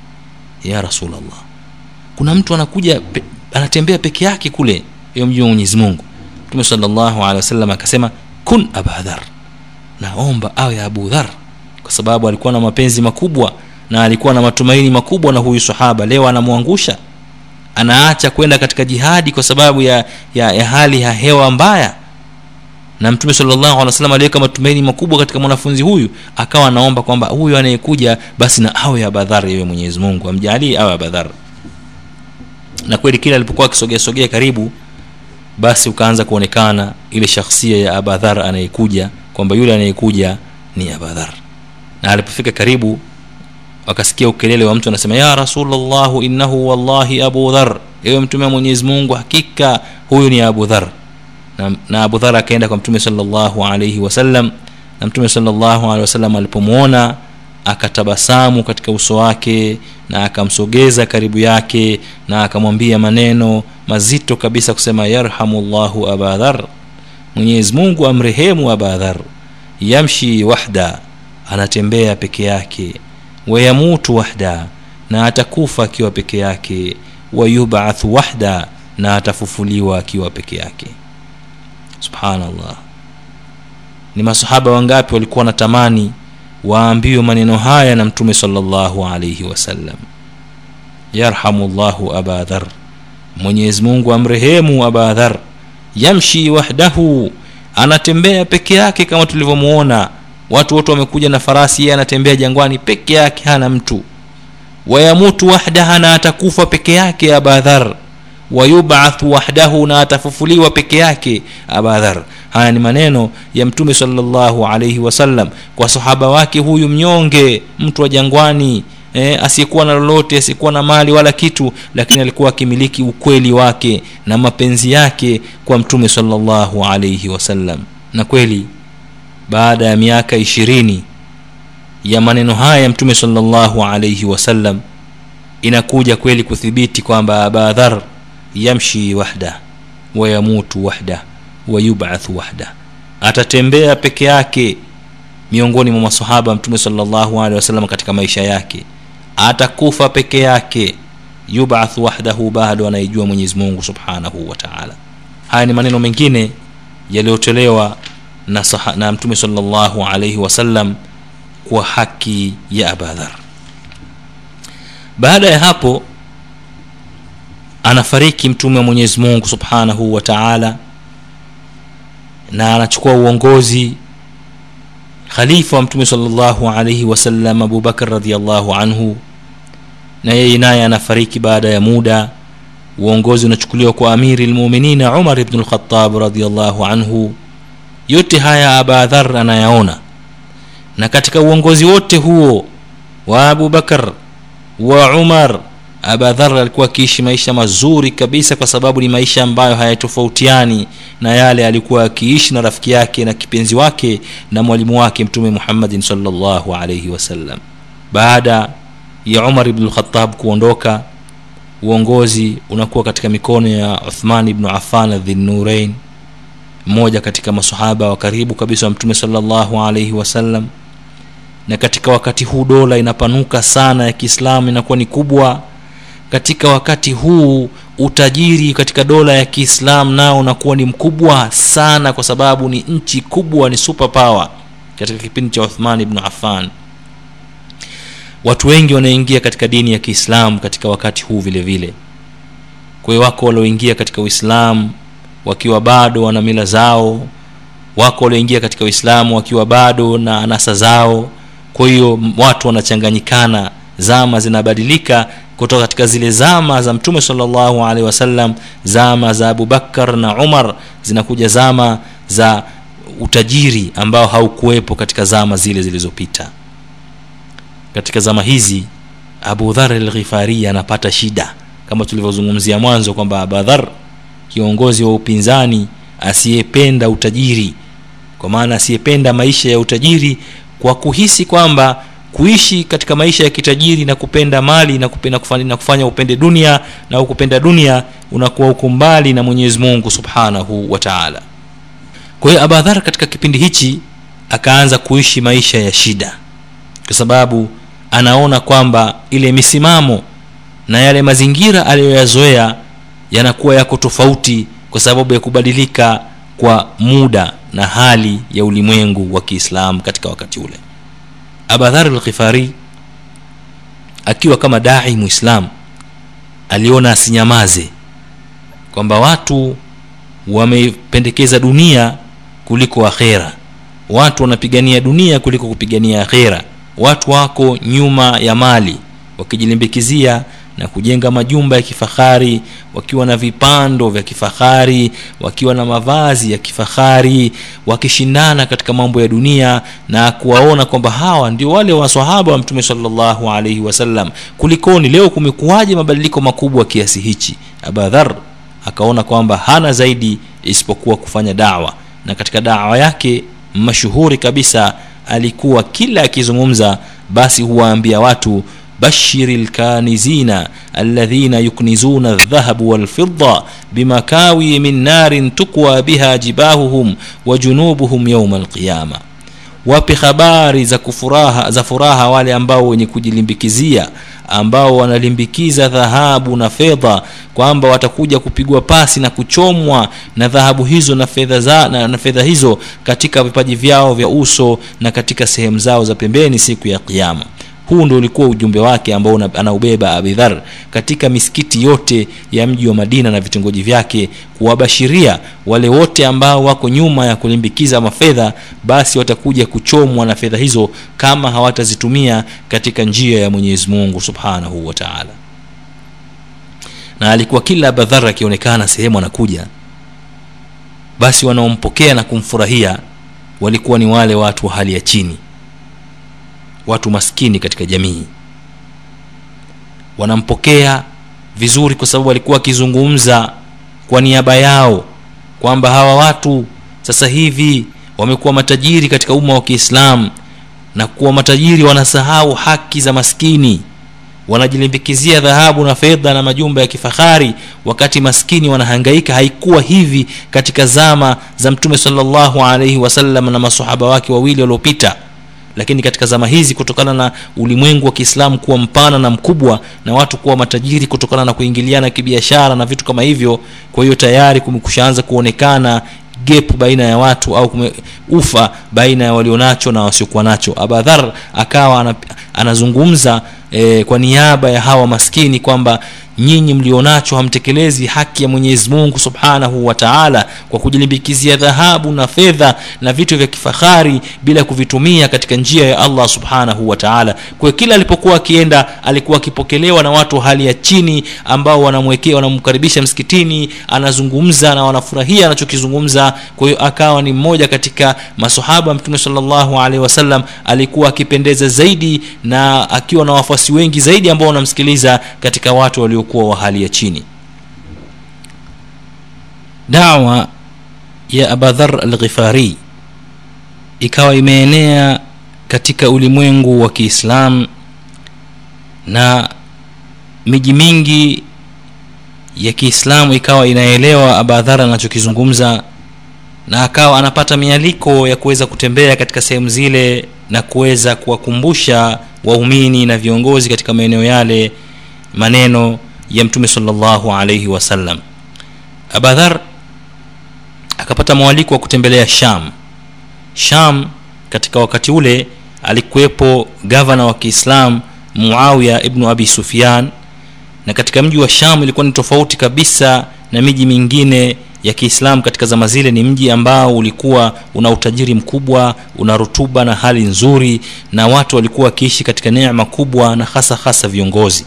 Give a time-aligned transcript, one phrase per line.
[0.64, 1.20] Ya rasulllah
[2.16, 3.24] kuna mtu anakuja pe,
[3.54, 4.84] anatembea peke yake kule.
[5.16, 6.04] Ewe mjumbe wa mwenyezi mungu.
[6.48, 8.12] Mtume salllahu alehi wasallam akasema
[8.46, 9.20] kun abadhar
[10.02, 11.26] naomba awe abu dhar
[11.84, 13.52] kwa sababu alikuwa na mapenzi makubwa
[13.90, 16.06] na alikuwa na matumaini makubwa na huyu sahaba.
[16.06, 16.98] Leo anamwangusha
[17.76, 21.94] anaacha kwenda katika jihadi kwa sababu ya, ya, ya hali ya hewa mbaya.
[23.00, 28.62] Na mtume salllahu aliweka matumaini makubwa katika mwanafunzi huyu akawa anaomba kwamba huyu anayekuja basi
[28.62, 31.28] na awe abadhar yewe mwenyezi mungu amjalie awe abadhar
[32.88, 34.72] na kweli kile alipokuwa akisogeasogea karibu
[35.58, 40.38] basi ukaanza kuonekana ile shakhsia ya abadhar anayekuja kwamba yule anayekuja
[40.76, 41.34] ni abadhar.
[42.02, 43.00] Na alipofika karibu
[43.88, 47.80] wakasikia ukelele wa mtu anasema ya rasulllahu innahu wallahi abu dhar.
[48.04, 49.80] Ewe mtume wa mwenyezi mungu hakika
[50.10, 50.88] huyu ni abu dhar.
[51.58, 54.52] Na, na abu dhar akaenda kwa mtume salllahu alaihi wasallam
[55.02, 57.16] na mtume salllahu alehi wasallam alipomwona
[57.66, 59.78] akatabasamu katika uso wake
[60.10, 66.64] na akamsogeza karibu yake na akamwambia maneno mazito kabisa kusema yarhamu llahu aba dhar
[67.36, 69.18] mwenyezi mungu amrehemu abadhar.
[69.82, 71.00] Yamshi wahda
[71.52, 72.94] anatembea peke yake.
[73.48, 74.66] Wayamutu wahda
[75.10, 76.96] na atakufa akiwa peke yake.
[77.34, 78.68] Wayubathu wahda
[78.98, 80.88] na atafufuliwa akiwa peke yake.
[82.00, 82.76] Subhanallah.
[84.16, 86.12] Ni masahaba wangapi walikuwa wanatamani
[86.64, 89.96] waambiwe maneno haya na mtume salllahu alaihi wasallam
[91.14, 92.64] yarhamu llahu abadhar.
[93.38, 95.40] Mwenyezi mungu amrehemu aba dhar
[95.96, 97.32] yamshi wahdahu.
[97.76, 100.10] Anatembea peke yake kama tulivyomwona.
[100.50, 104.04] Watu wote wamekuja na farasi yeye anatembea jangwani peke yake hana mtu.
[104.88, 107.96] Wayamutu wahdaha na atakufa peke yake abadhar
[108.52, 115.50] wayubathu wahdahu na atafufuliwa peke yake abadhar haya ni maneno ya mtume salllahu alaihi wasallam.
[115.76, 118.84] Kwa sahaba wake huyu mnyonge mtu wa jangwani
[119.16, 124.38] eh, asiyekuwa na lolote asiyekuwa na mali wala kitu lakini alikuwa akimiliki ukweli wake na
[124.38, 127.80] mapenzi yake kwa mtume salllahu alaihi wasallam
[128.14, 128.66] na kweli
[129.50, 131.04] baada ya miaka ishirini
[132.04, 134.80] ya maneno haya ya mtume salllahu alaihi wasallam
[135.62, 138.02] inakuja kweli kuthibiti kwamba abadhar
[138.56, 139.60] yamshi wahda
[140.16, 141.22] wayamutu wahda
[141.68, 142.72] wayubathu wahda.
[143.22, 144.78] Atatembea peke yake
[145.52, 148.84] miongoni mwa masahaba mtume salllahu alehi wasallam katika maisha yake
[149.38, 150.96] atakufa peke yake
[151.48, 154.96] yubathu wahdahu bado anaijua mwenyezi mungu subhanahu wa taala.
[155.48, 156.52] Haya ni maneno mengine
[157.12, 157.98] yaliyotolewa
[158.48, 158.64] na,
[158.96, 160.96] na mtume salllahu alaihi wasallam
[161.70, 163.32] kwa haki ya abadhar
[165.18, 166.04] baada ya hapo
[167.84, 170.76] anafariki mtume wa mwenyezi mungu subhanahu wa taala
[172.52, 173.94] na anachukua uongozi
[175.36, 179.18] khalifa wa mtume salllahu alaihi wasallam abubakar radiallahu anhu.
[180.24, 182.30] Na yeye naye anafariki baada ya muda.
[182.98, 187.34] Uongozi unachukuliwa kwa amiri lmuminina umar ibnu lkhatab radiallahu anhu.
[188.08, 189.98] Yote haya abadhar anayaona.
[190.98, 192.66] Na katika uongozi wote huo
[193.28, 194.12] wa abubakar
[194.80, 195.60] wa umar
[196.06, 200.88] abadhar alikuwa akiishi maisha mazuri kabisa kwa sababu ni maisha ambayo hayatofautiani
[201.22, 206.02] na yale alikuwa akiishi na rafiki yake na kipenzi wake na mwalimu wake mtume muhammadin
[206.02, 207.60] salllahu alaihi wasallam
[208.14, 208.70] baada
[209.26, 211.02] ya umar ibnu lkhatab kuondoka
[211.82, 215.94] uongozi unakuwa katika mikono ya uthman ibnu afan dhinurain
[216.88, 220.68] mmoja katika masahaba wa karibu kabisa wa mtume salllahu alaihi wasallam
[221.68, 225.62] na katika wakati huu dola inapanuka sana ya kiislamu inakuwa ni kubwa
[226.30, 232.70] katika wakati huu utajiri katika dola ya kiislamu nao unakuwa ni mkubwa sana kwa sababu
[232.70, 234.50] ni nchi kubwa ni super power
[235.00, 236.70] katika kipindi cha uthman ibnu affan.
[238.44, 241.94] Watu wengi wanaingia katika dini ya kiislamu katika wakati huu vile vile.
[243.02, 244.90] Kwa wako walioingia katika uislamu
[245.46, 247.28] wakiwa bado wana mila zao
[247.98, 251.30] wako walioingia katika uislamu wakiwa bado na anasa zao.
[251.74, 255.28] Kwa hiyo watu wanachanganyikana zama zinabadilika
[255.58, 258.54] kutoka katika zile zama za mtume salllahu alehi wasallam
[258.84, 262.64] zama za abubakar na umar zinakuja zama za
[263.20, 266.50] utajiri ambao haukuwepo katika zama zile zilizopita.
[267.94, 268.84] Katika zama hizi
[269.42, 271.54] abu dhar alghifari anapata shida.
[271.90, 273.88] Kama tulivyozungumzia mwanzo kwamba abadhar
[274.50, 275.88] kiongozi wa upinzani
[276.20, 277.74] asiyependa utajiri
[278.40, 280.38] kwa maana asiyependa maisha ya utajiri
[280.80, 282.04] kwa kuhisi kwamba
[282.36, 286.80] kuishi katika maisha ya kitajiri na kupenda mali na kupenda kufanya, na kufanya upende dunia
[287.10, 291.42] na ukupenda dunia unakuwa uko mbali na mwenyezi mungu subhanahu wa taala.
[292.40, 294.00] Kwa hiyo abadhar katika kipindi hichi
[294.50, 296.38] akaanza kuishi maisha ya shida.
[297.06, 297.70] Kwa sababu
[298.12, 300.22] anaona kwamba ile misimamo
[300.88, 302.76] na yale mazingira aliyoyazoea
[303.32, 306.20] yanakuwa yako tofauti kwa sababu ya kubadilika
[306.58, 310.74] kwa muda na hali ya ulimwengu wa kiislamu katika wakati ule
[311.68, 312.72] abadhar lghifari
[314.26, 315.68] akiwa kama dai muislam
[316.70, 317.90] aliona asinyamaze
[318.92, 319.76] kwamba watu
[320.48, 322.14] wamependekeza dunia
[322.66, 323.52] kuliko akhera.
[324.10, 326.64] Watu wanapigania dunia kuliko kupigania akhera.
[326.98, 328.98] Watu wako nyuma ya mali
[329.38, 330.44] wakijilimbikizia
[330.78, 332.62] na kujenga majumba ya kifahari
[332.94, 335.12] wakiwa na vipando vya kifahari
[335.42, 337.52] wakiwa na mavazi ya kifahari
[337.86, 343.52] wakishindana katika mambo ya dunia na kuwaona kwamba hawa ndio wale wasahaba wa mtume salllahu
[343.52, 345.10] alaihi wasallam kulikoni?
[345.10, 347.56] Leo kumekuwaje mabadiliko makubwa kiasi hichi?
[347.84, 348.36] Abadhar
[348.86, 351.94] akaona kwamba hana zaidi isipokuwa kufanya dawa.
[352.26, 354.94] Na katika dawa yake mashuhuri kabisa
[355.28, 356.98] alikuwa kila akizungumza
[357.30, 358.64] basi huwaambia watu
[359.00, 367.16] bashiri lkanizina aladhina yuknizuna aldhahabu walfidda bimakawi min narin tukwa biha jibahuhum
[367.46, 369.20] wa junubuhum yauma alqiyama.
[369.86, 374.10] Wape habari za kufuraha za furaha wale ambao wenye kujilimbikizia
[374.48, 377.22] ambao wanalimbikiza dhahabu na fedha
[377.54, 382.80] kwamba watakuja kupigwa pasi na kuchomwa na dhahabu hizo na fedha na, na fedha hizo
[383.04, 387.46] katika vipaji vyao vya uso na katika sehemu zao za pembeni siku ya kiyama
[387.86, 390.62] huu ndo ulikuwa ujumbe wake ambao anaubeba abidhar
[390.92, 396.90] katika misikiti yote ya mji wa madina na vitongoji vyake kuwabashiria wale wote ambao wako
[396.90, 403.50] nyuma ya kulimbikiza mafedha basi watakuja kuchomwa na fedha hizo kama hawatazitumia katika njia ya
[403.50, 405.30] mwenyezi mungu subhanahu wataala
[407.20, 409.66] na alikuwa kila abadhar akionekana sehemu anakuja
[411.20, 413.00] basi wanaompokea na kumfurahia
[413.62, 415.38] walikuwa ni wale watu wa hali ya chini
[416.88, 418.24] watu maskini katika jamii.
[420.18, 421.04] Wanampokea
[421.58, 423.52] vizuri kwa sababu alikuwa akizungumza
[424.08, 425.06] kwa niaba yao
[425.60, 426.66] kwamba hawa watu
[427.02, 427.86] sasa hivi
[428.18, 430.30] wamekuwa matajiri katika umma wa kiislamu
[430.96, 433.82] na kuwa matajiri wanasahau haki za maskini.
[434.48, 437.54] Wanajilimbikizia dhahabu na fedha na majumba ya kifahari
[437.86, 439.34] wakati maskini wanahangaika.
[439.34, 445.16] Haikuwa hivi katika zama za mtume salllahu alaihi wasallam na masahaba wake wawili waliopita
[445.76, 450.38] lakini katika zama hizi kutokana na ulimwengu wa kiislamu kuwa mpana na mkubwa na watu
[450.38, 453.60] kuwa matajiri kutokana na kuingiliana kibiashara na vitu kama hivyo
[453.92, 456.02] kwa hiyo tayari kumekushaanza kuonekana
[456.46, 457.94] gap baina ya watu au kume,
[458.30, 460.74] ufa baina ya walionacho na wasiokuwa nacho.
[460.78, 462.16] Abadhar akawa
[462.54, 466.00] anazungumza e, kwa niaba ya hawa maskini kwamba
[466.38, 472.76] nyinyi mlionacho hamtekelezi haki ya mwenyezi mungu subhanahu wa taala kwa kujilimbikizia dhahabu na fedha
[473.02, 477.36] na vitu vya kifahari bila kuvitumia katika njia ya allah subhanahu wa taala.
[477.60, 483.02] Kwa kila alipokuwa akienda alikuwa akipokelewa na watu wa hali ya chini ambao wanamwekea wanamkaribisha
[483.02, 486.34] msikitini anazungumza na wanafurahia anachokizungumza.
[486.56, 492.90] Kwa hiyo akawa ni mmoja katika masahaba mtume salllahu alaihi wasallam alikuwa akipendeza zaidi na
[492.90, 497.24] akiwa na wafuasi wengi zaidi ambao wanamsikiliza katika watu waliokuwa wa hali ya chini.
[499.90, 500.48] Dawa
[501.30, 502.78] ya abadhar alghifari
[504.00, 505.20] ikawa imeenea
[505.68, 507.68] katika ulimwengu wa kiislam
[509.08, 509.50] na
[510.46, 511.44] miji mingi
[512.58, 515.84] ya kiislamu ikawa inaelewa abadhar anachokizungumza
[516.68, 523.18] na akawa anapata mialiko ya kuweza kutembea katika sehemu zile na kuweza kuwakumbusha waumini na
[523.18, 524.72] viongozi katika maeneo yale
[525.34, 526.00] maneno
[526.30, 528.20] ya mtume salllahu alaihi wasallam
[529.14, 529.60] abadhar
[530.98, 532.72] akapata mwaliko wa kutembelea sham.
[533.54, 534.06] Sham
[534.50, 535.48] katika wakati ule
[535.84, 538.02] alikuwepo gavana wa kiislam
[538.36, 540.10] muawiya ibnu abi sufyan
[540.86, 545.66] na katika mji wa sham ilikuwa ni tofauti kabisa na miji mingine ya kiislam katika
[545.66, 546.12] zama zile.
[546.12, 551.86] Ni mji ambao ulikuwa una utajiri mkubwa una rutuba na hali nzuri na watu walikuwa
[551.86, 554.66] wakiishi katika neema kubwa na hasa hasa viongozi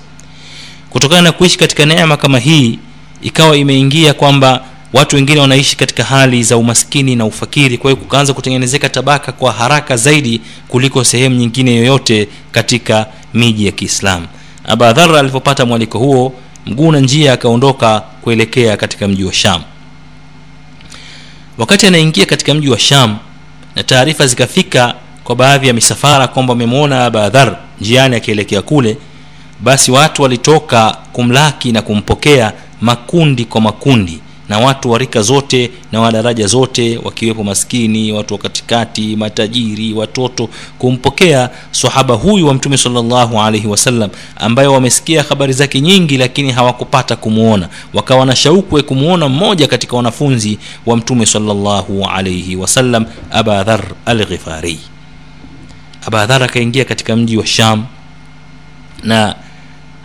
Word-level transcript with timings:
kutokana 0.90 1.22
na 1.22 1.32
kuishi 1.32 1.58
katika 1.58 1.86
neema 1.86 2.16
kama 2.16 2.38
hii 2.38 2.78
ikawa 3.22 3.56
imeingia 3.56 4.14
kwamba 4.14 4.64
watu 4.92 5.16
wengine 5.16 5.40
wanaishi 5.40 5.76
katika 5.76 6.04
hali 6.04 6.42
za 6.42 6.56
umaskini 6.56 7.16
na 7.16 7.24
ufakiri. 7.24 7.78
Kwa 7.78 7.90
hiyo 7.90 8.02
kukaanza 8.02 8.32
kutengenezeka 8.32 8.88
tabaka 8.88 9.32
kwa 9.32 9.52
haraka 9.52 9.96
zaidi 9.96 10.40
kuliko 10.68 11.04
sehemu 11.04 11.36
nyingine 11.36 11.74
yoyote 11.76 12.28
katika 12.52 13.06
miji 13.34 13.66
ya 13.66 13.72
kiislamu. 13.72 14.26
Abadhar 14.64 15.16
alipopata 15.16 15.66
mwaliko 15.66 15.98
huo 15.98 16.32
mguu 16.66 16.92
na 16.92 17.00
njia 17.00 17.32
akaondoka 17.32 18.00
kuelekea 18.00 18.76
katika 18.76 19.08
mji 19.08 19.24
wa 19.24 19.32
sham. 19.32 19.62
Wakati 21.58 21.86
anaingia 21.86 22.26
katika 22.26 22.54
mji 22.54 22.68
wa 22.68 22.78
sham 22.78 23.16
na 23.76 23.82
taarifa 23.82 24.26
zikafika 24.26 24.94
kwa 25.24 25.36
baadhi 25.36 25.66
ya 25.68 25.74
misafara 25.74 26.28
kwamba 26.28 26.52
wamemwona 26.52 27.04
abadhar 27.04 27.56
njiani 27.80 28.16
akielekea 28.16 28.62
kule 28.62 28.96
basi 29.60 29.90
watu 29.90 30.22
walitoka 30.22 30.96
kumlaki 31.12 31.72
na 31.72 31.82
kumpokea 31.82 32.52
makundi 32.80 33.44
kwa 33.44 33.60
makundi 33.60 34.20
na 34.48 34.58
watu 34.58 34.90
wa 34.90 34.98
rika 34.98 35.22
zote 35.22 35.70
na 35.92 36.00
wa 36.00 36.12
daraja 36.12 36.46
zote 36.46 36.98
wakiwepo 37.04 37.44
maskini 37.44 38.12
watu 38.12 38.34
wa 38.34 38.40
katikati 38.40 39.16
matajiri 39.16 39.92
watoto 39.92 40.48
kumpokea 40.78 41.50
sahaba 41.70 42.14
huyu 42.14 42.46
wa 42.46 42.54
mtume 42.54 42.76
salllahu 42.76 43.40
alaihi 43.40 43.66
wasallam 43.66 44.10
ambayo 44.36 44.72
wamesikia 44.72 45.22
habari 45.22 45.52
zake 45.52 45.80
nyingi 45.80 46.16
lakini 46.18 46.52
hawakupata 46.52 47.16
kumwona 47.16 47.68
wakawa 47.94 48.26
na 48.26 48.36
shauku 48.36 48.76
ya 48.76 48.82
kumwona 48.82 49.28
mmoja 49.28 49.66
katika 49.66 49.96
wanafunzi 49.96 50.58
wa 50.86 50.96
mtume 50.96 51.26
salllahu 51.26 52.04
alaihi 52.04 52.56
wasallam 52.56 53.04
abadhar 53.30 53.84
alghifari. 54.06 54.78
Abadhar 56.06 56.42
akaingia 56.42 56.84
katika 56.84 57.16
mji 57.16 57.36
wa 57.36 57.46
sham 57.46 57.84
na 59.02 59.34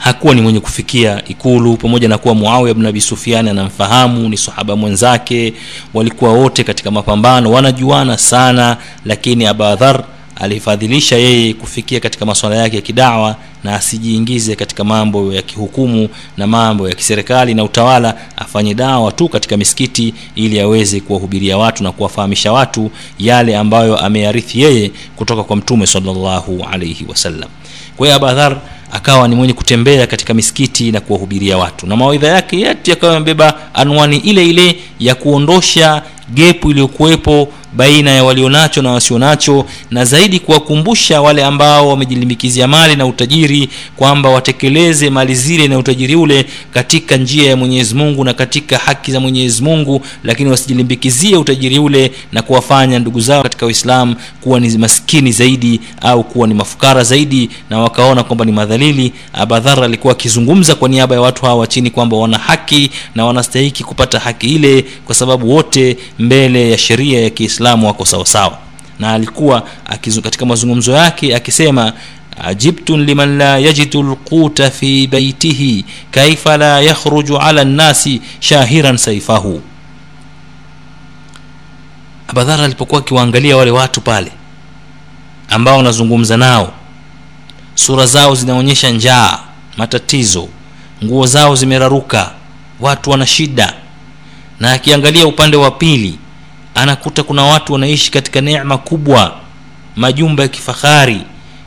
hakuwa 0.03 0.35
ni 0.35 0.41
mwenye 0.41 0.59
kufikia 0.59 1.21
ikulu 1.27 1.77
pamoja 1.77 2.07
na 2.07 2.17
kuwa 2.17 2.35
muawiya 2.35 2.73
bn 2.73 2.85
abi 2.85 3.01
sufiani 3.01 3.49
anamfahamu 3.49 4.29
ni 4.29 4.37
sahaba 4.37 4.75
mwenzake 4.75 5.53
walikuwa 5.93 6.33
wote 6.33 6.63
katika 6.63 6.91
mapambano 6.91 7.51
wanajuana 7.51 8.17
sana 8.17 8.77
lakini 9.05 9.45
abadhar 9.45 10.03
alifadhilisha 10.35 11.15
yeye 11.15 11.53
kufikia 11.53 11.99
katika 11.99 12.25
masuala 12.25 12.55
yake 12.55 12.75
ya 12.75 12.81
kidawa 12.81 13.35
na 13.63 13.75
asijiingize 13.75 14.55
katika 14.55 14.83
mambo 14.83 15.33
ya 15.33 15.41
kihukumu 15.41 16.09
na 16.37 16.47
mambo 16.47 16.89
ya 16.89 16.95
kiserikali 16.95 17.53
na 17.53 17.63
utawala 17.63 18.15
afanye 18.37 18.73
dawa 18.73 19.11
tu 19.11 19.29
katika 19.29 19.57
misikiti 19.57 20.13
ili 20.35 20.59
aweze 20.59 20.99
kuwahubiria 20.99 21.57
watu 21.57 21.83
na 21.83 21.91
kuwafahamisha 21.91 22.51
watu 22.51 22.91
yale 23.19 23.57
ambayo 23.57 23.97
ameyarithi 23.97 24.61
yeye 24.61 24.91
kutoka 25.15 25.43
kwa 25.43 25.55
mtume 25.55 25.87
salllahu 25.87 26.65
alaihi 26.71 27.05
wasallam. 27.09 27.49
Kwa 27.97 28.07
hiyo 28.07 28.15
abadhar 28.17 28.57
akawa 28.93 29.27
ni 29.27 29.35
mwenye 29.35 29.53
kutembea 29.53 30.07
katika 30.07 30.33
misikiti 30.33 30.91
na 30.91 30.99
kuwahubiria 30.99 31.57
watu. 31.57 31.87
Na 31.87 31.95
mawaidha 31.95 32.27
yake 32.27 32.59
yote 32.59 32.91
yakawa 32.91 33.13
yamebeba 33.13 33.53
anwani 33.73 34.17
ile 34.17 34.45
ile 34.49 34.75
ya 34.99 35.15
kuondosha 35.15 36.01
gepu 36.33 36.71
iliyokuwepo 36.71 37.47
baina 37.75 38.11
ya 38.11 38.23
walionacho 38.23 38.81
na 38.81 38.91
wasionacho 38.91 39.65
na 39.91 40.05
zaidi 40.05 40.39
kuwakumbusha 40.39 41.21
wale 41.21 41.43
ambao 41.43 41.89
wamejilimbikizia 41.89 42.67
mali 42.67 42.95
na 42.95 43.05
utajiri 43.05 43.69
kwamba 43.95 44.29
watekeleze 44.29 45.09
mali 45.09 45.35
zile 45.35 45.67
na 45.67 45.77
utajiri 45.77 46.15
ule 46.15 46.45
katika 46.73 47.17
njia 47.17 47.49
ya 47.49 47.55
mwenyezi 47.55 47.95
mungu 47.95 48.23
na 48.23 48.33
katika 48.33 48.77
haki 48.77 49.11
za 49.11 49.19
mwenyezi 49.19 49.63
mungu 49.63 50.01
lakini 50.23 50.49
wasijilimbikizie 50.49 51.37
utajiri 51.37 51.79
ule 51.79 52.11
na 52.31 52.41
kuwafanya 52.41 52.99
ndugu 52.99 53.19
zao 53.19 53.43
katika 53.43 53.65
uislamu 53.65 54.15
kuwa 54.41 54.59
ni 54.59 54.77
maskini 54.77 55.31
zaidi 55.31 55.79
au 56.01 56.23
kuwa 56.23 56.47
ni 56.47 56.53
mafukara 56.53 57.03
zaidi 57.03 57.49
na 57.69 57.79
wakaona 57.79 58.23
kwamba 58.23 58.45
ni 58.45 58.51
madhalili. 58.51 59.13
Abadhar 59.33 59.83
alikuwa 59.83 60.13
akizungumza 60.13 60.75
kwa 60.75 60.89
niaba 60.89 61.15
ya 61.15 61.21
watu 61.21 61.45
hawa 61.45 61.67
chini 61.67 61.89
kwamba 61.89 62.17
wana 62.17 62.37
haki 62.37 62.89
na 63.15 63.25
wanastahiki 63.25 63.83
kupata 63.83 64.19
haki 64.19 64.47
ile 64.55 64.85
kwa 65.05 65.15
sababu 65.15 65.49
wote 65.55 65.97
mbele 66.19 66.71
ya 66.71 66.77
sheria 66.77 67.21
ya 67.21 67.29
kiislamu 67.29 67.62
wako 67.87 68.05
sawasawa 68.05 68.57
na 68.99 69.11
alikuwa 69.13 69.63
katika 70.23 70.45
mazungumzo 70.45 70.91
yake 70.91 71.35
akisema 71.35 71.93
ajibtun 72.43 73.05
liman 73.05 73.37
la 73.37 73.57
yajidu 73.59 74.03
lquta 74.03 74.69
fi 74.71 75.07
baitihi 75.07 75.85
kaifa 76.11 76.57
la 76.57 76.81
yakhruju 76.81 77.37
ala 77.37 77.63
nnasi 77.63 78.21
shahiran 78.39 78.97
saifahu 78.97 79.61
abadhara 82.27 82.63
alipokuwa 82.63 83.01
akiwaangalia 83.01 83.57
wale 83.57 83.71
watu 83.71 84.01
pale 84.01 84.31
ambao 85.49 85.77
wanazungumza 85.77 86.37
nao 86.37 86.73
sura 87.75 88.05
zao 88.05 88.35
zinaonyesha 88.35 88.89
njaa 88.89 89.39
matatizo 89.77 90.47
nguo 91.03 91.25
zao 91.25 91.55
zimeraruka 91.55 92.31
watu 92.79 93.09
wana 93.09 93.25
shida. 93.25 93.73
Na 94.59 94.71
akiangalia 94.71 95.27
upande 95.27 95.57
wa 95.57 95.71
pili 95.71 96.19
anakuta 96.75 97.23
kuna 97.23 97.43
watu 97.43 97.73
wanaishi 97.73 98.11
katika 98.11 98.41
neema 98.41 98.77
kubwa 98.77 99.35
majumba 99.95 100.43
ya 100.43 100.49
kifahari 100.49 101.21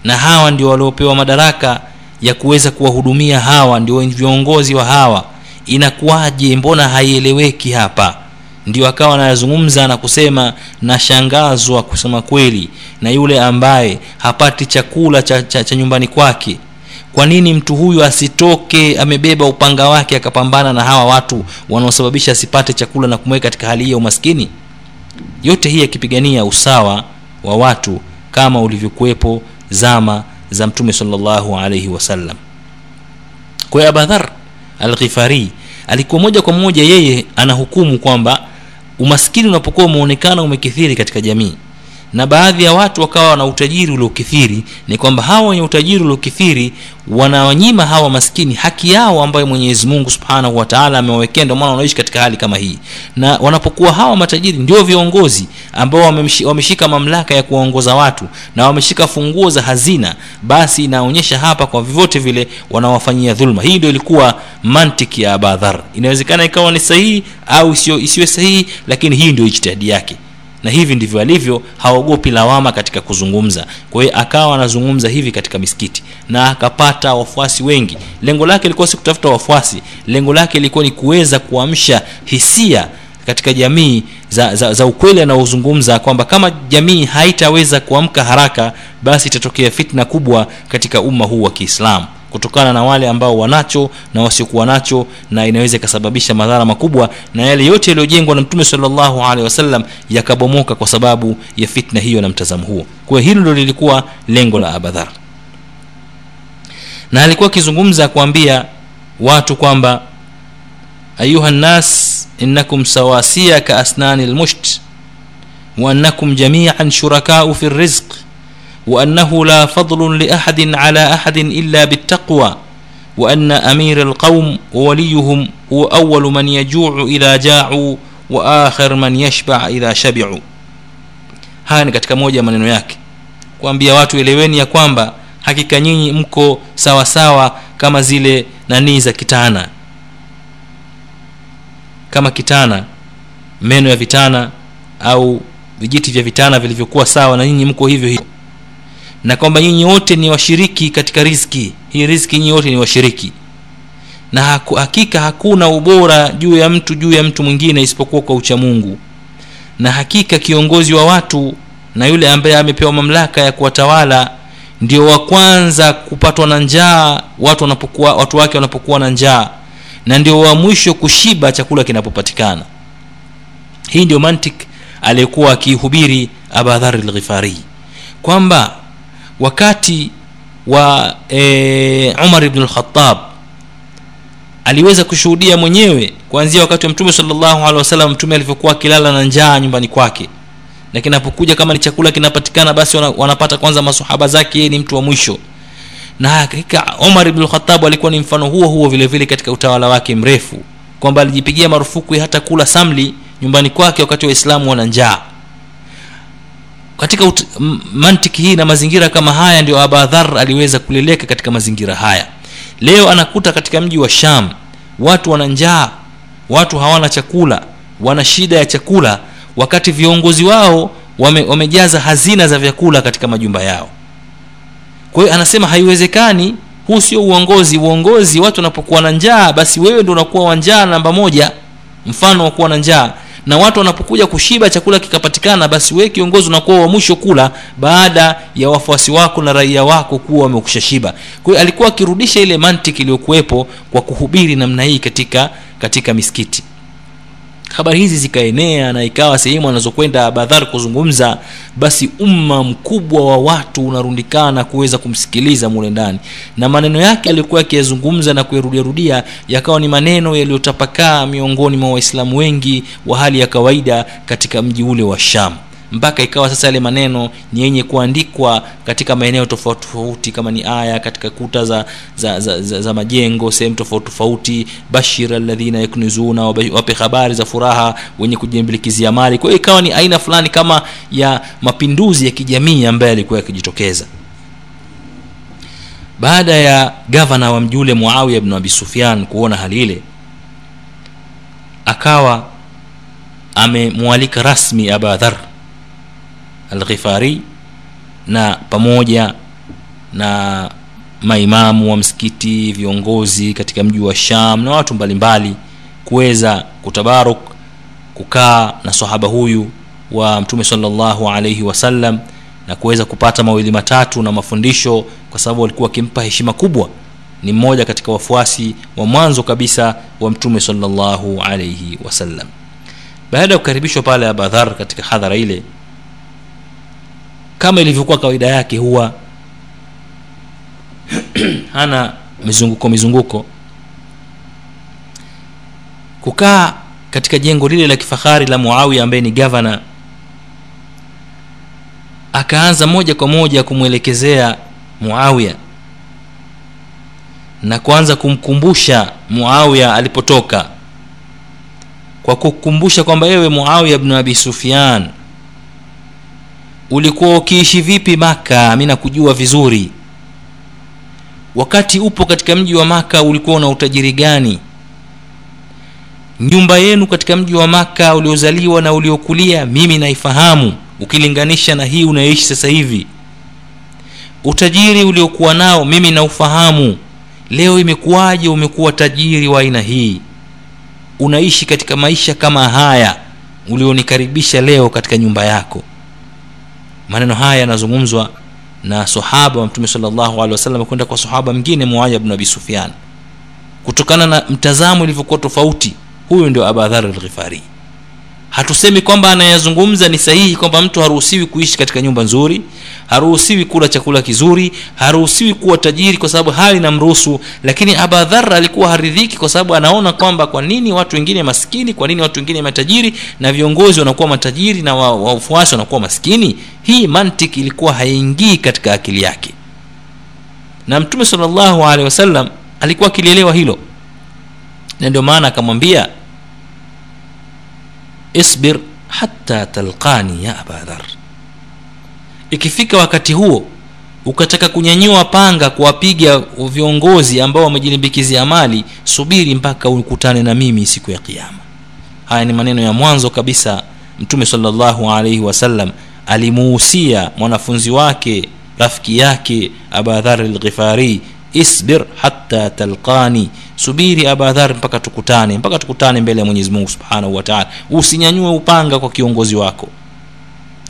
na 0.04 0.16
hawa 0.16 0.50
ndio 0.50 0.68
waliopewa 0.68 1.14
madaraka 1.14 1.80
ya 2.22 2.34
kuweza 2.34 2.70
kuwahudumia 2.70 3.40
hawa 3.40 3.80
ndio 3.80 4.00
viongozi 4.00 4.74
wa 4.74 4.84
hawa. 4.84 5.24
Inakuwaje? 5.66 6.56
Mbona 6.56 6.88
haieleweki 6.88 7.72
hapa? 7.72 8.16
Ndio 8.66 8.88
akawa 8.88 9.14
anayazungumza 9.14 9.88
na 9.88 9.96
kusema 9.96 10.52
nashangazwa 10.82 11.82
kusema 11.82 12.22
kweli 12.22 12.68
na 13.02 13.10
yule 13.10 13.40
ambaye 13.40 13.98
hapati 14.18 14.66
chakula 14.66 15.22
cha, 15.22 15.42
cha, 15.42 15.64
cha 15.64 15.76
nyumbani 15.76 16.06
kwake. 16.08 16.58
Kwa 17.12 17.26
nini 17.26 17.54
mtu 17.54 17.76
huyu 17.76 18.04
asitoke 18.04 18.98
amebeba 18.98 19.44
upanga 19.46 19.88
wake 19.88 20.16
akapambana 20.16 20.72
na 20.72 20.84
hawa 20.84 21.04
watu 21.04 21.44
wanaosababisha 21.68 22.32
asipate 22.32 22.72
chakula 22.72 23.08
na 23.08 23.16
kumweka 23.18 23.42
katika 23.42 23.66
hali 23.66 23.84
hii 23.84 23.90
ya 23.90 23.96
umaskini 23.96 24.48
yote 25.42 25.68
hii 25.68 25.80
yakipigania 25.80 26.44
usawa 26.44 27.04
wa 27.44 27.56
watu 27.56 28.00
kama 28.30 28.60
ulivyokuwepo 28.62 29.42
zama 29.70 30.24
za 30.50 30.66
mtume 30.66 30.92
salllahu 30.92 31.58
alaihi 31.58 31.88
wasallam 31.88 32.36
kwa 33.70 33.80
hiyo 33.80 33.90
abadhar 33.90 34.30
alghifari 34.78 35.48
alikuwa 35.86 36.22
moja 36.22 36.42
kwa 36.42 36.52
moja 36.52 36.82
yeye 36.82 37.24
anahukumu 37.36 37.98
kwamba 37.98 38.40
umaskini 38.98 39.48
unapokuwa 39.48 39.86
umeonekana 39.86 40.42
umekithiri 40.42 40.96
katika 40.96 41.20
jamii 41.20 41.52
na 42.12 42.26
baadhi 42.26 42.64
ya 42.64 42.72
watu 42.72 43.00
wakawa 43.00 43.36
na 43.36 43.44
utajiri 43.44 43.92
uliokithiri 43.92 44.64
ni 44.88 44.98
kwamba 44.98 45.22
hawa 45.22 45.48
wenye 45.48 45.62
utajiri 45.62 46.04
uliokithiri 46.04 46.72
wanawanyima 47.08 47.86
hawa 47.86 48.10
maskini 48.10 48.54
haki 48.54 48.92
yao 48.92 49.22
ambayo 49.22 49.46
mwenyezi 49.46 49.86
mungu 49.86 50.10
subhanahu 50.10 50.56
wataala 50.56 50.98
amewawekea 50.98 51.44
maana 51.46 51.66
wanaishi 51.70 51.94
katika 51.96 52.20
hali 52.20 52.36
kama 52.36 52.56
hii. 52.56 52.78
Na 53.16 53.38
wanapokuwa 53.40 53.92
hawa 53.92 54.16
matajiri 54.16 54.58
ndio 54.58 54.84
viongozi 54.84 55.46
ambao 55.72 56.14
wameshika 56.44 56.88
mamlaka 56.88 57.34
ya 57.34 57.42
kuwaongoza 57.42 57.94
watu 57.94 58.24
na 58.56 58.66
wameshika 58.66 59.06
funguo 59.06 59.50
za 59.50 59.62
hazina 59.62 60.14
basi 60.42 60.84
inaonyesha 60.84 61.38
hapa 61.38 61.66
kwa 61.66 61.82
vyovyote 61.82 62.18
vile 62.18 62.48
wanawafanyia 62.70 63.34
dhulma. 63.34 63.62
Hii 63.62 63.78
ndio 63.78 63.90
ilikuwa 63.90 64.40
mantiki 64.62 65.22
ya 65.22 65.34
abadhar. 65.34 65.80
Inawezekana 65.94 66.44
ikawa 66.44 66.72
ni 66.72 66.80
sahihi 66.80 67.22
au 67.46 67.72
isiwe 68.00 68.26
sahihi 68.26 68.66
lakini 68.86 69.16
hii 69.16 69.32
ndio 69.32 69.46
ijtihadi 69.46 69.88
yake 69.88 70.16
na 70.62 70.70
hivi 70.70 70.94
ndivyo 70.94 71.20
alivyo 71.20 71.62
haogopi 71.76 72.30
lawama 72.30 72.72
katika 72.72 73.00
kuzungumza. 73.00 73.66
Kwa 73.90 74.02
hiyo 74.02 74.18
akawa 74.18 74.54
anazungumza 74.54 75.08
hivi 75.08 75.32
katika 75.32 75.58
misikiti 75.58 76.02
na 76.28 76.50
akapata 76.50 77.14
wafuasi 77.14 77.62
wengi. 77.62 77.98
Lengo 78.22 78.46
lake 78.46 78.66
ilikuwa 78.66 78.86
si 78.86 78.96
kutafuta 78.96 79.28
wafuasi 79.28 79.82
lengo 80.06 80.34
lake 80.34 80.58
ilikuwa 80.58 80.84
ni 80.84 80.90
kuweza 80.90 81.38
kuamsha 81.38 82.02
hisia 82.24 82.88
katika 83.26 83.52
jamii 83.52 84.02
za, 84.30 84.56
za, 84.56 84.72
za 84.74 84.86
ukweli 84.86 85.20
anaozungumza 85.20 85.98
kwamba 85.98 86.24
kama 86.24 86.50
jamii 86.68 87.04
haitaweza 87.04 87.80
kuamka 87.80 88.24
haraka 88.24 88.72
basi 89.02 89.28
itatokea 89.28 89.70
fitna 89.70 90.04
kubwa 90.04 90.46
katika 90.68 91.00
umma 91.00 91.24
huu 91.24 91.42
wa 91.42 91.50
kiislamu 91.50 92.06
kutokana 92.30 92.72
na 92.72 92.84
wale 92.84 93.08
ambao 93.08 93.38
wanacho 93.38 93.90
na 94.14 94.22
wasiokuwa 94.22 94.66
nacho 94.66 95.06
na 95.30 95.46
inaweza 95.46 95.76
ikasababisha 95.76 96.34
madhara 96.34 96.64
makubwa 96.64 97.10
na 97.34 97.42
yale 97.42 97.66
yote 97.66 97.90
yaliyojengwa 97.90 98.34
na 98.34 98.40
mtume 98.40 98.64
salllahu 98.64 99.24
alehi 99.24 99.44
wasallam 99.44 99.82
yakabomoka 100.10 100.74
kwa 100.74 100.86
sababu 100.86 101.36
ya 101.56 101.68
fitna 101.68 102.00
hiyo 102.00 102.20
na 102.20 102.28
mtazamo 102.28 102.64
huo. 102.66 102.86
Kwa 103.06 103.20
hilo 103.20 103.40
ndo 103.40 103.54
lilikuwa 103.54 104.04
lengo 104.28 104.58
la 104.60 104.74
abadhar. 104.74 105.08
Na 107.12 107.22
alikuwa 107.22 107.46
akizungumza 107.46 108.08
kuambia 108.08 108.64
watu 109.20 109.56
kwamba 109.56 110.02
ayuha 111.18 111.50
nnas 111.50 112.28
innakum 112.38 112.84
sawasia 112.84 113.60
ka 113.60 113.78
asnani 113.78 114.26
lmusht 114.26 114.80
waannakum 115.78 116.34
jamian 116.34 116.90
shurakau 116.90 117.54
fi 117.54 117.68
rizqi 117.68 118.16
وأنه 118.87 119.45
لا 119.45 119.65
فضل 119.65 120.17
لأحد 120.25 120.75
على 120.75 121.13
أحد 121.13 121.37
إلا 121.37 121.85
بالتقوى 121.85 122.55
وأن 123.17 123.51
أمير 123.51 124.01
القوم 124.01 124.57
ووليهم 124.73 125.47
هو 125.73 125.83
أول 125.83 126.23
من 126.33 126.47
يجوع 126.47 127.03
إذا 127.03 127.35
جاعوا 127.35 127.95
وآخر 128.29 128.95
من 128.95 129.15
يشبع 129.15 129.67
إذا 129.67 129.93
شبعوا 129.93 130.39
haya 131.65 131.85
ni 131.85 131.91
katika 131.91 132.15
moja 132.15 132.37
ya 132.39 132.43
maneno 132.43 132.67
yake 132.67 132.97
kuambia 133.59 133.93
watu 133.93 134.17
eleweni 134.19 134.57
ya 134.57 134.65
kwamba 134.65 135.13
hakika 135.41 135.79
nyinyi 135.79 136.11
mko 136.11 136.61
sawa 136.75 137.05
sawa 137.05 137.55
kama 137.77 138.01
zile 138.01 138.45
nanii 138.69 138.99
za 138.99 139.13
kitana 139.13 139.67
kama 142.09 142.31
kitana 142.31 142.83
meno 143.61 143.89
ya 143.89 143.95
vitana 143.95 144.49
au 144.99 145.41
vijiti 145.79 146.11
vya 146.11 146.23
vitana 146.23 146.59
vilivyokuwa 146.59 147.05
sawa 147.05 147.37
na 147.37 147.45
nyinyi 147.47 147.65
mko 147.65 147.87
hivyo 147.87 148.09
hivyo 148.09 148.25
na 149.26 149.36
kwamba 149.36 149.60
nyinyi 149.60 149.84
wote 149.84 150.16
ni 150.16 150.30
washiriki 150.30 150.90
katika 150.90 151.24
riziki. 151.24 151.72
Hii 151.88 152.06
riziki 152.06 152.38
nyinyi 152.38 152.52
wote 152.52 152.70
ni 152.70 152.76
washiriki. 152.76 153.32
Na 154.32 154.60
hakika 154.76 155.20
hakuna 155.20 155.68
ubora 155.68 156.28
juu 156.28 156.56
ya 156.56 156.68
mtu 156.68 156.94
juu 156.94 157.12
ya 157.12 157.22
mtu 157.22 157.42
mwingine 157.42 157.82
isipokuwa 157.82 158.22
kwa 158.22 158.34
uchamungu 158.36 158.98
na 159.78 159.92
hakika 159.92 160.38
kiongozi 160.38 160.94
wa 160.94 161.04
watu 161.06 161.54
na 161.94 162.06
yule 162.06 162.30
ambaye 162.30 162.56
amepewa 162.56 162.92
mamlaka 162.92 163.40
ya 163.40 163.52
kuwatawala 163.52 164.30
ndio 164.80 165.06
wa 165.06 165.18
kwanza 165.26 165.92
kupatwa 165.92 166.46
na 166.46 166.58
njaa 166.60 167.22
watu 167.38 167.64
wanapokuwa 167.64 168.14
watu 168.14 168.36
wake 168.36 168.56
wanapokuwa 168.56 168.98
na 168.98 169.10
njaa. 169.10 169.50
Na 170.06 170.18
ndio 170.18 170.40
wa 170.40 170.54
mwisho 170.54 170.94
kushiba 170.94 171.52
chakula 171.52 171.84
kinapopatikana. 171.84 172.62
Hii 173.90 174.04
ndio 174.04 174.18
mantik 174.18 174.54
aliyekuwa 175.02 175.52
akiihubiri 175.52 176.28
abadhari 176.54 177.02
lghifari 177.02 177.56
kwamba 178.22 178.74
wakati 179.40 180.10
wa 180.66 181.14
e, 181.28 182.14
umar 182.26 182.44
ibn 182.44 182.62
lkhatab 182.62 183.18
aliweza 184.64 185.04
kushuhudia 185.04 185.56
mwenyewe 185.56 186.12
kuanzia 186.28 186.60
wakati 186.60 186.86
wa 186.86 186.92
mtume 186.92 187.12
salllahu 187.12 187.60
alehi 187.62 187.76
wasallam 187.78 188.10
mtume 188.10 188.34
alivyokuwa 188.34 188.72
akilala 188.72 189.12
na 189.12 189.22
njaa 189.24 189.60
nyumbani 189.60 189.88
kwake. 189.88 190.28
Na 190.92 191.00
kinapokuja 191.00 191.54
kama 191.54 191.72
ni 191.74 191.78
chakula 191.78 192.10
kinapatikana 192.12 192.72
basi 192.74 192.96
wana, 192.96 193.10
wanapata 193.16 193.56
kwanza 193.56 193.82
masahaba 193.82 194.28
zake 194.28 194.68
ni 194.68 194.78
mtu 194.78 194.96
wa 194.96 195.02
mwisho. 195.02 195.38
Na 196.20 196.28
hakika 196.28 196.96
umar 197.08 197.28
ibn 197.28 197.42
lkhatab 197.42 197.84
alikuwa 197.86 198.10
ni 198.10 198.20
mfano 198.20 198.48
huo 198.48 198.66
huo 198.68 198.88
vile 198.88 199.06
vile 199.06 199.26
katika 199.26 199.52
utawala 199.52 199.88
wake 199.88 200.14
mrefu 200.14 200.62
kwamba 201.00 201.22
alijipigia 201.22 201.68
marufuku 201.68 202.14
hata 202.14 202.40
kula 202.40 202.66
samli 202.66 203.14
nyumbani 203.42 203.70
kwake 203.70 204.02
wakati 204.02 204.26
waislamu 204.26 204.70
wana 204.70 204.84
njaa 204.84 205.18
katika 206.96 207.24
ut- 207.24 207.44
mantiki 207.94 208.42
hii 208.42 208.56
na 208.56 208.64
mazingira 208.64 209.08
kama 209.08 209.32
haya 209.32 209.62
ndio 209.62 209.80
abadhar 209.80 210.38
aliweza 210.38 210.78
kuleleka 210.78 211.26
katika 211.26 211.50
mazingira 211.50 211.94
haya. 211.94 212.26
Leo 212.80 213.10
anakuta 213.10 213.52
katika 213.52 213.80
mji 213.80 213.98
wa 213.98 214.08
sham 214.08 214.50
watu 214.98 215.30
wana 215.30 215.46
njaa 215.46 215.90
watu 216.48 216.78
hawana 216.78 217.08
chakula 217.08 217.62
wana 218.00 218.24
shida 218.24 218.56
ya 218.58 218.66
chakula 218.66 219.18
wakati 219.56 219.92
viongozi 219.92 220.44
wao 220.44 220.90
wame, 221.18 221.42
wamejaza 221.42 222.00
hazina 222.00 222.48
za 222.48 222.58
vyakula 222.58 223.02
katika 223.02 223.28
majumba 223.28 223.62
yao. 223.62 223.88
Kwa 225.12 225.22
hiyo 225.22 225.34
anasema 225.34 225.66
haiwezekani 225.66 226.54
huu 226.86 227.00
sio 227.00 227.22
uongozi. 227.22 227.78
Uongozi 227.78 228.40
watu 228.40 228.58
wanapokuwa 228.60 229.00
na 229.00 229.10
njaa 229.10 229.52
basi 229.52 229.80
wewe 229.80 230.02
ndo 230.02 230.12
unakuwa 230.12 230.44
wa 230.44 230.56
njaa 230.56 230.86
namba 230.86 231.12
moja 231.12 231.50
mfano 232.06 232.44
wa 232.44 232.50
kuwa 232.50 232.68
na 232.68 232.76
njaa 232.76 233.12
na 233.46 233.58
watu 233.58 233.78
wanapokuja 233.78 234.26
kushiba 234.26 234.70
chakula 234.70 234.98
kikapatikana 234.98 235.68
basi 235.68 235.94
wewe 235.94 236.08
kiongozi 236.08 236.48
unakuwa 236.48 236.80
wa 236.80 236.88
mwisho 236.88 237.16
kula 237.16 237.50
baada 237.76 238.40
ya 238.54 238.70
wafuasi 238.70 239.10
wako 239.10 239.42
na 239.42 239.52
raia 239.52 239.84
wako 239.84 240.18
kuwa 240.18 240.42
wamekusha 240.42 240.80
shiba. 240.80 241.14
Kwa 241.42 241.58
alikuwa 241.60 241.88
akirudisha 241.88 242.40
ile 242.40 242.58
mantiki 242.58 243.02
iliyokuwepo 243.02 243.66
kwa 243.90 244.00
kuhubiri 244.02 244.56
namna 244.56 244.82
hii 244.82 244.98
katika 244.98 245.50
katika 245.78 246.14
misikiti 246.14 246.62
habari 247.74 247.98
hizi 247.98 248.16
zikaenea 248.16 248.92
na 248.92 249.04
ikawa 249.04 249.38
sehemu 249.38 249.68
anazokwenda 249.68 250.30
badhar 250.30 250.70
kuzungumza 250.70 251.38
basi 251.76 252.10
umma 252.18 252.64
mkubwa 252.64 253.26
wa 253.26 253.36
watu 253.38 253.86
unarundikana 253.88 254.64
kuweza 254.64 254.98
kumsikiliza 254.98 255.68
mule 255.68 255.90
ndani. 255.90 256.18
Na 256.56 256.68
maneno 256.68 257.00
yake 257.00 257.28
aliyokuwa 257.28 257.60
akiyazungumza 257.60 258.34
na 258.34 258.44
kuyarudiarudia 258.44 259.24
yakawa 259.48 259.80
ni 259.80 259.88
maneno 259.88 260.36
yaliyotapakaa 260.36 261.26
miongoni 261.26 261.76
mwa 261.76 261.92
waislamu 261.92 262.36
wengi 262.36 262.84
wa 263.06 263.18
hali 263.18 263.40
ya 263.40 263.46
kawaida 263.46 264.04
katika 264.26 264.62
mji 264.62 264.82
ule 264.82 265.02
wa 265.02 265.18
sham 265.18 265.52
mpaka 265.92 266.22
ikawa 266.22 266.48
sasa 266.48 266.66
yale 266.66 266.80
maneno 266.80 267.30
ni 267.52 267.60
yenye 267.62 267.82
kuandikwa 267.82 268.62
katika 268.84 269.16
maeneo 269.16 269.46
tofauti 269.46 269.80
tofauti 269.80 270.32
kama 270.32 270.50
ni 270.50 270.64
aya 270.64 271.00
katika 271.00 271.30
kuta 271.30 271.64
za 271.64 271.84
za, 272.16 272.40
za, 272.40 272.62
za, 272.62 272.80
za 272.80 272.94
majengo 272.94 273.50
sehemu 273.52 273.76
tofauti 273.76 274.04
tofauti 274.06 274.66
bashir 274.90 275.34
alladhina 275.34 275.80
yaknizuna 275.80 276.44
wape 276.72 276.92
habari 276.92 277.34
za 277.34 277.44
furaha 277.44 277.94
wenye 278.18 278.36
kujimbilikizia 278.36 279.12
mali. 279.12 279.38
Kwa 279.38 279.50
hiyo 279.50 279.56
ikawa 279.60 279.82
ni 279.82 279.92
aina 279.92 280.18
fulani 280.18 280.48
kama 280.48 280.82
ya 281.12 281.40
mapinduzi 281.62 282.24
ya 282.24 282.30
kijamii 282.30 282.86
ambaye 282.86 283.12
alikuwa 283.12 283.38
yakijitokeza. 283.38 284.04
Baada 286.20 286.52
ya 286.54 286.92
gavana 287.08 287.52
wa 287.52 287.60
mjule 287.60 287.94
muawiya 287.94 288.40
bnu 288.40 288.56
abi 288.56 288.68
sufyan 288.68 289.26
kuona 289.26 289.56
hali 289.56 289.82
ile 289.82 290.02
akawa 291.84 292.46
amemwalika 293.54 294.42
rasmi 294.42 294.90
abadhar 294.90 295.36
alghifari 296.70 297.40
na 298.26 298.54
pamoja 298.70 299.34
na 300.12 300.70
maimamu 301.22 301.90
wa 301.90 301.96
msikiti 301.96 302.72
viongozi 302.72 303.54
katika 303.54 303.84
mji 303.84 303.98
wa 304.00 304.14
sham 304.14 304.64
na 304.64 304.70
watu 304.70 304.94
mbalimbali 304.94 305.54
kuweza 306.04 306.64
kutabaruk 306.82 307.38
kukaa 308.14 308.72
na 308.84 308.92
sahaba 308.92 309.28
huyu 309.28 309.70
wa 310.12 310.40
mtume 310.40 310.64
salllahu 310.64 311.30
alaihi 311.30 311.62
wasallam 311.62 312.18
na 312.68 312.76
kuweza 312.76 313.04
kupata 313.04 313.42
mawili 313.42 313.70
matatu 313.72 314.22
na 314.22 314.32
mafundisho 314.32 315.04
kwa 315.30 315.40
sababu 315.40 315.62
walikuwa 315.62 315.88
wakimpa 315.88 316.22
heshima 316.22 316.52
kubwa 316.52 316.88
ni 317.42 317.52
mmoja 317.52 317.84
katika 317.84 318.12
wafuasi 318.12 318.74
wa 318.96 319.06
mwanzo 319.06 319.42
kabisa 319.42 319.94
wa 320.20 320.30
mtume 320.30 320.60
salllahu 320.60 321.42
alaihi 321.42 321.98
wasallam 322.04 322.46
baada 323.32 323.54
ya 323.54 323.58
kukaribishwa 323.58 324.02
pale 324.02 324.26
abadhar 324.28 324.76
katika 324.76 325.02
hadhara 325.02 325.36
ile 325.36 325.62
kama 327.58 327.80
ilivyokuwa 327.80 328.18
kawaida 328.18 328.46
yake 328.46 328.78
huwa 328.78 329.12
hana 331.72 332.12
mizunguko 332.44 332.88
mizunguko. 332.88 333.46
Kukaa 336.20 336.74
katika 337.10 337.38
jengo 337.38 337.68
lile 337.68 337.86
la 337.86 337.96
kifahari 337.96 338.46
la 338.46 338.58
muawia 338.58 339.02
ambaye 339.02 339.20
ni 339.20 339.30
gavana 339.30 339.80
akaanza 342.32 342.86
moja 342.86 343.14
kwa 343.14 343.28
moja 343.28 343.62
kumwelekezea 343.62 344.56
muawia 345.00 345.54
na 347.62 347.78
kuanza 347.78 348.16
kumkumbusha 348.16 349.12
muawia 349.30 349.94
alipotoka 349.94 350.68
kwa 352.22 352.36
kukumbusha 352.36 353.04
kwamba 353.04 353.26
wewe 353.26 353.48
muawia 353.48 353.98
bnu 353.98 354.16
abi 354.16 354.34
sufyan 354.34 355.08
ulikuwa 356.90 357.36
ukiishi 357.38 357.80
vipi 357.80 358.16
maka 358.16 358.76
mi 358.76 358.86
nakujua 358.86 359.34
vizuri. 359.34 359.90
Wakati 361.54 361.98
upo 362.00 362.24
katika 362.24 362.56
mji 362.56 362.74
wa 362.74 362.84
maka 362.84 363.22
ulikuwa 363.22 363.56
una 363.56 363.68
utajiri 363.68 364.12
gani? 364.12 364.58
Nyumba 366.40 366.78
yenu 366.78 367.06
katika 367.06 367.36
mji 367.36 367.54
wa 367.54 367.66
maka 367.66 368.14
uliozaliwa 368.14 368.82
na 368.82 368.92
uliokulia 368.92 369.66
mimi 369.66 369.98
naifahamu 369.98 370.72
ukilinganisha 371.00 371.74
na 371.74 371.84
hii 371.84 372.04
unayoishi 372.04 372.44
sasa 372.44 372.68
hivi. 372.68 373.06
Utajiri 374.44 375.04
uliokuwa 375.04 375.54
nao 375.54 375.84
mimi 375.84 376.10
naufahamu. 376.10 376.96
Leo 377.50 377.78
imekuwaje 377.78 378.48
umekuwa 378.48 378.92
tajiri 378.92 379.48
wa 379.48 379.60
aina 379.60 379.80
hii? 379.80 380.20
Unaishi 381.18 381.66
katika 381.66 381.96
maisha 381.96 382.34
kama 382.34 382.68
haya 382.68 383.16
ulionikaribisha 383.68 384.60
leo 384.60 384.88
katika 384.88 385.16
nyumba 385.18 385.44
yako 385.44 385.82
maneno 387.08 387.34
haya 387.34 387.60
yanazungumzwa 387.60 388.30
na 388.84 389.06
sahaba 389.06 389.60
wa 389.60 389.66
mtume 389.66 389.86
salllahu 389.88 390.42
alehi 390.42 390.52
wasallam 390.52 390.84
kwenda 390.84 391.04
kwa 391.04 391.18
sahaba 391.18 391.52
mwingine 391.52 391.84
muaya 391.84 392.18
bnu 392.18 392.34
abi 392.34 392.46
sufyan. 392.46 392.90
Kutokana 393.84 394.26
na 394.26 394.42
mtazamo 394.50 395.04
ilivyokuwa 395.04 395.40
tofauti 395.40 395.94
huyu 396.28 396.50
ndio 396.50 396.66
abadhar 396.66 397.04
alghifari 397.06 397.62
hatusemi 398.56 399.00
kwamba 399.00 399.30
anayazungumza 399.32 400.08
ni 400.08 400.18
sahihi 400.18 400.56
kwamba 400.56 400.82
mtu 400.82 401.00
haruhusiwi 401.00 401.46
kuishi 401.46 401.78
katika 401.78 402.02
nyumba 402.02 402.22
nzuri 402.22 402.62
haruhusiwi 403.06 403.64
kula 403.64 403.88
chakula 403.88 404.22
kizuri 404.22 404.72
haruhusiwi 404.94 405.54
kuwa 405.54 405.78
tajiri 405.78 406.18
kwa 406.18 406.28
sababu 406.28 406.50
hali 406.50 406.80
namruhusu 406.80 407.40
lakini 407.64 407.94
abadhar 407.96 408.54
alikuwa 408.54 408.88
haridhiki 408.88 409.36
kwa 409.36 409.48
sababu 409.48 409.74
anaona 409.74 410.12
kwamba 410.12 410.46
kwa 410.46 410.62
nini 410.62 410.92
watu 410.92 411.16
wengine 411.16 411.42
maskini 411.42 411.94
kwa 411.94 412.08
nini 412.08 412.22
watu 412.22 412.40
wengine 412.40 412.62
matajiri 412.62 413.14
na 413.40 413.52
viongozi 413.52 414.00
wanakuwa 414.00 414.28
matajiri 414.28 414.82
na 414.82 414.94
wafuasi 414.94 415.74
wa 415.74 415.78
wanakuwa 415.78 416.00
maskini. 416.00 416.56
Hii 416.82 417.06
mantik 417.06 417.56
ilikuwa 417.56 417.92
haingii 417.92 418.56
katika 418.56 418.92
akili 418.92 419.22
yake. 419.22 419.50
Na 420.88 421.00
mtume 421.00 421.24
salllahu 421.24 421.84
alehi 421.84 422.04
wasallam 422.04 422.48
alikuwa 422.80 423.06
akilielewa 423.06 423.54
hilo. 423.54 423.78
Na 425.00 425.10
ndio 425.10 425.22
maana 425.22 425.48
akamwambia 425.48 426.08
isbir 428.36 428.78
hata 429.08 429.66
talqani 429.66 430.44
ya 430.44 430.58
abadhar 430.58 431.02
ikifika 432.50 432.96
wakati 432.98 433.32
huo 433.32 433.66
ukataka 434.24 434.68
kunyanyua 434.68 435.24
panga 435.24 435.70
kuwapiga 435.70 436.38
viongozi 436.72 437.40
ambao 437.40 437.64
wamejilimbikizia 437.64 438.46
mali 438.46 438.84
subiri 439.04 439.54
mpaka 439.54 439.88
ukutane 439.88 440.42
na 440.42 440.54
mimi 440.54 440.86
siku 440.86 441.10
ya 441.10 441.18
kiama 441.18 441.58
haya 442.24 442.44
ni 442.44 442.52
maneno 442.52 442.82
ya 442.82 442.92
mwanzo 442.92 443.30
kabisa 443.30 443.82
mtume 444.18 444.46
salllahu 444.46 445.10
alaihi 445.12 445.40
wasallam 445.40 445.90
alimuhusia 446.26 447.30
mwanafunzi 447.36 447.90
wake 447.90 448.48
rafiki 448.78 449.18
yake 449.18 449.70
abadhar 449.90 450.42
lghifari 450.48 451.20
isbir 451.52 452.04
hata 452.16 452.70
talqani 452.70 453.50
subiri 453.76 454.26
abadhar 454.26 454.74
mpaka 454.76 455.00
tukutane 455.00 455.58
mpaka 455.58 455.78
tukutane 455.78 456.20
mbele 456.20 456.40
ya 456.40 456.44
mwenyezi 456.46 456.70
mungu 456.70 456.88
subhanahu 456.88 457.34
wataala 457.34 457.66
usinyanyue 457.90 458.50
upanga 458.50 458.98
kwa 458.98 459.10
kiongozi 459.10 459.56
wako. 459.56 459.88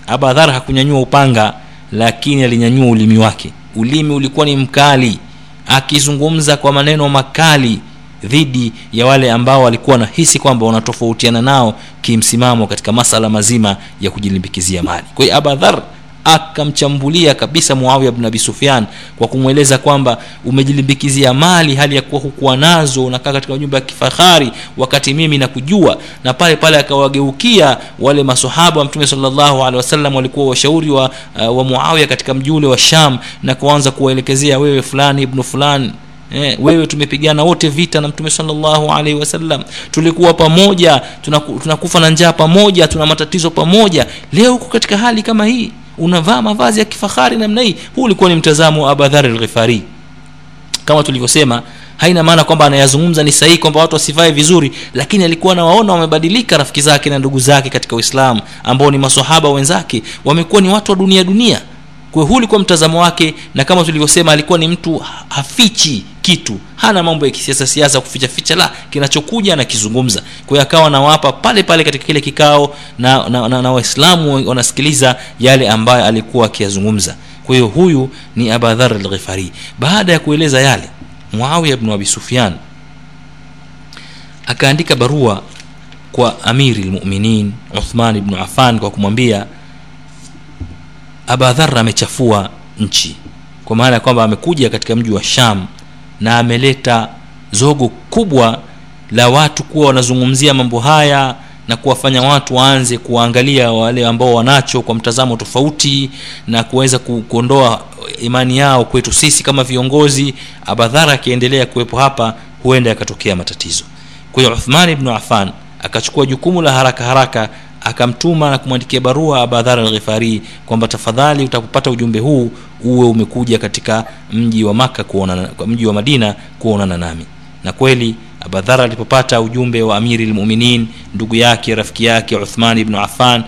Abadhar 0.06 0.52
hakunyanyua 0.52 1.00
upanga 1.00 1.54
lakini 1.92 2.44
alinyanyua 2.44 2.86
ulimi 2.86 3.18
wake. 3.18 3.50
Ulimi 3.76 4.14
ulikuwa 4.14 4.46
ni 4.46 4.56
mkali. 4.56 5.18
Akizungumza 5.66 6.56
kwa 6.56 6.72
maneno 6.72 7.08
makali 7.08 7.80
dhidi 8.24 8.72
ya 8.92 9.06
wale 9.06 9.32
ambao 9.32 9.62
walikuwa 9.62 9.94
wanahisi 9.96 10.38
kwamba 10.38 10.66
wanatofautiana 10.66 11.42
nao 11.42 11.74
kimsimamo 12.02 12.66
katika 12.66 12.92
masala 12.92 13.28
mazima 13.28 13.76
ya 14.00 14.10
kujilimbikizia 14.10 14.82
mali. 14.82 15.04
Kwa 15.14 15.24
hiyo 15.24 15.36
abadhar 15.36 15.82
akamchambulia 16.26 17.34
kabisa 17.34 17.74
muawiya 17.74 18.12
bn 18.12 18.24
abi 18.24 18.38
sufyan 18.38 18.86
kwa 19.18 19.28
kumweleza 19.28 19.78
kwamba 19.78 20.18
umejilimbikizia 20.44 21.34
mali 21.34 21.74
hali 21.74 21.96
ya 21.96 22.02
kuwa 22.02 22.20
hukuwa 22.20 22.56
nazo 22.56 23.04
unakaa 23.04 23.32
katika 23.32 23.58
nyumba 23.58 23.76
ya 23.78 23.84
kifahari 23.84 24.52
wakati 24.76 25.14
mimi 25.14 25.38
nakujua. 25.38 25.98
Na 26.24 26.34
pale 26.34 26.56
pale 26.56 26.78
akawageukia 26.78 27.76
wale 27.98 28.22
masahaba 28.22 28.78
wa 28.78 28.84
mtume 28.84 29.06
salllahu 29.06 29.62
alehi 29.64 29.76
wasallam 29.76 30.14
walikuwa 30.16 30.46
washauri 30.46 30.90
wa, 30.90 31.10
uh, 31.48 31.56
wa 31.58 31.64
muawiya 31.64 32.06
katika 32.06 32.34
mji 32.34 32.50
ule 32.50 32.66
wa 32.66 32.78
sham 32.78 33.18
na 33.42 33.54
kuanza 33.54 33.90
kuwaelekezea 33.90 34.58
wewe 34.58 34.82
fulani 34.82 35.22
ibnu 35.22 35.42
fulani 35.42 35.92
Eh, 36.34 36.58
wewe 36.62 36.86
tumepigana 36.86 37.42
wote 37.44 37.68
vita 37.68 38.00
na 38.00 38.08
mtume 38.08 38.30
salllahu 38.30 38.92
alaihi 38.92 39.18
wasallam. 39.20 39.62
Tulikuwa 39.90 40.34
pamoja 40.34 41.00
tunaku, 41.22 41.58
tunakufa 41.60 42.00
na 42.00 42.10
njaa 42.10 42.32
pamoja 42.32 42.88
tuna 42.88 43.06
matatizo 43.06 43.50
pamoja. 43.50 44.06
Leo 44.32 44.52
huko 44.52 44.64
katika 44.64 44.98
hali 44.98 45.22
kama 45.22 45.46
hii 45.46 45.72
unavaa 45.98 46.42
mavazi 46.42 46.78
ya 46.78 46.84
kifahari 46.84 47.36
namna 47.36 47.60
hii. 47.62 47.76
Huu 47.96 48.02
ulikuwa 48.02 48.30
ni 48.30 48.36
mtazamo 48.36 48.84
wa 48.84 48.90
abadhari 48.92 49.28
lghifari 49.28 49.82
kama 50.84 51.02
tulivyosema 51.02 51.62
haina 51.96 52.22
maana 52.22 52.44
kwamba 52.44 52.66
anayazungumza 52.66 53.22
ni 53.22 53.32
sahihi 53.32 53.58
kwamba 53.58 53.80
watu 53.80 53.94
wasivae 53.94 54.30
vizuri 54.30 54.72
lakini 54.94 55.24
alikuwa 55.24 55.52
anawaona 55.52 55.92
wamebadilika 55.92 56.56
rafiki 56.56 56.80
zake 56.80 57.10
na 57.10 57.18
ndugu 57.18 57.38
zake 57.40 57.70
katika 57.70 57.96
uislamu 57.96 58.40
ambao 58.64 58.90
ni 58.90 58.98
masahaba 58.98 59.48
wenzake. 59.48 60.02
Wamekuwa 60.24 60.62
ni 60.62 60.68
watu 60.68 60.92
wa 60.92 60.98
dunia 60.98 61.24
dunia. 61.24 61.60
Kwa 62.10 62.24
huu 62.24 62.34
ulikuwa 62.34 62.60
mtazamo 62.60 63.00
wake 63.00 63.34
na 63.54 63.64
kama 63.64 63.84
tulivyosema 63.84 64.32
alikuwa 64.32 64.58
ni 64.58 64.68
mtu 64.68 65.02
hafichi 65.28 66.04
kitu. 66.26 66.58
Hana 66.76 67.02
mambo 67.02 67.26
ya 67.26 67.32
kisiasa 67.32 67.66
siasa 67.66 68.00
kuficha 68.00 68.28
ficha 68.28 68.56
la 68.56 68.72
kinachokuja 68.90 69.52
anakizungumza 69.52 70.22
kwa 70.46 70.62
akawa 70.62 70.90
nawapa 70.90 71.32
pale 71.32 71.62
pale 71.62 71.84
katika 71.84 72.04
kile 72.06 72.20
kikao 72.20 72.76
na, 72.98 73.28
na, 73.28 73.48
na, 73.48 73.62
na 73.62 73.72
waislamu 73.72 74.48
wanasikiliza 74.48 75.16
yale 75.40 75.68
ambayo 75.68 76.04
alikuwa 76.04 76.46
akiyazungumza. 76.46 77.16
Kwa 77.44 77.58
huyu 77.58 78.10
ni 78.36 78.50
abadhar 78.50 78.94
alghifari. 78.94 79.52
Baada 79.78 80.12
ya 80.12 80.18
kueleza 80.18 80.60
yale 80.60 80.90
muawiya 81.32 81.76
bnu 81.76 81.92
abi 81.92 82.06
sufyan 82.06 82.52
akaandika 84.46 84.96
barua 84.96 85.42
kwa 86.12 86.44
amiri 86.44 86.82
lmuminin 86.82 87.52
uthman 87.78 88.20
bnu 88.20 88.36
afan 88.36 88.78
kwa 88.78 88.90
kumwambia 88.90 89.46
abadhar 91.26 91.78
amechafua 91.78 92.50
nchi. 92.78 93.16
Kwa 93.64 93.76
maana 93.76 93.94
ya 93.94 94.00
kwamba 94.00 94.24
amekuja 94.24 94.70
katika 94.70 94.96
mji 94.96 95.10
wa 95.10 95.22
sham 95.22 95.66
na 96.20 96.38
ameleta 96.38 97.08
zogo 97.52 97.88
kubwa 98.10 98.58
la 99.10 99.28
watu 99.28 99.62
kuwa 99.64 99.86
wanazungumzia 99.86 100.54
mambo 100.54 100.80
haya 100.80 101.34
na 101.68 101.76
kuwafanya 101.76 102.22
watu 102.22 102.54
waanze 102.56 102.98
kuwaangalia 102.98 103.72
wale 103.72 104.06
ambao 104.06 104.34
wanacho 104.34 104.82
kwa 104.82 104.94
mtazamo 104.94 105.36
tofauti 105.36 106.10
na 106.46 106.64
kuweza 106.64 106.98
kuondoa 106.98 107.80
imani 108.22 108.58
yao 108.58 108.84
kwetu 108.84 109.12
sisi 109.12 109.42
kama 109.42 109.64
viongozi. 109.64 110.34
Abadhara 110.66 111.12
akiendelea 111.12 111.66
kuwepo 111.66 111.98
hapa 111.98 112.34
huenda 112.62 112.90
yakatokea 112.90 113.36
matatizo. 113.36 113.84
Kwa 114.32 114.42
hiyo 114.42 114.54
uthman 114.54 114.90
ibnu 114.90 115.10
afan 115.14 115.50
akachukua 115.82 116.26
jukumu 116.26 116.62
la 116.62 116.72
haraka 116.72 117.04
haraka 117.04 117.48
akamtuma 117.80 118.50
na 118.50 118.58
kumwandikia 118.58 119.00
barua 119.00 119.42
abadhar 119.42 119.78
alghifari 119.80 120.42
kwamba 120.66 120.88
tafadhali 120.88 121.44
utapopata 121.44 121.90
ujumbe 121.90 122.18
huu 122.18 122.50
uwe 122.84 123.06
umekuja 123.06 123.58
katika 123.58 124.04
mji 124.32 124.64
wa 124.64 124.74
maka 124.74 125.04
kuonana 125.04 125.48
mji 125.66 125.86
wa 125.86 125.92
madina 125.92 126.34
kuonana 126.58 126.98
nami. 126.98 127.26
Na 127.64 127.72
kweli 127.72 128.14
abadhar 128.40 128.80
alipopata 128.80 129.40
ujumbe 129.40 129.82
wa 129.82 129.96
amiri 129.96 130.26
lmuminin 130.26 130.86
ndugu 131.14 131.34
yake 131.34 131.74
rafiki 131.74 132.04
yake 132.04 132.36
uthman 132.36 132.78
ibnu 132.78 133.00
affan 133.00 133.42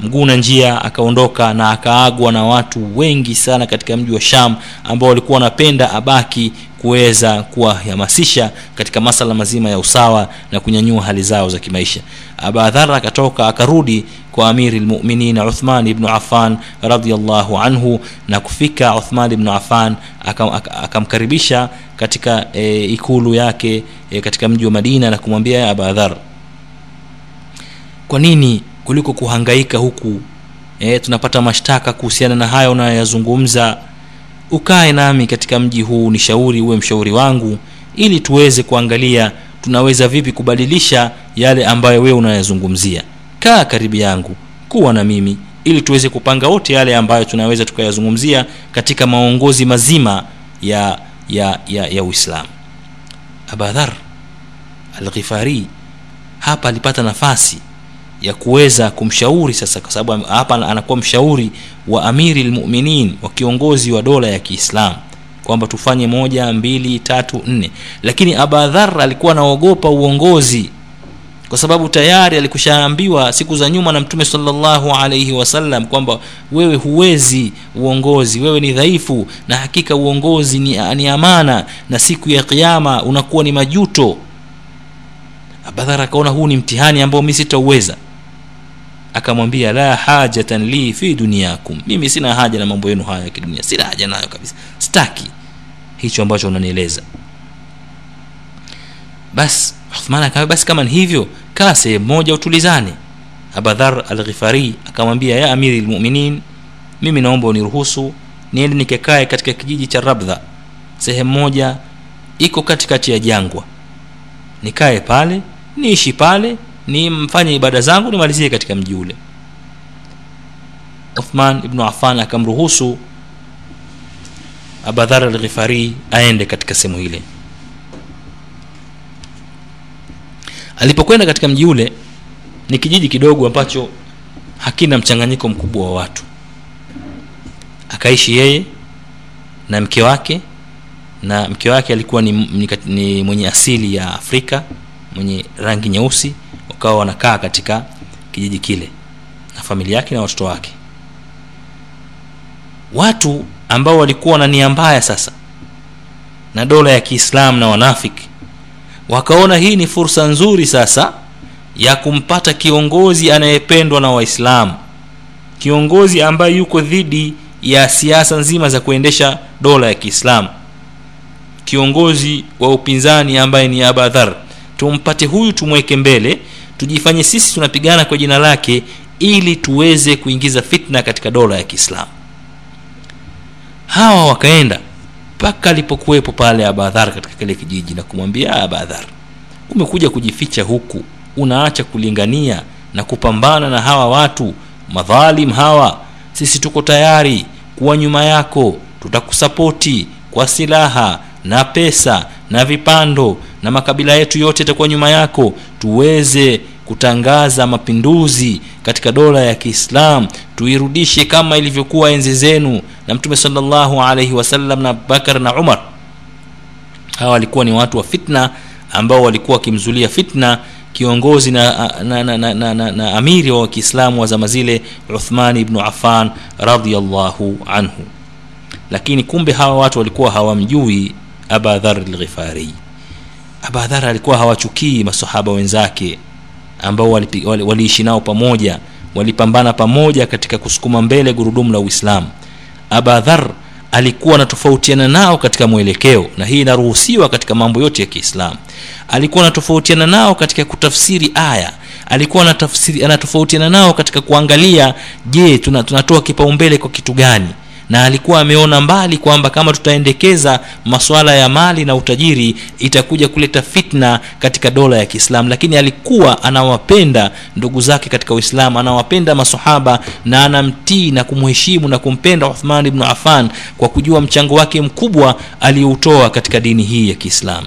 mguu 0.00 0.24
na 0.26 0.36
njia 0.36 0.82
akaondoka 0.84 1.54
na 1.54 1.70
akaagwa 1.70 2.32
na 2.32 2.44
watu 2.44 2.98
wengi 2.98 3.34
sana 3.34 3.66
katika 3.66 3.96
mji 3.96 4.12
wa 4.12 4.20
sham 4.20 4.56
ambao 4.84 5.08
walikuwa 5.08 5.34
wanapenda 5.38 5.90
abaki 5.92 6.52
kuweza 6.82 7.42
kuwahamasisha 7.42 8.50
katika 8.74 9.00
masala 9.00 9.34
mazima 9.34 9.70
ya 9.70 9.78
usawa 9.78 10.28
na 10.52 10.60
kunyanyua 10.60 11.02
hali 11.02 11.22
zao 11.22 11.48
za 11.48 11.58
kimaisha. 11.58 12.00
Abadhar 12.38 12.92
akatoka 12.92 13.46
akarudi 13.48 14.04
kwa 14.32 14.48
amiri 14.48 14.80
lmuminin 14.80 15.38
uthman 15.38 15.86
ibnu 15.86 16.08
afan 16.08 16.56
radiallahu 16.82 17.58
anhu 17.58 18.00
na 18.28 18.40
kufika 18.40 18.96
uthman 18.96 19.32
ibnu 19.32 19.52
afan 19.52 19.96
akamkaribisha 20.82 21.68
katika 21.96 22.46
e, 22.52 22.84
ikulu 22.84 23.34
yake 23.34 23.82
e, 24.10 24.20
katika 24.20 24.48
mji 24.48 24.64
wa 24.64 24.70
madina 24.70 25.10
na 25.10 25.18
kumwambia 25.18 25.70
abadhar 25.70 26.16
kwa 28.08 28.18
nini 28.20 28.62
kuliko 28.84 29.12
kuhangaika 29.12 29.78
huku 29.78 30.20
e, 30.80 30.98
tunapata 30.98 31.42
mashtaka 31.42 31.92
kuhusiana 31.92 32.34
na 32.34 32.46
hayo 32.46 32.72
unayoyazungumza 32.72 33.78
ukae 34.52 34.92
nami 34.92 35.26
katika 35.26 35.58
mji 35.58 35.82
huu 35.82 36.10
ni 36.10 36.18
shauri 36.18 36.60
uwe 36.60 36.76
mshauri 36.76 37.10
wangu 37.12 37.58
ili 37.96 38.20
tuweze 38.20 38.62
kuangalia 38.62 39.32
tunaweza 39.62 40.08
vipi 40.08 40.32
kubadilisha 40.32 41.10
yale 41.36 41.66
ambayo 41.66 42.02
wewe 42.02 42.18
unayazungumzia. 42.18 43.02
Kaa 43.38 43.64
karibu 43.64 43.96
yangu 43.96 44.36
kuwa 44.68 44.92
na 44.92 45.04
mimi 45.04 45.38
ili 45.64 45.82
tuweze 45.82 46.08
kupanga 46.08 46.48
wote 46.48 46.72
yale 46.72 46.96
ambayo 46.96 47.24
tunaweza 47.24 47.64
tukayazungumzia 47.64 48.46
katika 48.72 49.06
maongozi 49.06 49.64
mazima 49.64 50.24
ya 50.62 50.98
ya 51.28 51.58
ya, 51.68 51.86
ya 51.86 52.04
uislamu. 52.04 52.48
Abadhar 53.52 53.92
alghifari 54.98 55.66
hapa 56.38 56.68
alipata 56.68 57.02
nafasi 57.02 57.58
ya 58.22 58.34
kuweza 58.34 58.90
kumshauri 58.90 59.54
sasa 59.54 59.80
kwa 59.80 59.90
sababu 59.90 60.24
hapa 60.24 60.54
anakuwa 60.54 60.98
mshauri 60.98 61.50
wa 61.88 62.04
amiri 62.04 62.42
lmuminin 62.44 63.14
wa 63.22 63.30
kiongozi 63.30 63.92
wa 63.92 64.02
dola 64.02 64.28
ya 64.28 64.38
kiislamu 64.38 64.96
kwamba 65.44 65.66
tufanye 65.66 66.06
moja 66.06 66.52
mbili 66.52 66.98
tatu 66.98 67.42
nne. 67.46 67.70
Lakini 68.02 68.34
abadhar 68.34 69.00
alikuwa 69.00 69.32
anaogopa 69.32 69.88
uongozi 69.90 70.70
kwa 71.48 71.58
sababu 71.58 71.88
tayari 71.88 72.36
alikushaambiwa 72.36 73.32
siku 73.32 73.56
za 73.56 73.70
nyuma 73.70 73.92
na 73.92 74.00
mtume 74.00 74.24
salllahu 74.24 74.90
alaihi 74.92 75.32
wasallam 75.32 75.86
kwamba 75.86 76.18
wewe 76.52 76.74
huwezi 76.74 77.52
uongozi 77.74 78.40
wewe 78.40 78.60
ni 78.60 78.72
dhaifu 78.72 79.26
na 79.48 79.56
hakika 79.56 79.96
uongozi 79.96 80.58
ni, 80.58 80.94
ni 80.94 81.08
amana 81.08 81.64
na 81.90 81.98
siku 81.98 82.30
ya 82.30 82.42
kiama 82.42 83.02
unakuwa 83.02 83.44
ni 83.44 83.52
majuto. 83.52 84.16
Abadhar 85.68 86.00
akaona 86.00 86.30
huu 86.30 86.46
ni 86.46 86.56
mtihani 86.56 87.02
ambao 87.02 87.22
mi 87.22 87.34
sitauweza 87.34 87.96
akamwambia 89.14 89.72
la 89.72 89.96
hajatan 89.96 90.64
li 90.66 90.92
fi 90.92 91.14
dunyakum. 91.14 91.80
Mimi 91.86 92.10
sina 92.10 92.34
haja 92.34 92.58
na 92.58 92.66
mambo 92.66 92.88
yenu 92.88 93.04
haya 93.04 93.24
ya 93.24 93.30
kidunia. 93.30 93.62
Sina 93.62 93.84
haja 93.84 94.06
nayo 94.06 94.28
kabisa. 94.28 94.54
Sitaki 94.78 95.24
hicho 95.96 96.22
ambacho 96.22 96.48
unanieleza. 96.48 97.02
Basi 99.34 99.74
uthman 99.98 100.22
akamwambia 100.22 100.46
basi 100.56 100.66
kama 100.66 100.84
ni 100.84 100.90
hivyo 100.90 101.28
kaa 101.54 101.74
sehemu 101.74 102.04
moja 102.06 102.34
utulizane. 102.34 102.92
Abadhar 103.54 104.04
alghifari 104.08 104.74
akamwambia 104.86 105.36
ya 105.36 105.52
amiri 105.52 105.80
lmuminin 105.80 106.40
mimi 107.02 107.20
naomba 107.20 107.48
uniruhusu 107.48 108.14
niende 108.52 108.76
nikekae 108.76 109.26
katika 109.26 109.52
kijiji 109.52 109.86
cha 109.86 110.00
rabdha. 110.00 110.40
Sehemu 110.98 111.30
moja 111.32 111.76
iko 112.38 112.62
katikati 112.62 113.10
ya 113.10 113.18
jangwa. 113.18 113.64
Nikae 114.62 115.00
pale 115.00 115.40
niishi 115.76 116.12
pale 116.12 116.56
nimfanye 116.86 117.54
ibada 117.54 117.80
zangu 117.80 118.10
nimalizie 118.10 118.50
katika 118.50 118.74
mji 118.74 118.94
ule. 118.94 119.16
Uthman 121.18 121.60
ibnu 121.64 121.84
affan 121.84 122.20
akamruhusu 122.20 122.98
abadhar 124.86 125.24
alghifari 125.24 125.94
aende 126.10 126.46
katika 126.46 126.74
sehemu 126.74 127.00
ile. 127.00 127.22
Alipokwenda 130.76 131.26
katika 131.26 131.48
mji 131.48 131.64
ule 131.66 131.92
ni 132.68 132.78
kijiji 132.78 133.08
kidogo 133.08 133.46
ambacho 133.46 133.88
hakina 134.58 134.98
mchanganyiko 134.98 135.48
mkubwa 135.48 135.86
wa 135.86 135.92
watu. 135.94 136.22
Akaishi 137.88 138.36
yeye 138.36 138.64
na 139.68 139.80
mke 139.80 140.02
wake 140.02 140.40
na 141.22 141.48
mke 141.48 141.70
wake 141.70 141.92
alikuwa 141.92 142.22
ni, 142.22 142.32
ni, 142.32 142.68
ni 142.86 143.22
mwenye 143.22 143.48
asili 143.48 143.94
ya 143.94 144.14
afrika 144.14 144.62
mwenye 145.14 145.44
rangi 145.58 145.88
nyeusi 145.88 146.34
wakawa 146.82 146.98
wanakaa 146.98 147.38
katika 147.38 147.84
kijiji 148.32 148.58
kile 148.58 148.88
na 149.56 149.62
familia 149.62 149.96
yake 149.96 150.14
na 150.14 150.20
watoto 150.22 150.44
wake. 150.44 150.72
Watu 152.94 153.44
ambao 153.68 153.98
walikuwa 153.98 154.38
na 154.38 154.46
nia 154.46 154.68
mbaya 154.68 155.02
sasa 155.02 155.32
na 156.54 156.64
dola 156.66 156.90
ya 156.90 157.00
kiislamu 157.00 157.58
na 157.58 157.66
wanafiki 157.68 158.28
wakaona 159.08 159.56
hii 159.56 159.76
ni 159.76 159.86
fursa 159.86 160.26
nzuri 160.26 160.66
sasa 160.66 161.12
ya 161.76 161.96
kumpata 161.96 162.52
kiongozi 162.52 163.32
anayependwa 163.32 164.00
na 164.00 164.10
waislamu 164.10 164.74
kiongozi 165.58 166.22
ambaye 166.22 166.56
yuko 166.56 166.80
dhidi 166.80 167.34
ya 167.62 167.88
siasa 167.88 168.36
nzima 168.36 168.68
za 168.68 168.80
kuendesha 168.80 169.38
dola 169.60 169.86
ya 169.86 169.94
kiislamu 169.94 170.48
kiongozi 171.64 172.44
wa 172.60 172.68
upinzani 172.74 173.38
ambaye 173.38 173.68
ni 173.68 173.82
abadhar 173.82 174.34
tumpate 174.76 175.26
huyu 175.26 175.52
tumweke 175.52 175.96
mbele 175.96 176.38
tujifanye 176.78 177.24
sisi 177.24 177.54
tunapigana 177.54 178.04
kwa 178.04 178.18
jina 178.18 178.38
lake 178.38 178.82
ili 179.18 179.56
tuweze 179.56 180.16
kuingiza 180.16 180.62
fitna 180.62 181.02
katika 181.02 181.30
dola 181.30 181.56
ya 181.56 181.62
kiislamu. 181.62 182.10
Hawa 183.86 184.26
wakaenda 184.26 184.80
mpaka 185.36 185.70
alipokuwepo 185.70 186.32
pale 186.32 186.66
abadhar 186.66 187.14
katika 187.14 187.34
kile 187.34 187.54
kijiji 187.54 187.94
na 187.94 188.02
kumwambia 188.02 188.62
abadhar 188.62 189.04
umekuja 189.70 190.10
kujificha 190.10 190.62
huku 190.62 191.04
unaacha 191.36 191.84
kulingania 191.84 192.62
na 192.94 193.04
kupambana 193.04 193.70
na 193.70 193.80
hawa 193.80 194.08
watu 194.08 194.54
madhalim 194.92 195.50
hawa. 195.52 195.98
Sisi 196.32 196.58
tuko 196.58 196.82
tayari 196.82 197.46
kuwa 197.76 197.96
nyuma 197.96 198.24
yako 198.24 198.76
tutakusapoti 199.00 200.06
kwa 200.30 200.48
silaha 200.48 201.18
na 201.44 201.64
pesa 201.64 202.26
na 202.52 202.64
vipando 202.64 203.36
na 203.62 203.70
makabila 203.70 204.14
yetu 204.14 204.38
yote 204.38 204.62
yatakuwa 204.62 204.88
nyuma 204.88 205.10
yako 205.10 205.52
tuweze 205.78 206.60
kutangaza 206.84 207.66
mapinduzi 207.66 208.60
katika 208.82 209.12
dola 209.12 209.40
ya 209.40 209.54
kiislam 209.54 210.26
tuirudishe 210.56 211.24
kama 211.24 211.56
ilivyokuwa 211.58 212.10
enzi 212.10 212.34
zenu 212.34 212.80
na 213.08 213.14
mtume 213.14 213.36
salllahu 213.36 214.02
alaihi 214.02 214.32
wasallam 214.32 214.82
na 214.82 214.88
abubakar 214.88 215.40
na 215.40 215.54
umar. 215.56 215.80
Hawa 217.18 217.32
walikuwa 217.32 217.64
ni 217.64 217.72
watu 217.72 217.96
wa 217.98 218.04
fitna 218.04 218.50
ambao 218.92 219.22
walikuwa 219.22 219.56
wakimzulia 219.58 220.08
fitna 220.08 220.58
kiongozi 220.92 221.50
na, 221.50 221.92
na, 222.04 222.24
na, 222.24 222.38
na, 222.38 222.54
na, 222.54 222.74
na, 222.74 222.90
na 222.92 223.14
amiri 223.18 223.50
wa 223.50 223.68
kiislamu 223.68 224.20
wa 224.20 224.26
zama 224.26 224.46
zile 224.46 224.82
uthmani 225.08 225.60
ibnu 225.60 225.80
afan 225.80 226.30
radiallahu 226.58 227.58
anhu. 227.66 228.02
Lakini 228.90 229.22
kumbe 229.22 229.52
hawa 229.52 229.76
watu 229.76 229.98
walikuwa 229.98 230.30
hawamjui 230.30 231.14
abadhar 231.52 231.98
lghifari 232.08 232.68
abadhar 233.62 234.04
alikuwa 234.06 234.38
hawachukii 234.38 235.04
masahaba 235.04 235.52
wenzake 235.52 236.18
ambao 236.82 237.10
waliishi 237.10 237.46
wali, 237.46 237.62
wali 237.62 237.90
nao 238.02 238.20
pamoja 238.20 238.78
walipambana 239.14 239.72
pamoja 239.72 240.26
katika 240.26 240.58
kusukuma 240.58 241.02
mbele 241.02 241.32
gurudumu 241.32 241.72
la 241.72 241.78
uislamu. 241.78 242.26
Abadhar 242.90 243.50
alikuwa 243.92 244.34
anatofautiana 244.34 245.08
nao 245.08 245.38
katika 245.38 245.66
mwelekeo 245.66 246.26
na 246.38 246.44
hii 246.44 246.60
inaruhusiwa 246.60 247.28
katika 247.28 247.54
mambo 247.54 247.82
yote 247.82 248.02
ya 248.02 248.06
kiislamu. 248.06 248.56
Alikuwa 249.08 249.44
anatofautiana 249.44 250.06
nao 250.06 250.34
katika 250.34 250.64
kutafsiri 250.64 251.30
aya. 251.34 251.72
Alikuwa 252.06 252.56
anatofautiana 253.04 253.70
nao 253.70 253.94
katika 253.94 254.20
kuangalia 254.20 254.94
je 255.26 255.58
tuna, 255.58 255.82
tunatoa 255.82 256.22
kipaumbele 256.22 256.78
kwa 256.78 256.90
kitu 256.90 257.12
gani 257.12 257.48
na 257.92 258.04
alikuwa 258.04 258.40
ameona 258.40 258.80
mbali 258.80 259.18
kwamba 259.18 259.50
kama 259.50 259.72
tutaendekeza 259.72 260.60
masuala 260.84 261.34
ya 261.34 261.48
mali 261.48 261.84
na 261.84 261.94
utajiri 261.94 262.56
itakuja 262.78 263.28
kuleta 263.28 263.62
fitna 263.62 264.20
katika 264.38 264.70
dola 264.70 264.96
ya 264.98 265.06
kiislamu. 265.06 265.48
Lakini 265.48 265.76
alikuwa 265.76 266.42
anawapenda 266.42 267.30
ndugu 267.56 267.80
zake 267.80 268.08
katika 268.10 268.34
uislamu 268.34 268.78
anawapenda 268.78 269.34
masahaba 269.34 269.98
na 270.24 270.44
anamtii 270.44 271.10
na 271.10 271.24
kumheshimu 271.24 271.88
na 271.88 271.98
kumpenda 271.98 272.46
uthman 272.48 272.86
ibnu 272.86 273.04
afan 273.04 273.48
kwa 273.78 273.88
kujua 273.88 274.20
mchango 274.20 274.54
wake 274.54 274.80
mkubwa 274.80 275.34
aliyoutoa 275.60 276.30
katika 276.30 276.60
dini 276.60 276.82
hii 276.82 277.08
ya 277.08 277.14
kiislamu. 277.14 277.66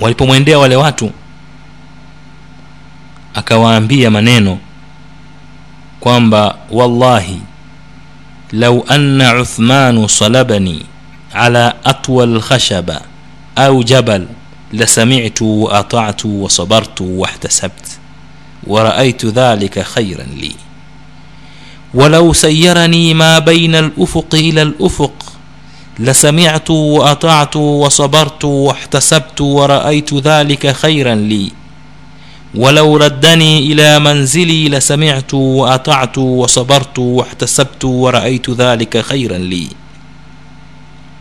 Walipomwendea 0.00 0.58
wale 0.58 0.76
watu 0.76 1.10
akawaambia 3.34 4.10
maneno 4.10 4.58
kwamba 6.00 6.54
wallahi 6.70 7.40
lau 8.52 8.84
anna 8.88 9.40
uthmanu 9.40 10.08
salabani 10.08 10.86
ala 11.32 11.84
atwa 11.84 12.26
lkhashaba 12.26 13.02
au 13.56 13.84
jabal 13.84 14.26
lasamitu 14.72 15.62
waatatu 15.62 16.44
wasabartu 16.44 17.20
wahtasabt 17.20 17.86
ورأيت 18.66 19.26
ذلك 19.26 19.82
خيرا 19.82 20.22
لي 20.22 20.52
ولو 21.94 22.32
سيرني 22.32 23.14
ما 23.14 23.38
بين 23.38 23.74
الأفق 23.74 24.34
إلى 24.34 24.62
الأفق 24.62 25.32
لسمعت 25.98 26.70
وأطعت 26.70 27.56
وصبرت 27.56 28.44
واحتسبت 28.44 29.40
ورأيت 29.40 30.14
ذلك 30.14 30.72
خيرا 30.72 31.14
لي 31.14 31.50
walau 32.54 32.98
raddani 32.98 33.58
ila 33.66 34.00
manzili 34.00 34.68
la 34.68 34.80
sami'tu 34.80 35.58
wa 35.58 35.74
ata'tu 35.74 36.40
wa 36.40 36.48
sabartu 36.48 37.16
wa 37.16 37.26
ihtasabtu 37.26 38.02
wa 38.02 38.10
ra'aytu 38.12 38.54
dhalika 38.54 39.02
khairan 39.02 39.42
li. 39.42 39.70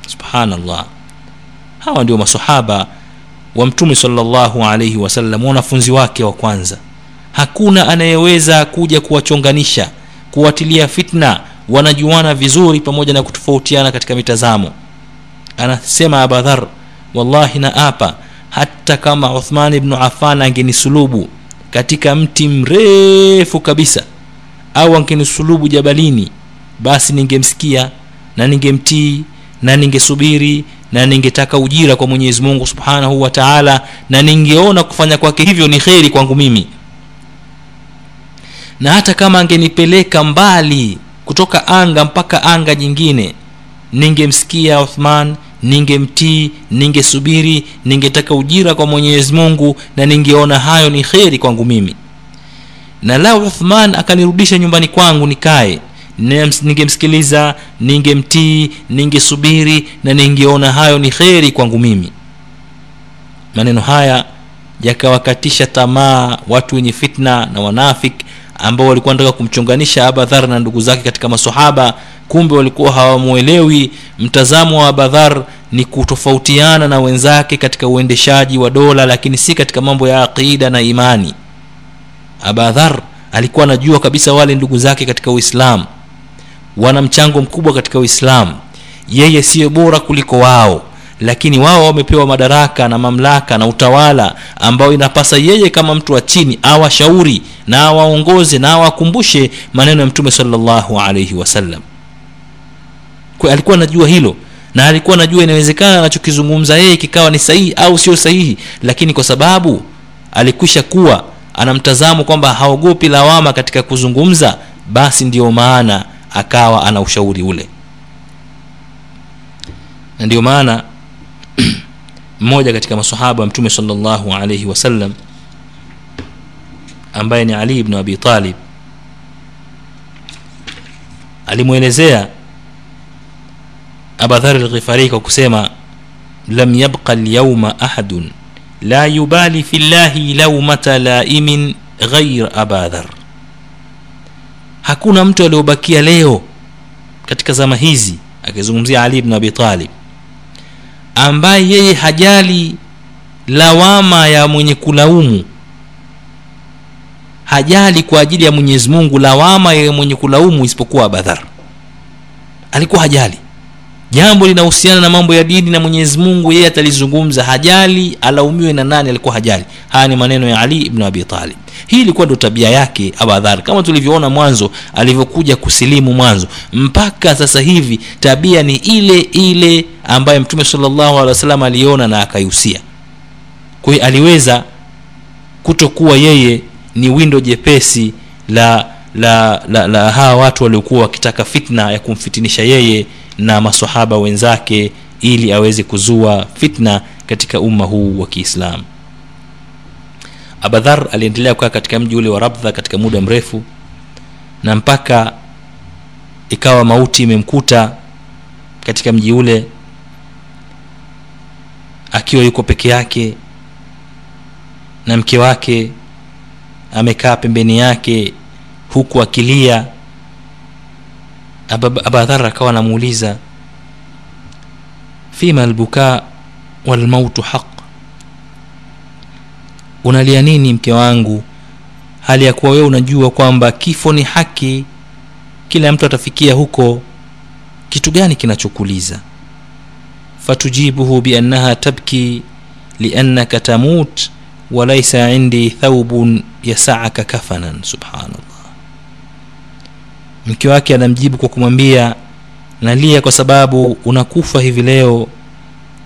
Subhanallah. 0.07 0.85
Hawa 1.79 2.03
ndio 2.03 2.17
masahaba 2.17 2.87
wa 3.55 3.65
mtume 3.65 3.95
sallallahu 3.95 4.63
alayhi 4.65 4.97
wasallam 4.97 5.45
wanafunzi 5.45 5.91
wake 5.91 6.23
wa 6.23 6.33
kwanza. 6.33 6.77
Hakuna 7.31 7.87
anayeweza 7.87 8.65
kuja 8.65 9.01
kuwachonganisha 9.01 9.89
kuwatilia 10.31 10.87
fitna 10.87 11.39
wanajuana 11.69 12.33
vizuri 12.35 12.79
pamoja 12.81 13.13
na 13.13 13.23
kutofautiana 13.23 13.91
katika 13.91 14.15
mitazamo. 14.15 14.71
Anasema 15.57 16.21
abadhar 16.21 16.67
wallahi 17.13 17.59
na 17.59 17.75
apa 17.75 18.15
hata 18.51 18.97
kama 18.97 19.33
uthman 19.35 19.73
ibnu 19.73 19.95
afan 19.97 20.41
angenisulubu 20.41 21.29
katika 21.71 22.15
mti 22.15 22.47
mrefu 22.47 23.59
kabisa 23.59 24.03
au 24.73 24.95
angenisulubu 24.95 25.67
jabalini 25.67 26.29
basi 26.79 27.13
ningemsikia 27.13 27.89
na 28.37 28.47
ningemtii 28.47 29.23
na 29.61 29.77
ningesubiri 29.77 30.63
na 30.91 31.05
ningetaka 31.05 31.57
ujira 31.57 31.95
kwa 31.95 32.07
mwenyezi 32.07 32.41
mungu 32.41 32.67
subhanahu 32.67 33.21
wa 33.21 33.29
taala 33.29 33.87
na 34.09 34.21
ningeona 34.21 34.83
kufanya 34.83 35.17
kwake 35.17 35.43
hivyo 35.43 35.67
ni 35.67 35.79
kheri 35.79 36.09
kwangu 36.09 36.35
mimi. 36.35 36.67
Na 38.79 38.93
hata 38.93 39.13
kama 39.13 39.39
angenipeleka 39.39 40.23
mbali 40.23 40.97
kutoka 41.25 41.67
anga 41.67 42.05
mpaka 42.05 42.43
anga 42.43 42.75
jingine 42.75 43.35
ningemsikia 43.93 44.81
uthman 44.81 45.35
ningemtii 45.63 46.51
ningesubiri 46.71 47.63
ningetaka 47.85 48.35
ujira 48.35 48.75
kwa 48.75 48.85
mwenyezi 48.87 49.33
mungu 49.33 49.75
na 49.97 50.05
ningeona 50.05 50.59
hayo 50.59 50.89
ni 50.89 51.03
kheri 51.03 51.37
kwangu 51.37 51.65
mimi. 51.65 51.95
Na 53.03 53.17
lao 53.17 53.39
uthman 53.39 53.95
akanirudisha 53.95 54.57
nyumbani 54.57 54.87
kwangu 54.87 55.27
nikae. 55.27 55.79
Ningemsikiliza 56.63 57.55
ningemtii 57.79 58.71
ningesubiri 58.89 59.87
na 60.03 60.13
ningeona 60.13 60.71
hayo 60.71 60.99
ni 60.99 61.09
kheri 61.11 61.51
kwangu 61.51 61.79
mimi. 61.79 62.11
Maneno 63.55 63.81
haya 63.81 64.25
yakawakatisha 64.81 65.67
tamaa 65.67 66.37
watu 66.47 66.75
wenye 66.75 66.91
fitna 66.93 67.45
na 67.45 67.61
wanafik 67.61 68.13
ambao 68.61 68.87
walikuwa 68.87 69.13
nataka 69.13 69.31
kumchunganisha 69.31 70.07
abadhar 70.07 70.47
na 70.47 70.59
ndugu 70.59 70.81
zake 70.81 71.01
katika 71.03 71.29
masahaba 71.29 71.93
kumbe 72.27 72.55
walikuwa 72.55 72.91
hawamwelewi. 72.91 73.91
Mtazamo 74.19 74.79
wa 74.81 74.87
abadhar 74.87 75.43
ni 75.71 75.85
kutofautiana 75.85 76.87
na 76.87 76.99
wenzake 76.99 77.57
katika 77.57 77.87
uendeshaji 77.87 78.57
wa 78.57 78.69
dola 78.69 79.05
lakini 79.05 79.37
si 79.37 79.55
katika 79.55 79.81
mambo 79.81 80.07
ya 80.07 80.23
aqida 80.23 80.69
na 80.69 80.81
imani. 80.81 81.33
Abadhar 82.43 82.99
alikuwa 83.31 83.63
anajua 83.63 83.99
kabisa 83.99 84.33
wale 84.33 84.55
ndugu 84.55 84.77
zake 84.77 85.05
katika 85.05 85.31
uislamu 85.31 85.85
wana 86.77 87.01
mchango 87.01 87.41
mkubwa 87.41 87.73
katika 87.73 87.99
uislamu. 87.99 88.53
Yeye 89.09 89.43
siyo 89.43 89.69
bora 89.69 89.99
kuliko 89.99 90.39
wao 90.39 90.83
lakini 91.21 91.59
wao 91.59 91.85
wamepewa 91.85 92.27
madaraka 92.27 92.87
na 92.87 92.97
mamlaka 92.97 93.57
na 93.57 93.67
utawala 93.67 94.35
ambao 94.55 94.93
inapasa 94.93 95.37
yeye 95.37 95.69
kama 95.69 95.95
mtu 95.95 96.13
wa 96.13 96.21
chini 96.21 96.59
awashauri 96.61 97.41
na 97.67 97.79
awaongoze 97.81 98.59
na 98.59 98.71
awakumbushe 98.71 99.51
maneno 99.73 100.01
ya 100.01 100.07
mtume 100.07 100.31
salllahu 100.31 100.99
alaihi 101.01 101.35
wasallam 101.35 101.81
alikuwa 103.51 103.75
anajua 103.75 104.07
hilo 104.07 104.35
na 104.75 104.85
alikuwa 104.87 105.13
anajua 105.15 105.43
inawezekana 105.43 105.99
anachokizungumza 105.99 106.77
yeye 106.77 106.97
kikawa 106.97 107.29
ni 107.31 107.39
sahihi 107.39 107.73
au 107.73 107.97
sio 107.97 108.15
sahihi 108.15 108.57
lakini 108.83 109.13
kwa 109.13 109.23
sababu 109.23 109.81
alikwisha 110.31 110.83
kuwa 110.83 111.23
anamtazamo 111.53 112.23
kwamba 112.23 112.53
haogopi 112.53 113.09
lawama 113.09 113.53
katika 113.53 113.83
kuzungumza 113.83 114.57
basi 114.89 115.25
ndiyo 115.25 115.51
maana 115.51 116.05
akawa 116.33 116.83
ana 116.85 117.01
ushauri 117.01 117.41
ule. 117.43 117.67
Na 120.19 120.25
ndiyo 120.25 120.41
maana 120.41 120.83
mmoja 122.39 122.73
katika 122.73 122.95
masahaba 122.95 123.41
wa 123.41 123.47
mtume 123.47 123.69
salllahu 123.69 124.33
alaihi 124.33 124.65
wasallam 124.65 125.13
ambaye 127.13 127.45
ni 127.45 127.53
ali 127.53 127.79
ibnu 127.79 127.97
abi 127.97 128.17
talib. 128.17 128.55
Alimwelezea 131.47 132.27
abadhar 134.17 134.57
lghifari 134.59 135.09
kwa 135.09 135.19
kusema 135.19 135.69
lam 136.47 136.75
yabqa 136.75 137.15
lyauma 137.15 137.79
ahadun 137.79 138.31
la 138.81 139.05
yubali 139.05 139.63
fi 139.63 139.79
llahi 139.79 140.33
laumata 140.33 140.99
laimin 140.99 141.75
ghair 142.11 142.49
abadhar 142.55 143.05
hakuna 144.81 145.25
mtu 145.25 145.45
aliobakia 145.45 146.01
leo 146.01 146.41
katika 147.25 147.53
zama 147.53 147.75
hizi 147.75 148.15
akizungumzia 148.43 149.03
ali 149.03 149.17
ibn 149.17 149.33
abi 149.33 149.51
talib 149.51 149.89
ambaye 151.15 151.69
yeye 151.69 151.93
hajali 151.93 152.75
lawama 153.47 154.27
ya 154.27 154.47
mwenye 154.47 154.75
kulaumu. 154.75 155.43
Hajali 157.45 158.03
kwa 158.03 158.19
ajili 158.21 158.43
ya 158.45 158.51
mwenyezi 158.51 158.89
mungu 158.89 159.19
lawama 159.19 159.73
ya 159.73 159.91
mwenye 159.91 160.15
kulaumu 160.15 160.65
isipokuwa 160.65 161.05
abadhar 161.05 161.39
alikuwa 162.71 163.01
hajali 163.01 163.37
jambo 164.11 164.47
linahusiana 164.47 165.01
na 165.01 165.09
mambo 165.09 165.35
ya 165.35 165.43
dini 165.43 165.69
na 165.71 165.79
mwenyezi 165.79 166.17
mungu 166.17 166.51
yeye 166.53 166.67
atalizungumza. 166.67 167.43
Hajali 167.43 168.17
alaumiwe 168.21 168.73
na 168.73 168.83
nani 168.83 169.09
alikuwa 169.09 169.33
hajali. 169.33 169.63
Haya 169.89 170.07
ni 170.07 170.15
maneno 170.15 170.47
ya 170.49 170.59
ali 170.59 170.77
ibnu 170.81 171.05
abi 171.05 171.23
talib. 171.23 171.55
Hii 171.87 172.01
ilikuwa 172.01 172.25
ndo 172.25 172.35
tabia 172.35 172.69
yake 172.69 173.13
abadhar 173.17 173.63
kama 173.63 173.83
tulivyoona 173.83 174.29
mwanzo 174.29 174.71
alivyokuja 174.93 175.55
kusilimu 175.55 176.13
mwanzo. 176.13 176.47
Mpaka 176.73 177.35
sasa 177.35 177.61
hivi 177.61 177.99
tabia 178.19 178.63
ni 178.63 178.75
ile 178.75 179.19
ile 179.19 179.85
ambaye 180.03 180.39
mtume 180.39 180.63
salllahu 180.65 181.01
alehi 181.17 181.27
wasallam 181.27 181.63
aliona 181.63 182.07
na 182.07 182.21
akaihusia. 182.21 182.79
Kwa 183.81 183.93
aliweza 184.01 184.63
kutokuwa 185.63 186.17
yeye 186.17 186.61
ni 186.95 187.09
windo 187.09 187.39
jepesi 187.39 188.13
la 188.49 188.85
la 189.15 189.63
la, 189.67 189.87
la 189.87 190.11
hawa 190.11 190.35
watu 190.35 190.63
waliokuwa 190.63 191.01
wakitaka 191.01 191.45
fitna 191.45 191.91
ya 191.91 191.99
kumfitinisha 191.99 192.63
yeye 192.63 193.05
na 193.37 193.61
masahaba 193.61 194.17
wenzake 194.17 194.91
ili 195.21 195.53
aweze 195.53 195.83
kuzua 195.83 196.47
fitna 196.53 197.01
katika 197.27 197.59
umma 197.59 197.85
huu 197.85 198.19
wa 198.19 198.27
kiislamu. 198.27 198.83
Abadhar 200.61 201.07
aliendelea 201.11 201.53
kukaa 201.53 201.69
katika 201.69 201.99
mji 201.99 202.15
ule 202.15 202.29
wa 202.29 202.39
rabdha 202.39 202.71
katika 202.71 202.97
muda 202.97 203.21
mrefu 203.21 203.63
na 204.63 204.75
mpaka 204.75 205.33
ikawa 206.49 206.85
mauti 206.85 207.23
imemkuta 207.23 207.91
katika 208.85 209.11
mji 209.11 209.31
ule 209.31 209.65
akiwa 212.11 212.43
yuko 212.43 212.63
peke 212.63 212.89
yake 212.89 213.33
na 215.05 215.17
mke 215.17 215.37
wake 215.37 215.91
amekaa 216.93 217.35
pembeni 217.35 217.77
yake 217.77 218.33
huku 218.93 219.21
akilia. 219.21 219.85
Abadhar 222.05 222.45
akawa 222.45 222.69
anamuuliza 222.69 223.37
fima 225.31 225.63
albuka 225.63 226.23
walmautu 226.85 227.41
haq 227.41 227.65
unalia 230.03 230.41
nini 230.41 230.73
mke 230.73 230.91
wangu? 230.91 231.43
Hali 232.21 232.45
ya 232.45 232.53
kuwa 232.53 232.71
wewe 232.71 232.83
unajua 232.87 233.31
kwamba 233.31 233.71
kifo 233.71 234.13
ni 234.13 234.23
haki. 234.23 234.85
Kila 235.69 235.91
mtu 235.91 236.05
atafikia 236.05 236.53
huko. 236.53 237.01
Kitu 237.89 238.11
gani 238.11 238.35
kinachokuliza 238.35 239.19
fatujibuhu 240.39 241.21
biannaha 241.21 241.75
tabki 241.75 242.41
liannaka 242.99 243.59
tamut 243.59 244.29
walaisa 244.71 245.31
indi 245.31 245.69
thaubun 245.69 246.43
yasaaka 246.63 247.23
kafanan 247.23 247.83
subhanallah 247.83 248.50
mke 250.45 250.67
wake 250.67 250.95
anamjibu 250.95 251.37
kwa 251.37 251.49
kumwambia 251.49 252.15
nalia 252.81 253.21
kwa 253.21 253.31
sababu 253.31 253.97
unakufa 254.05 254.61
hivi 254.61 254.81
leo. 254.81 255.27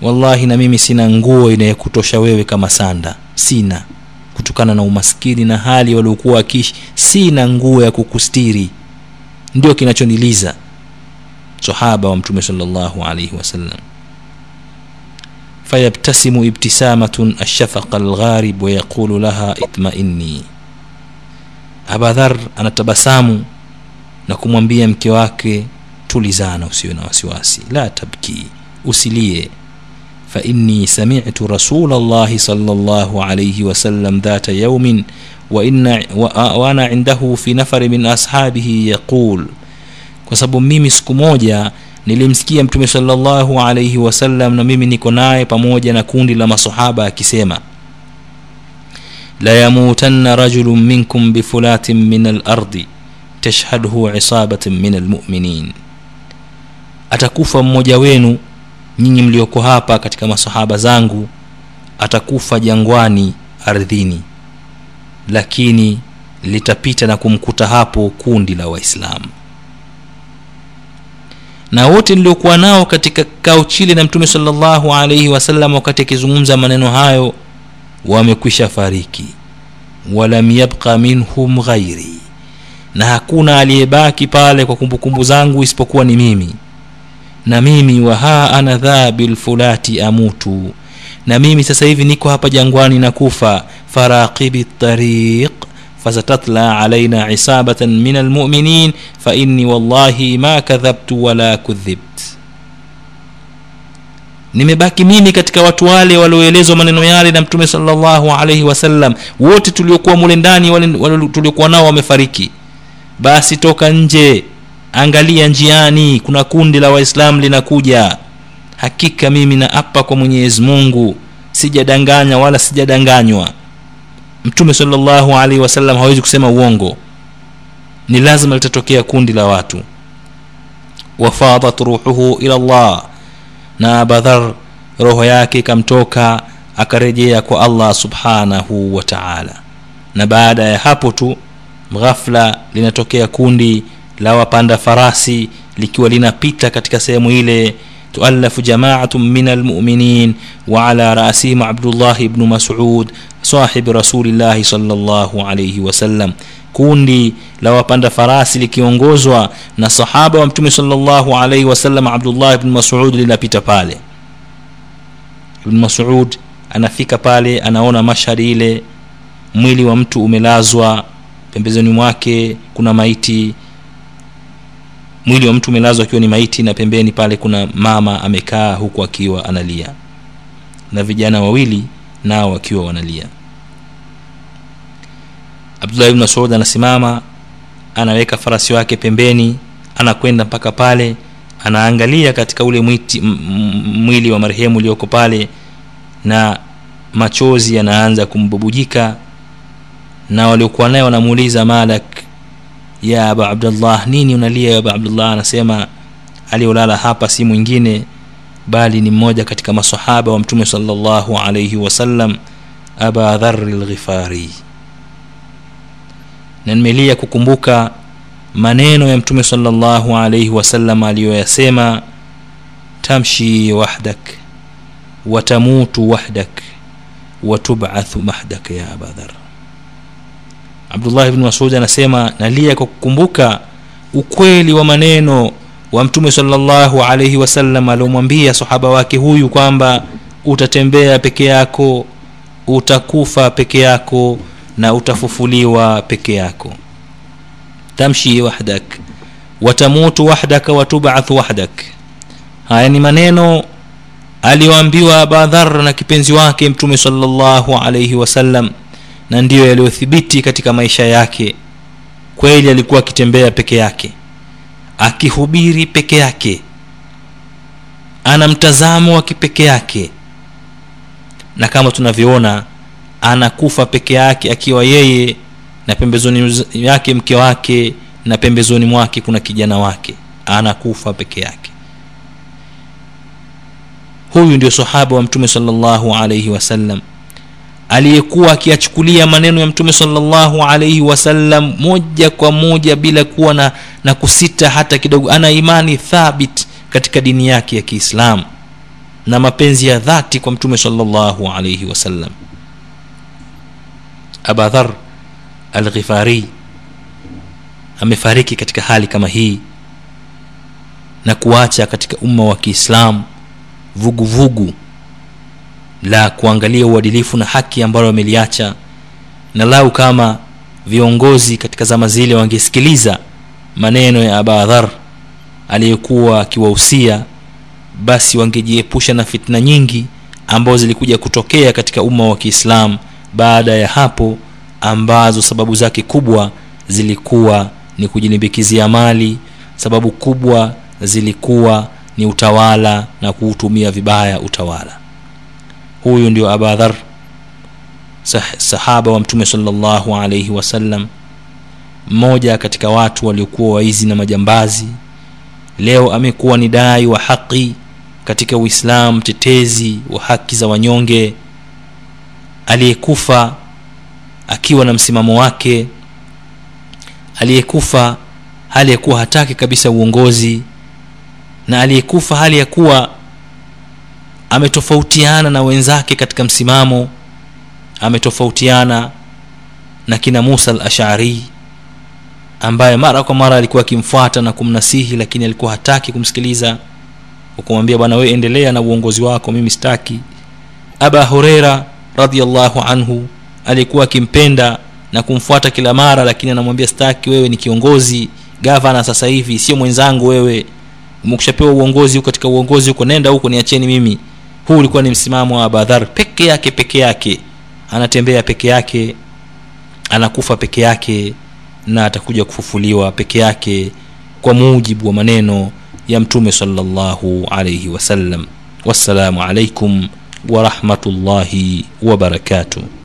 Wallahi 0.02 0.46
na 0.46 0.58
mimi 0.58 0.80
sina 0.80 1.10
nguo 1.10 1.52
inayokutosha 1.52 2.20
wewe 2.20 2.44
kama 2.44 2.70
sanda. 2.70 3.16
Sina. 3.36 3.84
Kutokana 4.34 4.76
na 4.76 4.82
umaskini 4.82 5.46
na 5.46 5.58
hali 5.58 5.96
waliokuwa 5.96 6.36
wakiishi 6.36 6.76
sina 6.96 7.50
nguo 7.50 7.84
ya 7.84 7.92
kukustiri. 7.92 8.70
Ndio 9.56 9.76
kinachoniliza 9.76 10.56
sahaba 11.62 12.10
wa 12.10 12.16
mtume 12.16 12.42
salllahu 12.42 13.04
alaihi 13.04 13.36
wasallam 13.36 13.78
fayabtasimu 15.64 16.44
ibtisamatun 16.46 17.36
ashafaqa 17.40 17.98
algharib 17.98 18.64
wayaqulu 18.64 19.20
laha 19.20 19.56
itmaini 19.64 20.44
abadhar 21.88 22.38
anatabasamu 22.56 23.46
na 24.29 24.37
kumwambia 24.37 24.89
mke 24.89 25.11
wake 25.11 25.65
tulizana 26.09 26.67
usiwe 26.67 26.95
na 26.95 27.03
wasiwasi 27.03 27.61
la 27.71 27.91
tabki 27.91 28.47
usilie 28.85 29.49
فإني 30.35 30.87
سمعت 30.87 31.43
رسول 31.43 31.93
الله 31.93 32.39
صلى 32.39 32.73
الله 32.73 33.25
عليه 33.25 33.65
وسلم 33.65 34.19
ذات 34.19 34.49
يوم 34.49 35.05
وإن 35.51 36.03
وأنا 36.55 36.85
عنده 36.85 37.35
في 37.35 37.55
نفر 37.55 37.89
من 37.89 38.07
أصحابه 38.07 38.69
يقول 38.87 39.47
kwa 40.27 40.37
sababu 40.37 40.61
mimi 40.61 40.91
siku 40.91 41.15
moja 41.15 41.71
nilimsikia 42.07 42.65
mtume 42.65 42.87
salllahu 42.87 43.61
alaihi 43.61 43.99
wasallam 43.99 44.55
na 44.55 44.65
mimi 44.65 44.87
niko 44.87 45.11
naye 45.11 45.45
pamoja 45.45 45.93
na 45.93 46.03
kundi 46.03 46.35
la 46.35 46.47
masahaba 46.47 47.07
akisema 47.07 47.61
la 49.41 49.51
yamutanna 49.53 50.37
rajulun 50.37 50.81
minkum 50.81 51.33
bifulatin 51.33 51.97
min 52.05 52.27
alardi 52.27 52.87
tashhadhu 53.46 54.10
isabatan 54.10 54.74
min 54.74 54.96
almuminin. 54.96 55.74
Atakufa 57.10 57.64
mmoja 57.64 57.98
wenu 57.98 58.38
nyinyi 59.00 59.22
mlioko 59.22 59.62
hapa 59.62 60.00
katika 60.00 60.28
masahaba 60.28 60.78
zangu 60.78 61.30
atakufa 62.00 62.60
jangwani 62.60 63.34
ardhini. 63.66 64.22
Lakini 65.30 66.00
litapita 66.44 67.08
na 67.08 67.18
kumkuta 67.18 67.68
hapo 67.68 68.10
kundi 68.10 68.56
la 68.56 68.68
waislamu. 68.68 69.26
Na 71.72 71.88
wote 71.88 72.16
niliokuwa 72.16 72.58
nao 72.58 72.86
katika 72.86 73.24
kikao 73.24 73.64
chile 73.64 73.94
na 73.96 74.04
mtume 74.04 74.28
salllahu 74.28 74.94
alaihi 74.96 75.28
wasallam 75.28 75.74
wakati 75.74 76.02
akizungumza 76.02 76.58
maneno 76.58 76.92
hayo 76.92 77.34
wamekwisha 78.06 78.70
fariki. 78.70 79.26
Walam 80.14 80.52
yabqa 80.52 80.98
minhum 80.98 81.62
ghairi 81.62 82.25
na 82.96 83.06
hakuna 83.06 83.60
aliyebaki 83.60 84.28
pale 84.28 84.66
kwa 84.66 84.76
kumbukumbu 84.76 85.24
zangu 85.24 85.64
isipokuwa 85.64 86.04
ni 86.06 86.16
mimi. 86.16 86.50
Na 87.46 87.62
mimi 87.62 88.02
waha 88.02 88.52
ana 88.54 88.78
dha 88.78 89.12
bilfulati 89.12 90.02
amutu. 90.02 90.74
Na 91.28 91.40
mimi 91.40 91.64
sasa 91.64 91.86
hivi 91.86 92.04
niko 92.06 92.30
hapa 92.30 92.50
jangwani 92.50 93.00
na 93.00 93.12
kufa. 93.12 93.64
Faraqibi 93.88 94.64
tariq 94.64 95.52
fasatatla 96.04 96.80
alaina 96.80 97.32
isabatan 97.32 97.90
min 98.02 98.16
almuminin 98.16 98.94
fainni 99.20 99.66
wallahi 99.66 100.38
ma 100.38 100.62
kadhabtu 100.62 101.24
wala 101.24 101.58
kudhibt. 101.58 102.22
Nimebaki 104.54 105.06
mimi 105.06 105.32
katika 105.32 105.62
watu 105.62 105.86
wale 105.86 106.18
walioelezwa 106.18 106.76
maneno 106.76 107.04
yale 107.04 107.32
na 107.32 107.42
mtume 107.42 107.68
salllahu 107.68 108.32
wasallam. 108.64 109.14
Wote 109.40 109.72
tuliokuwa 109.72 110.16
mule 110.16 110.36
ndani 110.36 110.72
tuliokuwa 111.34 111.70
nao 111.70 111.86
wamefariki 111.86 112.52
basi 113.20 113.58
toka 113.58 113.90
nje 113.90 114.44
angalia 114.94 115.48
njiani 115.48 116.20
kuna 116.20 116.44
kundi 116.44 116.80
la 116.80 116.90
waislamu 116.90 117.42
linakuja. 117.42 118.18
Hakika 118.78 119.30
mimi 119.30 119.56
na 119.56 119.74
apa 119.74 120.04
kwa 120.04 120.16
mwenyezi 120.18 120.62
mungu 120.62 121.16
sijadanganya 121.52 122.38
wala 122.38 122.60
sijadanganywa. 122.60 123.50
Mtume 124.46 124.74
salllahu 124.74 125.38
alaihi 125.38 125.62
wasallam 125.62 125.98
hawezi 125.98 126.22
kusema 126.22 126.50
uongo. 126.50 126.98
Ni 128.10 128.20
lazima 128.20 128.56
litatokea 128.56 129.04
kundi 129.04 129.34
la 129.34 129.46
watu. 129.46 129.82
Wafadat 131.20 131.80
ruhuhu 131.80 132.38
ila 132.42 132.58
llah 132.60 133.04
na 133.80 134.00
abadhar 134.02 134.54
roho 135.00 135.26
yake 135.26 135.60
ikamtoka 135.60 136.42
akarejea 136.78 137.42
kwa 137.42 137.62
allah 137.62 137.94
subhanahu 137.94 138.96
wa 138.96 139.04
taala. 139.04 139.56
Na 140.16 140.28
baada 140.28 140.64
ya 140.64 140.78
hapo 140.80 141.12
tu 141.12 141.38
ghafla 141.92 142.58
linatokea 142.74 143.28
kundi 143.28 143.84
la 144.20 144.36
wapanda 144.36 144.78
farasi 144.78 145.50
likiwa 145.78 146.10
linapita 146.10 146.70
katika 146.70 147.00
sehemu 147.00 147.32
ile. 147.32 147.76
Tualafu 148.12 148.62
jamaatu 148.62 149.20
min 149.20 149.48
almuminin 149.48 150.34
waala 150.68 151.16
rasihim 151.16 151.62
abdullah 151.62 152.28
bnu 152.28 152.48
masud 152.48 153.12
sahibi 153.42 153.94
rasulillahi 153.94 154.64
salllahu 154.64 155.40
wasallam 155.84 156.32
kundi 156.74 157.34
la 157.62 157.72
wapanda 157.72 158.10
farasi 158.10 158.60
likiongozwa 158.60 159.50
na 159.78 159.90
sahaba 159.90 160.40
wa 160.40 160.46
mtume 160.46 160.72
salllahu 160.72 161.38
alaihi 161.38 161.66
wasallam 161.66 162.08
abdullah 162.08 162.58
bnu 162.58 162.72
masud 162.72 163.16
linapita 163.16 163.62
pale. 163.62 163.98
Ibnu 165.66 165.80
masud 165.80 166.38
anafika 166.70 167.18
pale 167.18 167.60
anaona 167.60 168.04
mashhadi 168.04 168.52
ile 168.52 168.84
mwili 169.54 169.86
wa 169.86 169.96
mtu 169.96 170.24
umelazwa 170.24 171.04
pembezoni 171.56 171.90
mwake 171.90 172.58
kuna 172.74 172.94
maiti. 172.94 173.54
Mwili 175.26 175.48
wa 175.48 175.54
mtu 175.54 175.70
umelazwa 175.72 176.06
akiwa 176.06 176.22
ni 176.22 176.28
maiti 176.28 176.64
na 176.64 176.74
pembeni 176.74 177.12
pale 177.12 177.38
kuna 177.38 177.68
mama 177.74 178.22
amekaa 178.22 178.76
huku 178.76 179.04
akiwa 179.04 179.46
analia. 179.46 179.90
Na 180.92 181.04
vijana 181.04 181.42
wawili 181.42 181.84
nao 182.24 182.52
wakiwa 182.52 182.86
wanalia. 182.86 183.26
Abdullah 185.82 186.10
ibn 186.10 186.20
masud 186.20 186.54
anasimama 186.54 187.22
anaweka 187.96 188.38
farasi 188.38 188.74
wake 188.74 188.98
pembeni 188.98 189.58
anakwenda 189.96 190.46
mpaka 190.46 190.72
pale 190.72 191.16
anaangalia 191.64 192.34
katika 192.34 192.64
ule 192.64 192.82
mwiti, 192.82 193.22
mwili 193.22 194.32
wa 194.32 194.40
marehemu 194.40 194.78
ulioko 194.78 195.08
pale 195.08 195.50
na 196.26 196.60
machozi 197.14 197.76
yanaanza 197.76 198.26
kumbubujika 198.26 199.16
na 200.30 200.48
waliokuwa 200.48 200.90
naye 200.90 201.04
wanamuuliza 201.04 201.66
malak 201.66 202.04
ya 203.02 203.30
aba 203.30 203.50
abdullah 203.50 204.08
nini 204.08 204.36
unalia 204.36 204.78
aba 204.78 204.94
abdullah 204.94 205.32
anasema 205.32 205.88
aliyolala 206.52 206.98
hapa 206.98 207.30
si 207.30 207.46
mwingine 207.46 208.04
bali 208.68 209.02
ni 209.02 209.12
mmoja 209.12 209.46
katika 209.46 209.74
masahaba 209.74 210.32
wa 210.32 210.40
mtume 210.40 210.66
salllahu 210.66 211.38
alaihi 211.38 211.76
wasallam 211.76 212.38
aba 213.00 213.38
dhari 213.38 213.74
lghifari 213.74 214.50
na 216.66 216.76
nimelia 216.76 217.16
kukumbuka 217.16 217.92
maneno 218.54 219.08
ya 219.08 219.18
mtume 219.18 219.44
salllahu 219.44 220.18
alaihi 220.18 220.50
wasallam 220.50 221.04
aliyoyasema 221.04 222.02
tamshi 223.02 223.74
wahdak 223.74 224.18
watamutu 225.26 226.10
wahdak 226.10 226.62
watubathu 227.44 228.22
mahdak 228.22 228.72
ya 228.72 228.92
aba 228.94 229.08
dhar 229.08 229.30
abdullah 230.96 231.32
bni 231.32 231.44
masud 231.44 231.76
anasema 231.76 232.32
nalia 232.40 232.76
kwa 232.76 232.86
kukumbuka 232.86 233.60
ukweli 234.14 234.74
wa 234.74 234.84
maneno 234.84 235.52
wa 235.92 236.04
mtume 236.04 236.32
salllahu 236.32 237.04
alaihi 237.04 237.38
wasallam 237.38 237.90
aliomwambia 237.90 238.54
sahaba 238.54 238.90
wake 238.90 239.18
huyu 239.18 239.50
kwamba 239.50 240.04
utatembea 240.46 241.20
peke 241.20 241.46
yako 241.46 242.06
utakufa 242.68 243.50
peke 243.52 243.80
yako 243.80 244.38
na 244.78 244.94
utafufuliwa 244.94 246.02
peke 246.02 246.34
yako. 246.34 246.74
Tamshi 247.96 248.42
wahdak 248.42 248.84
watamutu 249.62 250.26
wahdaka 250.26 250.74
watubathu 250.74 251.36
wahdak. 251.36 251.70
Haya 252.70 252.90
ni 252.90 253.00
maneno 253.00 253.64
aliyoambiwa 254.42 255.22
abadhar 255.22 255.84
na 255.84 255.94
kipenzi 255.94 256.34
wake 256.34 256.70
mtume 256.70 256.98
salllahu 256.98 257.78
alaihi 257.78 258.16
wasallam 258.16 258.70
na 259.36 259.42
ndiyo 259.42 259.68
yaliyothibiti 259.68 260.42
katika 260.42 260.74
maisha 260.74 261.06
yake. 261.06 261.56
Kweli 262.36 262.70
alikuwa 262.70 263.00
akitembea 263.00 263.52
peke 263.52 263.76
yake 263.76 264.12
akihubiri 264.98 265.86
peke 265.86 266.18
yake 266.18 266.62
ana 268.24 268.48
mtazamo 268.48 269.16
wa 269.16 269.22
kipeke 269.22 269.64
yake. 269.64 270.10
Na 271.58 271.68
kama 271.68 271.92
tunavyoona 271.92 272.64
anakufa 273.22 273.86
peke 273.86 274.14
yake 274.14 274.52
akiwa 274.52 274.84
yeye 274.84 275.36
na 275.88 275.96
pembezoni 275.96 276.64
yake 276.74 277.14
mke 277.14 277.36
wake 277.36 277.94
na 278.26 278.38
pembezoni 278.38 278.86
mwake 278.86 279.22
kuna 279.22 279.40
kijana 279.40 279.78
wake 279.78 280.16
anakufa 280.46 281.14
peke 281.14 281.42
yake. 281.42 281.72
Huyu 284.34 284.58
ndio 284.58 284.72
sahaba 284.72 285.16
wa 285.16 285.22
mtume 285.22 285.48
salllahu 285.48 286.16
alaihi 286.16 286.50
wasallam 286.50 287.02
aliyekuwa 287.96 288.52
akiyachukulia 288.52 289.28
maneno 289.28 289.60
ya 289.62 289.68
mtume 289.68 289.94
salllahu 289.94 290.64
alaihi 290.64 291.02
wasallam 291.02 291.74
moja 291.80 292.30
kwa 292.30 292.52
moja 292.52 292.96
bila 292.96 293.24
kuwa 293.24 293.54
na, 293.54 293.72
na 294.04 294.16
kusita 294.16 294.70
hata 294.70 294.98
kidogo. 294.98 295.32
Ana 295.32 295.52
imani 295.52 295.98
thabit 295.98 296.68
katika 296.90 297.22
dini 297.22 297.48
yake 297.48 297.76
ya 297.76 297.82
kiislamu 297.82 298.44
na 299.28 299.40
mapenzi 299.40 299.88
ya 299.88 300.00
dhati 300.00 300.40
kwa 300.40 300.52
mtume 300.52 300.78
salllahu 300.78 301.52
alaihi 301.52 301.86
wasallam. 301.86 302.30
Abadhar 304.44 304.90
alghifari 305.74 306.46
amefariki 308.02 308.56
katika 308.56 308.82
hali 308.82 309.08
kama 309.08 309.28
hii 309.28 309.60
na 311.26 311.36
kuacha 311.36 311.86
katika 311.86 312.18
umma 312.18 312.44
wa 312.46 312.56
kiislamu 312.56 313.24
vuguvugu 313.96 314.74
la 316.06 316.30
kuangalia 316.30 316.88
uadilifu 316.88 317.38
na 317.38 317.46
haki 317.46 317.84
ambalo 317.84 318.08
wameliacha 318.08 318.74
na 319.56 319.66
lau 319.66 319.92
kama 319.92 320.38
viongozi 320.88 321.58
katika 321.58 321.86
zama 321.86 322.08
zile 322.08 322.36
wangesikiliza 322.36 323.18
maneno 323.76 324.24
ya 324.24 324.38
abadhar 324.38 324.90
aliyekuwa 325.70 326.42
akiwahusia 326.42 327.24
basi 328.06 328.38
wangejiepusha 328.38 329.14
na 329.14 329.24
fitna 329.24 329.62
nyingi 329.62 330.06
ambazo 330.48 330.78
zilikuja 330.78 331.18
kutokea 331.18 331.74
katika 331.74 332.02
umma 332.02 332.28
wa 332.30 332.38
kiislamu 332.38 332.98
baada 333.34 333.72
ya 333.76 333.88
hapo 333.88 334.38
ambazo 334.82 335.42
sababu 335.42 335.76
zake 335.76 336.02
kubwa 336.02 336.52
zilikuwa 336.88 337.70
ni 337.98 338.08
kujilimbikizia 338.08 338.88
mali 338.88 339.38
sababu 339.76 340.12
kubwa 340.12 340.74
zilikuwa 341.02 341.88
ni 342.18 342.26
utawala 342.26 343.08
na 343.22 343.34
kuutumia 343.34 343.92
vibaya 343.92 344.40
utawala 344.40 344.98
huyu 346.06 346.30
ndio 346.30 346.50
abadhar 346.50 346.94
sah- 348.24 348.58
sahaba 348.58 349.12
wa 349.12 349.20
mtume 349.20 349.46
salllahu 349.46 350.16
alaihi 350.16 350.50
wasallam 350.52 351.08
mmoja 352.08 352.58
katika 352.58 352.90
watu 352.90 353.28
waliokuwa 353.28 353.76
waizi 353.76 354.06
na 354.08 354.16
majambazi. 354.16 354.88
Leo 355.80 356.14
amekuwa 356.14 356.58
ni 356.58 356.68
dai 356.70 357.06
wa 357.06 357.20
haqi 357.20 357.76
katika 358.26 358.58
uislamu 358.58 359.18
mtetezi 359.18 360.00
wa 360.10 360.22
haki 360.22 360.56
za 360.56 360.68
wanyonge. 360.68 361.34
Aliyekufa 362.68 363.56
akiwa 364.48 364.86
na 364.86 364.94
msimamo 364.94 365.40
wake. 365.40 365.88
Aliyekufa 367.36 368.18
hali 368.70 368.92
ya 368.92 368.98
kuwa 368.98 369.20
hataki 369.20 369.56
kabisa 369.56 369.92
uongozi. 369.92 370.62
Na 371.68 371.82
aliyekufa 371.82 372.36
hali 372.36 372.58
ya 372.58 372.66
kuwa 372.66 373.10
ametofautiana 374.56 375.50
na 375.50 375.64
wenzake 375.64 376.16
katika 376.16 376.44
msimamo 376.44 377.08
ametofautiana 378.02 379.10
na 380.08 380.18
kina 380.18 380.42
musa 380.42 380.72
al 380.72 380.82
ashari 380.82 381.44
ambaye 382.60 382.98
mara 382.98 383.24
kwa 383.24 383.36
mara 383.36 383.56
alikuwa 383.56 383.82
akimfuata 383.82 384.42
na 384.42 384.52
kumnasihi 384.54 385.16
lakini 385.16 385.46
alikuwa 385.46 385.72
hataki 385.72 386.12
kumsikiliza 386.12 386.78
ukumwambia 387.58 387.98
bwana 387.98 388.16
wewe 388.16 388.32
endelea 388.32 388.72
na 388.72 388.82
uongozi 388.82 389.22
wako 389.22 389.52
mimi 389.52 389.70
sitaki. 389.70 390.20
Aba 391.00 391.26
hureira 391.26 391.86
radiallahu 392.16 392.80
anhu 392.82 393.28
alikuwa 393.66 394.04
akimpenda 394.04 394.78
na 395.12 395.24
kumfuata 395.24 395.72
kila 395.72 395.94
mara 395.94 396.24
lakini 396.24 396.52
anamwambia 396.52 396.88
staki 396.88 397.30
wewe 397.30 397.50
ni 397.50 397.58
kiongozi 397.58 398.30
gavana 398.62 399.04
sasa 399.04 399.28
hivi 399.28 399.60
sio 399.60 399.76
mwenzangu 399.76 400.28
wewe. 400.28 400.66
Umekushapewa 401.24 401.72
uongozi 401.72 402.18
huko 402.18 402.26
katika 402.26 402.48
uongozi 402.48 402.90
huko 402.90 403.06
nenda 403.06 403.30
huko 403.30 403.50
niacheni 403.50 403.88
mimi 403.88 404.18
huu 404.68 404.78
ulikuwa 404.78 405.04
ni 405.04 405.10
msimamo 405.10 405.58
wa 405.58 405.64
abadhar 405.66 406.14
peke 406.14 406.46
yake 406.46 406.72
peke 406.72 407.00
yake. 407.00 407.40
Anatembea 407.92 408.44
peke 408.44 408.68
yake 408.68 409.16
anakufa 410.10 410.58
peke 410.58 410.82
yake 410.82 411.34
na 411.88 412.06
atakuja 412.06 412.46
kufufuliwa 412.46 413.12
peke 413.12 413.40
yake 413.40 413.92
kwa 414.42 414.54
mujibu 414.54 415.08
wa 415.08 415.14
maneno 415.14 415.72
ya 416.08 416.20
mtume 416.20 416.52
salllahu 416.52 417.48
alaihi 417.52 417.88
wasallam. 417.90 418.46
Wassalamu 418.86 419.44
alaikum 419.44 420.08
warahmatullahi 420.50 421.86
wabarakatuh 422.02 422.84